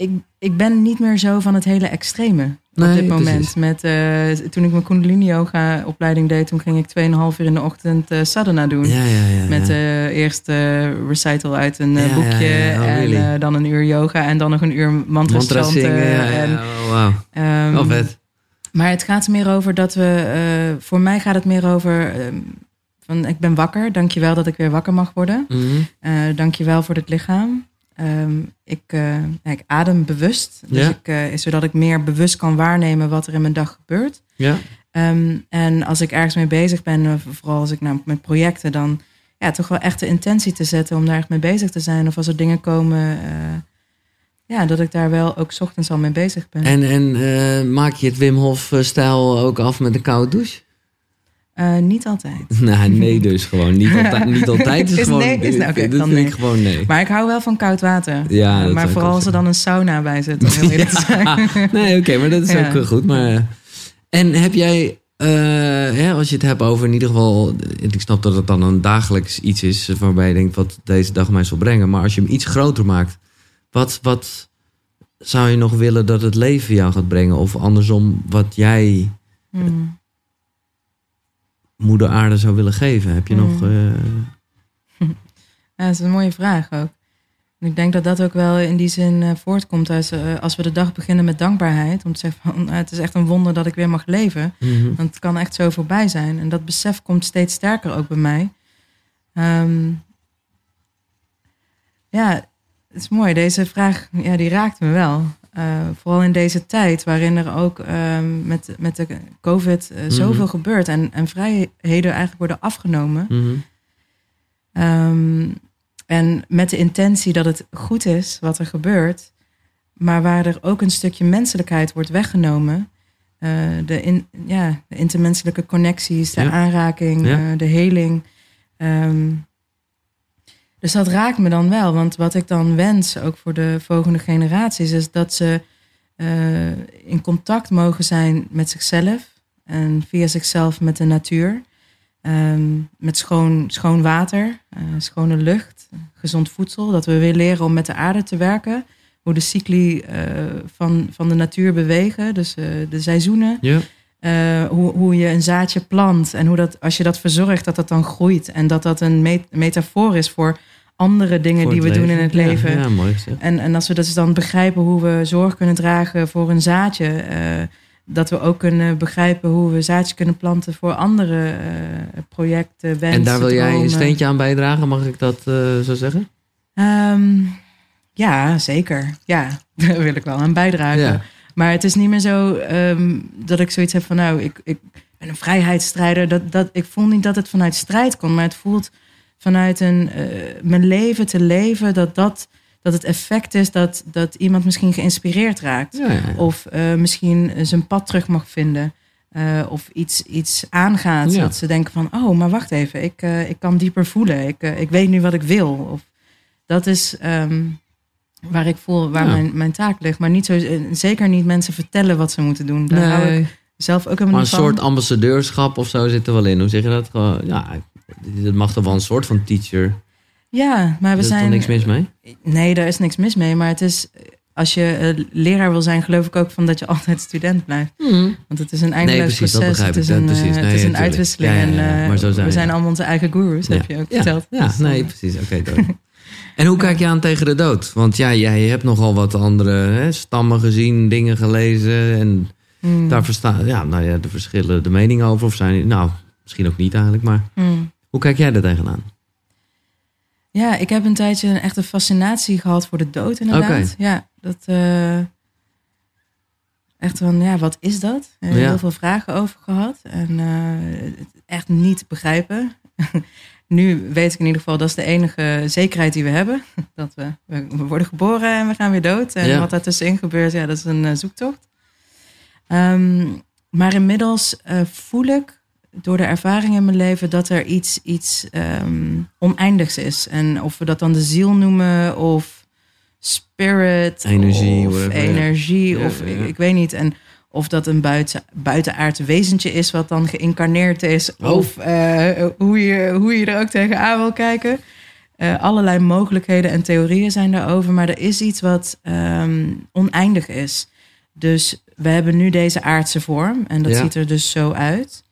[0.00, 3.36] Ik, ik ben niet meer zo van het hele extreme Nee, op dit moment.
[3.36, 3.54] precies.
[3.54, 7.54] Met, eh, toen ik mijn Kundalini Yoga opleiding deed, toen ging ik 2,5 uur in
[7.54, 8.86] de ochtend eh, sadhana doen.
[8.88, 9.48] Ja, ja, ja.
[9.48, 9.66] Met ja.
[9.66, 12.74] de eerste recital uit een boekje.
[12.78, 13.38] Oh, en really?
[13.38, 14.26] dan een uur yoga.
[14.26, 16.52] En dan nog een uur mantra, Mantra zingen, en.
[16.52, 17.12] Oh, wauw.
[17.30, 18.18] ehm, Oh, vet.
[18.72, 20.76] maar het gaat er meer over dat we...
[20.78, 22.10] voor mij gaat het meer over...
[22.20, 22.34] ehm,
[23.06, 25.46] van, ik ben wakker, dankjewel dat ik weer wakker mag worden.
[25.48, 25.60] Mhm.
[26.00, 27.68] Eh dankjewel voor dit lichaam.
[28.00, 30.88] Ehm, ik, eh, ik adem bewust, dus Ja.
[30.88, 34.22] ik, eh, zodat ik meer bewust kan waarnemen wat er in mijn dag gebeurt.
[34.36, 34.58] Ja,
[34.90, 39.00] Ehm, en als ik ergens mee bezig ben, vooral als ik namelijk met projecten, dan
[39.38, 42.06] ja, toch wel echt de intentie te zetten om daar echt mee bezig te zijn.
[42.06, 43.58] Of als er dingen komen, eh,
[44.46, 46.62] ja, dat ik daar wel ook ochtends al mee bezig ben.
[46.64, 50.60] en, en maak je het Wim Hof-stijl ook af met een koude douche?
[51.60, 52.60] Eh, niet altijd.
[52.60, 53.76] Nou, nee dus gewoon.
[53.76, 55.18] Niet altijd, niet altijd is, Is gewoon...
[55.18, 56.84] nee, is nou, dit ik gewoon nee.
[56.86, 58.22] Maar ik hou wel van koud water.
[58.28, 60.44] Ja, Eh, maar vooral als er dan een sauna bij zit.
[60.44, 62.72] Om heel eerlijk nee, oké, maar dat is Ja.
[62.74, 63.06] ook goed.
[63.06, 63.46] Maar,
[64.08, 65.28] en heb jij, eh,
[66.00, 67.54] hè, als je het hebt over in ieder geval...
[67.80, 71.30] Ik snap dat het dan een dagelijks iets is waarbij je denkt wat deze dag
[71.30, 71.90] mij zal brengen.
[71.90, 73.18] Maar als je hem iets groter maakt,
[73.70, 74.48] wat, wat
[75.18, 77.36] zou je nog willen dat het leven jou gaat brengen?
[77.36, 79.10] Of andersom, wat jij
[79.50, 79.98] Hmm.
[81.80, 83.14] Moeder aarde zou willen geven?
[83.14, 83.40] Heb je Mm.
[83.40, 83.62] nog...
[83.62, 85.08] eh,
[85.76, 86.88] Ja, dat is een mooie vraag ook.
[87.58, 90.56] En ik denk dat dat ook wel in die zin eh, voortkomt als, eh, als
[90.56, 92.04] we de dag beginnen met dankbaarheid.
[92.04, 94.54] Om te zeggen van het is echt een wonder dat ik weer mag leven.
[94.58, 94.94] mhm.
[94.94, 96.38] Want het kan echt zo voorbij zijn.
[96.38, 98.52] En dat besef komt steeds sterker ook bij mij.
[99.32, 99.90] Ehm,
[102.08, 102.30] ja,
[102.88, 103.34] het is mooi.
[103.34, 105.24] Deze vraag ja, die raakt me wel.
[105.50, 109.06] Eh, vooral in deze tijd waarin er ook ehm, met, met de
[109.40, 110.88] COVID eh, zoveel gebeurt.
[110.88, 113.26] En, en vrijheden eigenlijk worden afgenomen.
[113.28, 113.54] Mhm.
[114.72, 115.48] Ehm,
[116.06, 119.32] en met de intentie dat het goed is wat er gebeurt,
[119.92, 122.88] maar waar er ook een stukje menselijkheid wordt weggenomen.
[123.38, 123.50] Eh,
[123.86, 126.50] de, in, ja, de intermenselijke connecties, de Ja.
[126.50, 127.54] aanraking, Ja.
[127.56, 128.22] de heling.
[128.76, 129.30] Ehm,
[130.80, 131.92] dus dat raakt me dan wel.
[131.92, 135.60] Want wat ik dan wens, ook voor de volgende generaties, is dat ze
[136.16, 136.70] eh,
[137.04, 139.30] in contact mogen zijn met zichzelf
[139.64, 141.62] en via zichzelf met de natuur.
[142.20, 146.90] Ehm, met schoon, schoon water, eh, schone lucht, gezond voedsel.
[146.90, 148.84] Dat we weer leren om met de aarde te werken.
[149.22, 150.24] Hoe de cycli eh,
[150.74, 152.54] van, van de natuur bewegen, dus
[152.88, 153.58] de seizoenen.
[153.60, 153.80] Ja.
[154.20, 157.76] Eh, hoe, hoe je een zaadje plant en hoe dat, als je dat verzorgt, dat
[157.76, 158.52] dat dan groeit.
[158.52, 160.58] En dat dat een met- metafoor is voor
[160.96, 162.78] andere dingen Voor die we doen in het leven.
[162.78, 163.14] Ja, mooi.
[163.38, 167.06] En, en als we dus dan begrijpen hoe we zorg kunnen dragen voor een zaadje,
[167.06, 167.38] eh,
[168.04, 173.18] dat we ook kunnen begrijpen hoe we zaadjes kunnen planten voor andere eh, projecten, wensen,
[173.18, 173.90] En daar wil jij dromen.
[173.90, 175.40] steentje aan bijdragen, mag ik dat
[175.84, 176.28] zo zeggen?
[176.74, 177.38] Ehm,
[178.12, 179.14] ja, zeker.
[179.24, 179.48] Ja,
[179.86, 181.00] daar wil ik wel aan bijdragen.
[181.00, 181.20] Ja.
[181.54, 184.78] Maar het is niet meer zo ehm, dat ik zoiets heb van, nou, ik, ik
[185.18, 186.28] ben een vrijheidsstrijder.
[186.28, 188.90] Dat, dat, ik voel niet dat het vanuit strijd komt, maar het voelt
[189.38, 190.26] vanuit een, eh,
[190.62, 192.48] mijn leven te leven, dat, dat,
[192.82, 195.96] dat het effect is dat, dat iemand misschien geïnspireerd raakt.
[195.96, 196.22] Ja, ja.
[196.36, 198.92] Of eh, misschien zijn pad terug mag vinden.
[199.30, 201.32] Eh, of iets, iets aangaat.
[201.32, 201.40] Ja.
[201.40, 203.02] Dat ze denken van, oh, maar wacht even.
[203.02, 204.48] Ik, ik kan dieper voelen.
[204.48, 205.88] Ik, ik weet nu wat ik wil.
[205.92, 206.00] Of,
[206.66, 207.62] dat is ehm,
[208.48, 209.32] waar ik voel, waar Ja.
[209.32, 210.18] mijn, mijn taak ligt.
[210.18, 212.86] Maar niet zo, eh, zeker niet mensen vertellen wat ze moeten doen.
[212.86, 213.46] Daar hou Nee, ik
[213.76, 214.60] zelf ook helemaal maar een niet van.
[214.64, 216.60] soort ambassadeurschap of zo zit er wel in.
[216.60, 217.08] Hoe zeg je dat?
[217.10, 217.66] Gewoon, Ja,
[218.44, 219.94] het mag toch wel een soort van teacher.
[220.48, 221.40] Ja, maar we Er is zijn...
[221.40, 222.08] toch niks mis mee?
[222.42, 223.56] Nee, daar is niks mis mee.
[223.56, 224.06] Maar het is...
[224.52, 224.84] Als je
[225.16, 227.92] eh, leraar wil zijn, geloof ik ook van dat je altijd student blijft.
[228.48, 229.68] Want het is een eindeloos precies, dat proces.
[229.76, 230.54] begrijp het is een, Dat precies.
[230.54, 231.02] Nee, het is een tuurlijk.
[231.02, 231.52] uitwisseling.
[231.52, 234.06] Ja, ja, ja, En, eh, zijn we zijn allemaal onze eigen gurus, heb je ook
[234.10, 234.46] verteld.
[234.50, 235.34] Ja, Dus, nee, precies.
[235.36, 235.84] Oké, door.
[236.56, 237.92] En hoe kijk je aan tegen de dood?
[237.92, 242.18] Want ja, jij hebt nogal wat andere hè, stammen gezien, dingen gelezen.
[242.18, 242.50] En
[242.80, 245.46] hmm, daar verstaan ja, nou ja, de verschillen de meningen over.
[245.46, 246.10] Of zijn, nou,
[246.42, 247.22] misschien ook niet eigenlijk.
[247.22, 247.92] Maar hmm.
[248.08, 249.02] hoe kijk jij er tegenaan?
[250.50, 253.92] Ja, ik heb een tijdje een echte fascinatie gehad voor de dood, inderdaad.
[253.92, 254.02] Oké.
[254.02, 254.56] Ja, dat...
[254.64, 255.18] eh,
[257.00, 258.36] echt van, ja, wat is dat?
[258.40, 258.48] Ja.
[258.48, 259.98] Heel veel vragen over gehad.
[260.02, 262.72] En eh, echt niet begrijpen.
[263.70, 266.62] nu weet ik in ieder geval, dat is de enige zekerheid die we hebben.
[266.94, 269.34] Dat we, we worden geboren en we gaan weer dood.
[269.34, 269.58] En Ja.
[269.58, 271.68] wat daartussenin gebeurt, ja, dat is een eh, zoektocht.
[272.66, 273.26] Ehm,
[273.70, 275.60] maar inmiddels eh, voel ik
[275.90, 280.28] door de ervaring in mijn leven dat er iets, iets ehm, oneindigs is.
[280.28, 282.66] En of we dat dan de ziel noemen of
[283.18, 286.92] spirit Energie, of whatever, energie Ja, of ja, ik, ik weet niet.
[286.92, 287.14] En
[287.50, 291.36] of dat een buiten, buitenaard wezentje is wat dan geïncarneerd is.
[291.36, 291.50] Oh.
[291.50, 294.78] Of eh, hoe, je, hoe je er ook tegenaan wil kijken.
[295.36, 297.92] Eh, allerlei mogelijkheden en theorieën zijn daarover.
[297.92, 300.88] Maar er is iets wat ehm, oneindig is.
[301.32, 303.64] Dus we hebben nu deze aardse vorm.
[303.68, 303.98] En dat Ja.
[304.02, 305.24] ziet er dus zo uit.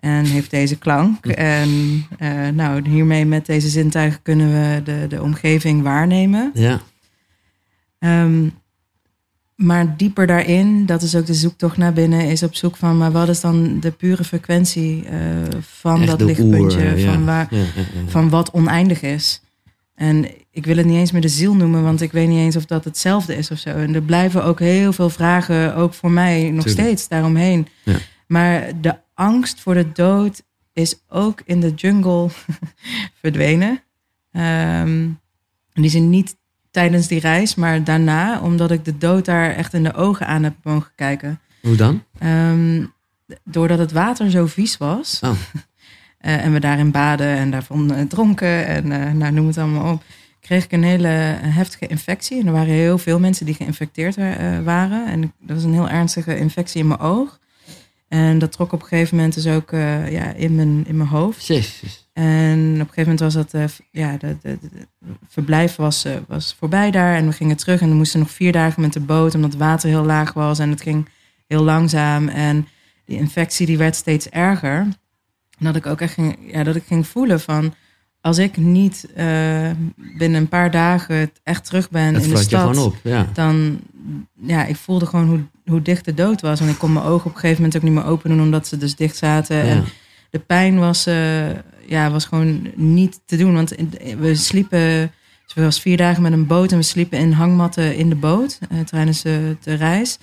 [0.00, 1.26] En heeft deze klank.
[1.26, 1.70] En
[2.18, 6.50] eh, nou, hiermee met deze zintuigen kunnen we de, de omgeving waarnemen.
[6.54, 6.80] Ja,
[7.98, 8.48] Ehm,
[9.56, 13.12] maar dieper daarin, dat is ook de zoektocht naar binnen, is op zoek van, maar
[13.12, 15.18] wat is dan de pure frequentie eh,
[15.60, 17.12] van echt dat lichtpuntje, oer, ja.
[17.12, 17.84] van, waar, Ja, ja, ja.
[18.06, 19.40] van wat oneindig is.
[19.94, 22.56] En ik wil het niet eens meer de ziel noemen, want ik weet niet eens
[22.56, 23.68] of dat hetzelfde is of zo.
[23.68, 26.86] En er blijven ook heel veel vragen, ook voor mij nog Tuurlijk.
[26.86, 27.66] steeds daaromheen.
[27.82, 27.96] Ja.
[28.26, 30.42] Maar de angst voor de dood
[30.72, 32.28] is ook in de jungle
[33.22, 33.82] verdwenen.
[34.32, 35.08] Ehm,
[35.72, 36.36] die zijn niet
[36.76, 40.42] tijdens die reis, maar daarna, omdat ik de dood daar echt in de ogen aan
[40.42, 41.40] heb mogen kijken.
[41.62, 42.02] Hoe dan?
[42.18, 42.84] Ehm,
[43.44, 45.20] doordat het water zo vies was.
[45.24, 45.30] Oh.
[46.18, 49.92] eh, en we daarin baden en daarvan eh, dronken en eh, nou, noem het allemaal
[49.92, 50.02] op.
[50.40, 51.08] Kreeg ik een hele
[51.40, 52.40] heftige infectie.
[52.40, 54.16] En er waren heel veel mensen die geïnfecteerd
[54.64, 55.06] waren.
[55.06, 57.38] En dat was een heel ernstige infectie in mijn oog.
[58.08, 61.08] En dat trok op een gegeven moment dus ook eh, ja, in, mijn, in mijn
[61.08, 61.46] hoofd.
[61.46, 62.08] Jezus.
[62.12, 64.68] En op een gegeven moment was dat, v- ja, de, de, de-
[64.98, 67.14] de verblijf was, eh, was voorbij daar.
[67.16, 69.60] En we gingen terug en we moesten nog vier dagen met de boot, omdat het
[69.60, 70.58] water heel laag was.
[70.58, 71.08] En het ging
[71.46, 72.28] heel langzaam.
[72.28, 72.68] En
[73.04, 74.78] die infectie die werd steeds erger.
[75.58, 77.74] En dat ik ook echt ging, ja, dat ik ging voelen van,
[78.26, 82.96] als ik niet eh, binnen een paar dagen echt terug ben in de stad op.
[83.02, 83.26] Ja.
[83.32, 83.80] dan,
[84.40, 86.60] ja, ik voelde gewoon hoe, hoe dicht de dood was.
[86.60, 88.66] En ik kon mijn ogen op een gegeven moment ook niet meer open doen, omdat
[88.66, 89.62] ze dus dicht zaten.
[89.62, 89.84] En
[90.30, 91.50] de pijn was, eh,
[91.86, 93.54] ja, was gewoon niet te doen.
[93.54, 93.74] Want
[94.18, 95.12] we sliepen,
[95.44, 98.14] dus we was vier dagen met een boot en we sliepen in hangmatten in de
[98.14, 100.18] boot eh, tijdens de, de reis.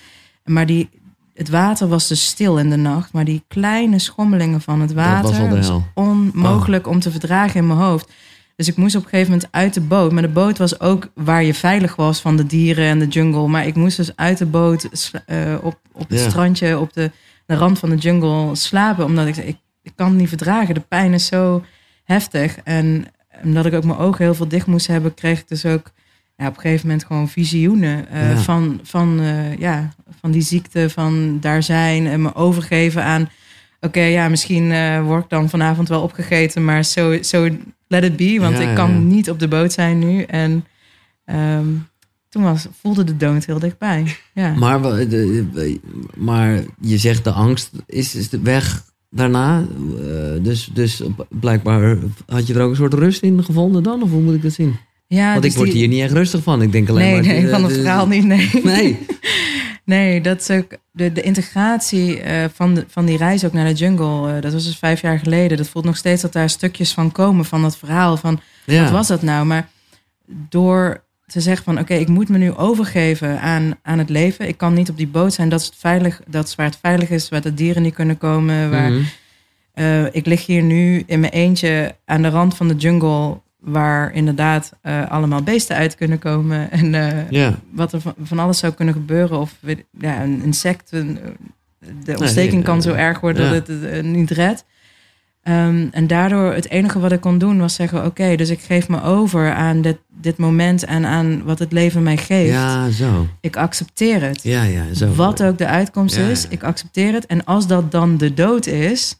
[0.45, 0.89] Maar die,
[1.33, 5.49] het water was dus stil in de nacht, maar die kleine schommelingen van het water
[5.49, 5.83] was hel.
[5.93, 8.11] onmogelijk om te verdragen in mijn hoofd.
[8.55, 10.11] Dus ik moest op een gegeven moment uit de boot.
[10.11, 13.47] Maar de boot was ook waar je veilig was van de dieren en de jungle.
[13.47, 16.29] Maar ik moest dus uit de boot eh, op, op het Ja.
[16.29, 17.11] strandje, op de,
[17.45, 19.05] de rand van de jungle slapen.
[19.05, 20.73] Omdat ik, ik, ik kan het niet verdragen.
[20.73, 21.63] De pijn is zo
[22.03, 22.57] heftig.
[22.63, 23.05] En
[23.43, 25.91] omdat ik ook mijn ogen heel veel dicht moest hebben, kreeg ik dus ook
[26.43, 28.37] ja, op een gegeven moment gewoon visioenen eh, Ja.
[28.37, 33.29] van, van, eh, ja, van die ziekte, van daar zijn en me overgeven aan
[33.79, 37.49] oké, ja, misschien eh, word ik dan vanavond wel opgegeten, maar zo so,
[37.87, 40.21] let it be, want Ja, ik kan niet op de boot zijn nu.
[40.21, 40.65] En
[41.25, 41.67] ehm,
[42.29, 44.15] toen was, voelde de dood heel dichtbij.
[44.33, 44.53] Ja.
[44.53, 44.79] Maar,
[46.15, 49.65] maar je zegt de angst is, is de weg daarna.
[50.41, 54.03] dus, dus blijkbaar had je er ook een soort rust in gevonden dan?
[54.03, 54.75] Of hoe moet ik dat zien?
[55.15, 56.61] Ja Want dus ik word die- hier niet echt rustig van.
[56.61, 57.23] Ik denk alleen Nee, maar...
[57.41, 58.49] nee, van het de- verhaal niet, nee.
[58.63, 58.97] Nee.
[59.85, 63.65] Nee, dat is ook de, de integratie eh, van, de, van die reis ook naar
[63.67, 64.35] de jungle.
[64.35, 65.57] eh, dat was dus vijf jaar geleden.
[65.57, 68.17] Dat voelt nog steeds dat daar stukjes van komen van dat verhaal.
[68.17, 68.81] Van Ja.
[68.83, 69.45] wat was dat nou?
[69.45, 69.69] Maar
[70.27, 74.47] door te zeggen van oké, ik moet me nu overgeven aan, aan het leven.
[74.47, 75.49] Ik kan niet op die boot zijn.
[75.49, 78.17] Dat is, het veilig, dat is waar het veilig is, waar de dieren niet kunnen
[78.17, 78.69] komen.
[78.71, 79.01] Waar, Mhm.
[79.73, 83.41] eh, ik lig hier nu in mijn eentje aan de rand van de jungle.
[83.63, 86.71] Waar inderdaad eh, allemaal beesten uit kunnen komen.
[86.71, 87.53] En eh, Ja.
[87.71, 89.39] wat er van, van alles zou kunnen gebeuren.
[89.39, 89.53] Of
[89.99, 90.91] ja, een insect.
[90.91, 91.19] Een,
[92.03, 94.65] de ontsteking nee, kan zo erg worden dat het het eh, niet redt.
[95.43, 98.87] Ehm, en daardoor het enige wat ik kon doen was zeggen: Oké, dus ik geef
[98.87, 102.51] me over aan dit, dit moment en aan wat het leven mij geeft.
[102.51, 103.27] ja, zo.
[103.41, 104.43] Ik accepteer het.
[104.43, 105.13] Ja, ja, zo.
[105.13, 106.49] Wat ook de uitkomst Ja, is, ja.
[106.49, 107.25] ik accepteer het.
[107.25, 109.15] En als dat dan de dood is,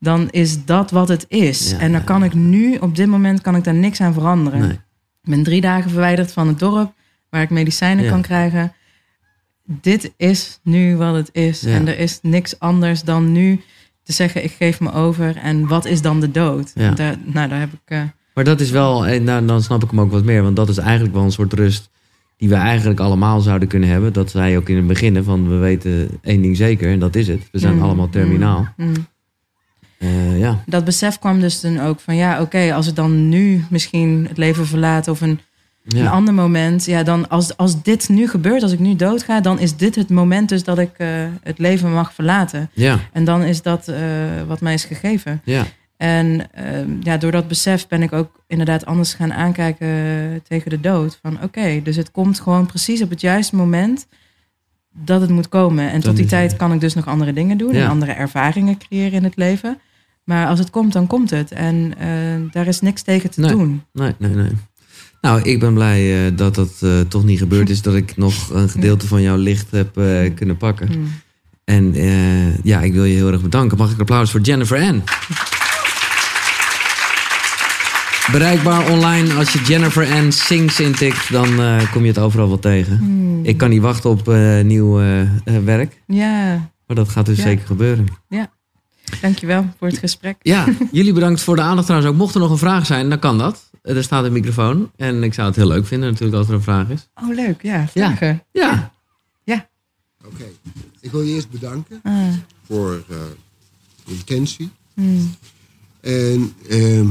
[0.00, 1.70] dan is dat wat het is.
[1.70, 4.60] Ja, en dan kan ik nu, op dit moment, kan ik daar niks aan veranderen.
[4.60, 4.70] Nee.
[5.22, 6.92] Ik ben drie dagen verwijderd van het dorp
[7.30, 8.10] waar ik medicijnen Ja.
[8.10, 8.72] kan krijgen.
[9.64, 11.60] Dit is nu wat het is.
[11.60, 11.68] Ja.
[11.74, 13.60] En er is niks anders dan nu
[14.02, 15.36] te zeggen: ik geef me over.
[15.36, 16.72] En wat is dan de dood?
[16.74, 16.90] Ja.
[16.90, 17.78] Daar, nou, daar heb ik.
[17.84, 18.02] eh,
[18.34, 20.42] Maar dat is wel, en nou, dan snap ik hem ook wat meer.
[20.42, 21.90] Want dat is eigenlijk wel een soort rust
[22.36, 24.12] die we eigenlijk allemaal zouden kunnen hebben.
[24.12, 27.28] Dat zei ook in het begin van we weten één ding zeker en dat is
[27.28, 27.48] het.
[27.52, 28.68] We zijn mm, allemaal terminaal.
[28.76, 28.92] mm,
[29.98, 30.62] Eh, ja.
[30.66, 34.36] Dat besef kwam dus dan ook van: ja, oké, als het dan nu misschien het
[34.38, 35.40] leven verlaat of een.
[35.88, 39.58] Een ander moment, ja, dan als, als dit nu gebeurt, als ik nu doodga, dan
[39.58, 41.08] is dit het moment dus dat ik eh,
[41.42, 42.70] het leven mag verlaten.
[42.72, 43.96] ja, En dan is dat eh,
[44.46, 45.40] wat mij is gegeven.
[45.44, 45.64] ja,
[45.96, 49.88] En ehm, ja, door dat besef ben ik ook inderdaad anders gaan aankijken
[50.48, 51.18] tegen de dood.
[51.22, 54.06] Van oké, dus het komt gewoon precies op het juiste moment
[54.94, 55.90] dat het moet komen.
[55.90, 57.84] En tot die tijd kan ik dus nog andere dingen doen Ja.
[57.84, 59.78] en andere ervaringen creëren in het leven.
[60.28, 61.52] Maar als het komt, dan komt het.
[61.52, 63.50] En eh, daar is niks tegen te Nee.
[63.50, 63.82] doen.
[63.92, 64.50] nee, nee, nee.
[65.20, 67.82] Nou, ik ben blij eh, dat dat eh, toch niet gebeurd is.
[67.82, 69.94] Dat ik nog een gedeelte van jouw licht heb
[70.34, 70.92] kunnen pakken.
[70.92, 71.10] Hmm.
[71.64, 71.92] En
[72.62, 73.78] ja, ik wil je heel erg bedanken.
[73.78, 75.02] Mag ik een applaus voor Jennifer Ann?
[78.32, 79.34] Bereikbaar online.
[79.34, 81.48] Als je Jennifer Ann Sings intikt, dan
[81.92, 82.98] kom je het overal wel tegen.
[82.98, 83.44] Hmm.
[83.44, 84.26] Ik kan niet wachten op
[84.62, 84.92] nieuw
[85.64, 86.02] werk.
[86.06, 87.42] Ja, Maar dat gaat dus Ja.
[87.42, 88.06] zeker gebeuren.
[89.20, 90.36] Dankjewel voor het gesprek.
[90.42, 92.18] Ja, jullie bedankt voor de aandacht trouwens ook.
[92.18, 93.70] Mocht er nog een vraag zijn, dan kan dat.
[93.82, 94.90] Er staat een microfoon.
[94.96, 97.08] En ik zou het heel leuk vinden natuurlijk als er een vraag is.
[97.22, 97.62] Oh, leuk.
[97.62, 97.86] Ja, Ja.
[97.86, 98.42] vragen.
[98.52, 98.92] Ja,
[100.26, 100.44] Oké,
[101.00, 102.12] ik wil je eerst bedanken Ah,
[102.66, 103.16] voor eh,
[104.04, 104.70] de intentie.
[104.94, 105.34] hmm.
[106.00, 107.06] En ehm,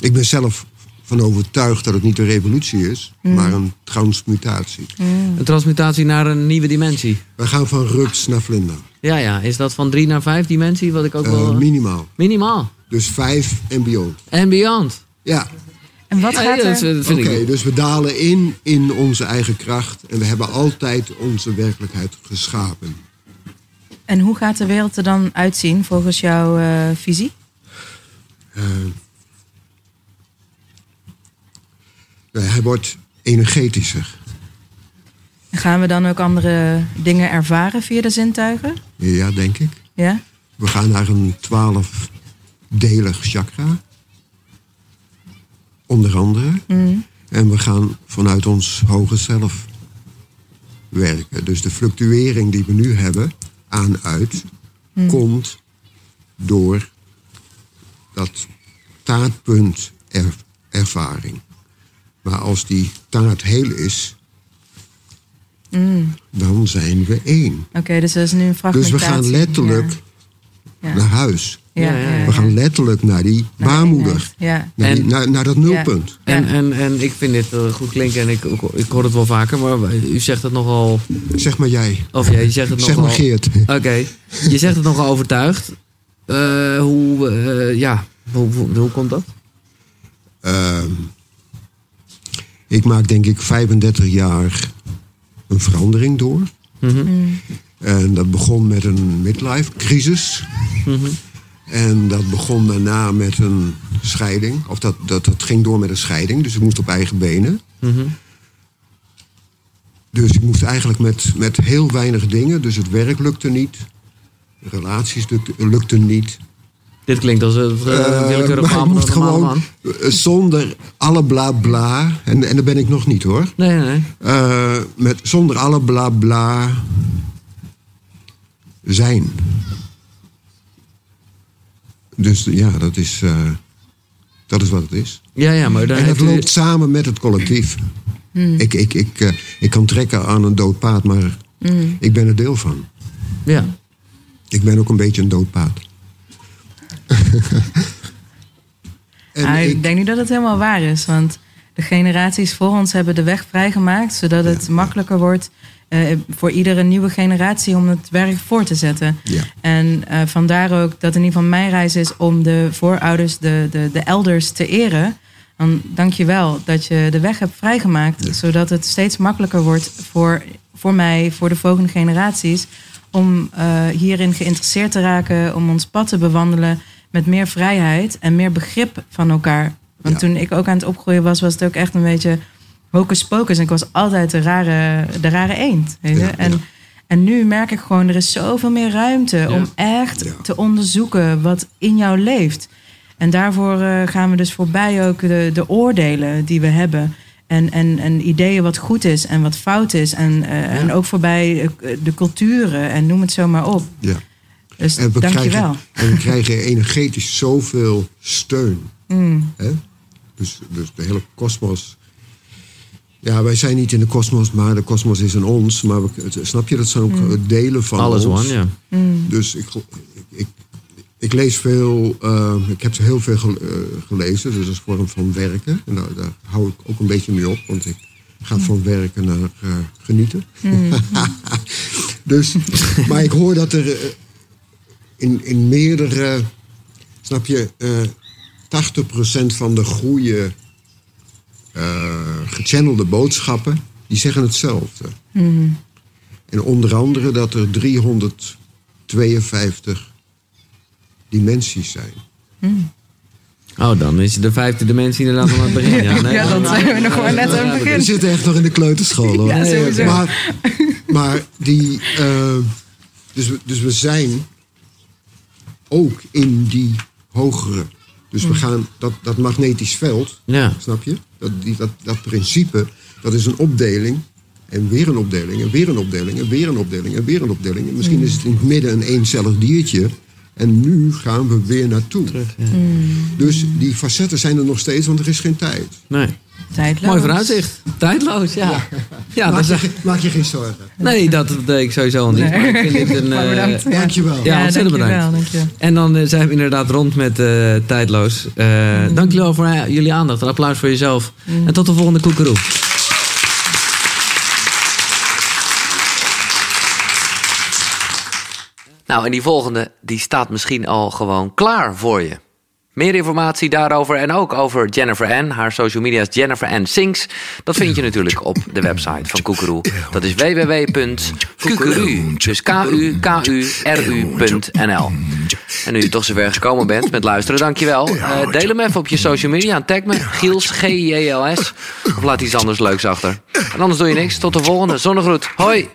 [0.00, 0.66] ik ben zelf
[1.02, 3.34] van overtuigd dat het niet een revolutie is, Mm.
[3.34, 4.86] maar een transmutatie.
[4.96, 5.34] Hmm.
[5.38, 7.18] een transmutatie naar een nieuwe dimensie.
[7.36, 8.76] We gaan van rups naar vlinder.
[9.04, 9.40] Ja, ja.
[9.40, 10.92] Is dat van drie naar vijf dimensie?
[10.92, 11.54] Wat ik ook Eh, wel...
[11.54, 12.08] minimaal.
[12.16, 12.72] Minimaal.
[12.88, 14.20] Dus vijf en beyond.
[14.28, 15.04] En beyond.
[15.22, 15.48] Ja,
[16.08, 17.04] En wat Ja, gaat er...
[17.04, 17.44] vind oké.
[17.44, 20.02] dus we dalen in in onze eigen kracht.
[20.06, 22.96] En we hebben altijd onze werkelijkheid geschapen.
[24.04, 27.32] En hoe gaat de wereld er dan uitzien volgens jouw eh, visie?
[28.52, 28.62] Eh,
[32.32, 34.18] nou, hij wordt energetischer.
[35.54, 38.74] Gaan we dan ook andere dingen ervaren via de zintuigen?
[38.96, 39.70] Ja, denk ik.
[39.94, 40.20] Ja?
[40.56, 43.80] We gaan naar een twaalfdelig chakra.
[45.86, 46.52] Onder andere.
[46.66, 47.04] Mm.
[47.28, 49.64] En we gaan vanuit ons hoge zelf
[50.88, 51.44] werken.
[51.44, 53.32] Dus de fluctuering die we nu hebben,
[53.68, 54.44] aan-uit,
[55.08, 55.58] komt
[56.36, 56.88] door
[58.14, 58.46] dat
[59.02, 60.34] taartpunt er-
[60.68, 61.40] ervaring.
[62.22, 64.13] Maar als die taart heel is,
[65.76, 66.14] Mm.
[66.30, 67.66] dan zijn we één.
[67.72, 68.92] Oké, dus dat is nu een Dus fragmentatie.
[68.98, 69.92] we gaan letterlijk
[70.80, 70.94] Ja.
[70.94, 71.58] Naar huis.
[71.72, 72.24] Ja, Ja, ja, ja, ja.
[72.24, 74.32] We gaan letterlijk naar die Naar baarmoeder.
[74.38, 76.18] Naar, die- En- naar, naar dat nulpunt.
[76.24, 76.34] Ja.
[76.34, 78.44] En, en, en ik vind dit goed klinken en ik,
[78.74, 81.00] ik hoor het wel vaker, maar u zegt het nogal.
[81.34, 82.04] Zeg maar jij.
[82.12, 83.04] Of ja, je zegt het Zeg nogal.
[83.04, 83.48] maar Geert.
[83.76, 84.04] Oké,
[84.48, 85.72] je zegt het nogal overtuigd.
[86.26, 89.24] Eh, hoe, eh, ja, hoe, hoe, hoe komt dat?
[90.40, 90.90] Ehm,
[92.68, 94.70] ik maak denk ik 35 jaar
[95.48, 96.40] een verandering door.
[96.78, 97.40] Mhm, Mm.
[97.78, 100.44] En dat begon met een midlife crisis.
[100.86, 101.06] mhm.
[101.64, 104.66] En dat begon daarna met een scheiding.
[104.66, 106.42] Of dat, dat, dat ging door met een scheiding.
[106.42, 107.60] Dus ik moest op eigen benen.
[107.78, 108.04] Mhm.
[110.10, 112.62] Dus ik moest eigenlijk met, met heel weinig dingen.
[112.62, 113.76] Dus het werk lukte niet.
[114.70, 116.38] relaties lukte, lukten niet.
[117.04, 119.94] Dit klinkt als het uh, Eh, willekeurig maar ik van moest een normale gewoon man.
[120.00, 123.52] eh, zonder alle bla bla, en, en daar ben ik nog niet hoor.
[123.56, 124.02] Nee, nee, nee.
[124.18, 126.70] Eh, met, zonder alle bla bla
[128.84, 129.32] zijn.
[132.16, 133.50] Dus ja, dat is, eh,
[134.46, 135.20] dat is wat het is.
[135.32, 137.76] Ja, ja, maar dan En u- loopt samen met het collectief.
[138.32, 141.38] Ik, ik, ik, eh, ik kan trekken aan een dood paard, maar
[141.98, 142.84] ik ben er deel van.
[143.44, 143.64] Ja.
[144.48, 145.88] Ik ben ook een beetje een dood paard.
[149.32, 151.06] en Ah, ik, ik, denk niet dat het helemaal waar is.
[151.06, 151.38] Want
[151.72, 154.12] de generaties voor ons hebben de weg vrijgemaakt.
[154.12, 155.50] Zodat het makkelijker wordt
[155.88, 159.18] eh, voor iedere nieuwe generatie om het werk voor te zetten.
[159.22, 159.42] Ja.
[159.60, 163.68] En eh, vandaar ook dat in ieder geval mijn reis is om de voorouders, de,
[163.70, 165.16] de, de elders te eren.
[165.56, 168.36] Dan dank je wel dat je de weg hebt vrijgemaakt.
[168.36, 170.42] Zodat het steeds makkelijker wordt voor,
[170.74, 172.66] voor mij, voor de volgende generaties.
[173.10, 176.80] Om eh, hierin geïnteresseerd te raken, om ons pad te bewandelen
[177.14, 179.72] met meer vrijheid en meer begrip van elkaar.
[180.02, 180.26] Want Ja.
[180.26, 182.38] toen ik ook aan het opgroeien was, was het ook echt een beetje
[182.90, 183.56] hocus pocus.
[183.56, 185.98] En ik was altijd de rare, de rare eend.
[186.00, 186.22] Weet je?
[186.22, 186.56] Ja, en, ja.
[187.06, 191.66] en nu merk ik gewoon, er is zoveel meer ruimte om echt te onderzoeken wat
[191.78, 192.68] in jou leeft.
[193.16, 197.14] En daarvoor eh, gaan we dus voorbij ook de, de oordelen die we hebben.
[197.46, 200.14] En, en, en ideeën wat goed is en wat fout is.
[200.14, 203.82] En, eh, en ook voorbij eh, de culturen en noem het zo maar op.
[203.98, 204.14] ja.
[204.76, 205.76] Dus En we, dank je krijgen, wel.
[205.92, 208.80] en we krijgen energetisch zoveel steun.
[209.08, 209.52] Mm.
[209.56, 209.72] Hè?
[210.34, 211.96] Dus, dus de hele kosmos.
[213.20, 215.82] Ja, wij zijn niet in de kosmos, maar de kosmos is in ons.
[215.82, 216.08] Maar we,
[216.42, 218.40] snap je, dat zijn ook eh, delen van Alles ons.
[218.40, 218.68] one, ja.
[219.28, 220.46] Dus ik, ik, ik,
[221.18, 223.68] ik lees veel, eh, ik heb heel veel eh,
[224.06, 225.80] gelezen, dus als vorm van werken.
[225.86, 227.96] En daar, daar hou ik ook een beetje mee op, want ik
[228.42, 229.50] ga van werken naar
[229.98, 230.44] genieten.
[232.22, 232.54] dus,
[233.08, 233.96] maar ik hoor dat er
[235.24, 236.42] in, in meerdere,
[237.20, 237.88] snap je, eh
[239.42, 240.52] 80% van de goede
[241.72, 245.04] eh gechannelde boodschappen, die zeggen hetzelfde.
[246.48, 250.12] En onder andere dat er 352
[251.28, 252.12] dimensies zijn.
[253.78, 256.02] Oh, dan is de vijfde dimensie inderdaad al aan het begin.
[256.08, 256.32] Ja, nee.
[256.32, 258.02] Ja, dan zijn we nog maar net aan het We begin.
[258.02, 259.48] zitten echt nog in de kleuterschool hoor.
[259.48, 260.04] Ja, sowieso.
[260.04, 260.52] Maar,
[261.06, 262.00] maar die.
[262.18, 262.56] eh,
[263.32, 264.46] dus, we, dus we zijn
[265.94, 266.90] ook in die
[267.28, 267.84] hogere.
[268.30, 270.72] Dus we gaan dat, dat magnetisch veld, Ja.
[270.80, 271.16] snap je?
[271.38, 272.86] Dat, die, dat, dat principe,
[273.22, 274.18] dat is een opdeling.
[274.68, 277.50] En weer een opdeling, en weer een opdeling, en weer een opdeling, en weer een
[277.50, 277.88] opdeling.
[277.88, 278.24] En misschien Mm.
[278.24, 280.08] is het in het midden een eencellig diertje.
[280.54, 282.24] En nu gaan we weer naartoe.
[283.36, 285.86] Dus die facetten zijn er nog steeds, want er is geen tijd.
[286.08, 286.28] Nee.
[286.74, 287.08] Tijdloos.
[287.10, 287.80] Mooi vooruitzicht.
[287.98, 288.70] Tijdloos, ja.
[289.34, 290.76] Ja, maak, dat je, maak je geen zorgen.
[290.96, 292.50] nee, dat deed ik sowieso al niet.
[292.50, 293.28] Maar ik vind dit een...
[293.34, 293.82] Maar eh, bedankt.
[293.82, 293.90] Ja.
[293.90, 294.44] Dankjewel.
[294.44, 295.32] Ja, ontzettend dankjewel, bedankt.
[295.34, 295.66] dankjewel.
[295.78, 298.46] En dan eh, zijn we inderdaad rond met eh, Tijdloos.
[298.54, 298.66] Eh,
[299.12, 300.42] Dank jullie wel voor jullie aandacht.
[300.42, 301.32] Een applaus voor jezelf.
[301.66, 302.56] En tot de volgende koekeroe.
[309.06, 312.36] Nou, en die volgende, die staat misschien al gewoon klaar voor je.
[312.94, 315.50] Meer informatie daarover en ook over Jennifer Ann.
[315.50, 317.26] Haar social media is Jennifer Ann Sings.
[317.64, 319.84] Dat vind je natuurlijk op de website van Koekeroe.
[320.10, 322.34] Dat is www.kukeru.
[322.36, 325.12] Dus k-u-k-u-r-u.nl
[325.84, 328.08] En nu je toch zover gekomen bent met luisteren, dankjewel.
[328.08, 330.14] Eh deel hem even op je social media en tag me.
[330.14, 331.74] Giels, G-I-E-L-S.
[332.16, 333.38] Of laat iets anders leuks achter.
[333.74, 334.38] En anders doe je niks.
[334.38, 334.98] Tot de volgende.
[334.98, 335.48] Zonnegroet.
[335.56, 335.88] Hoi!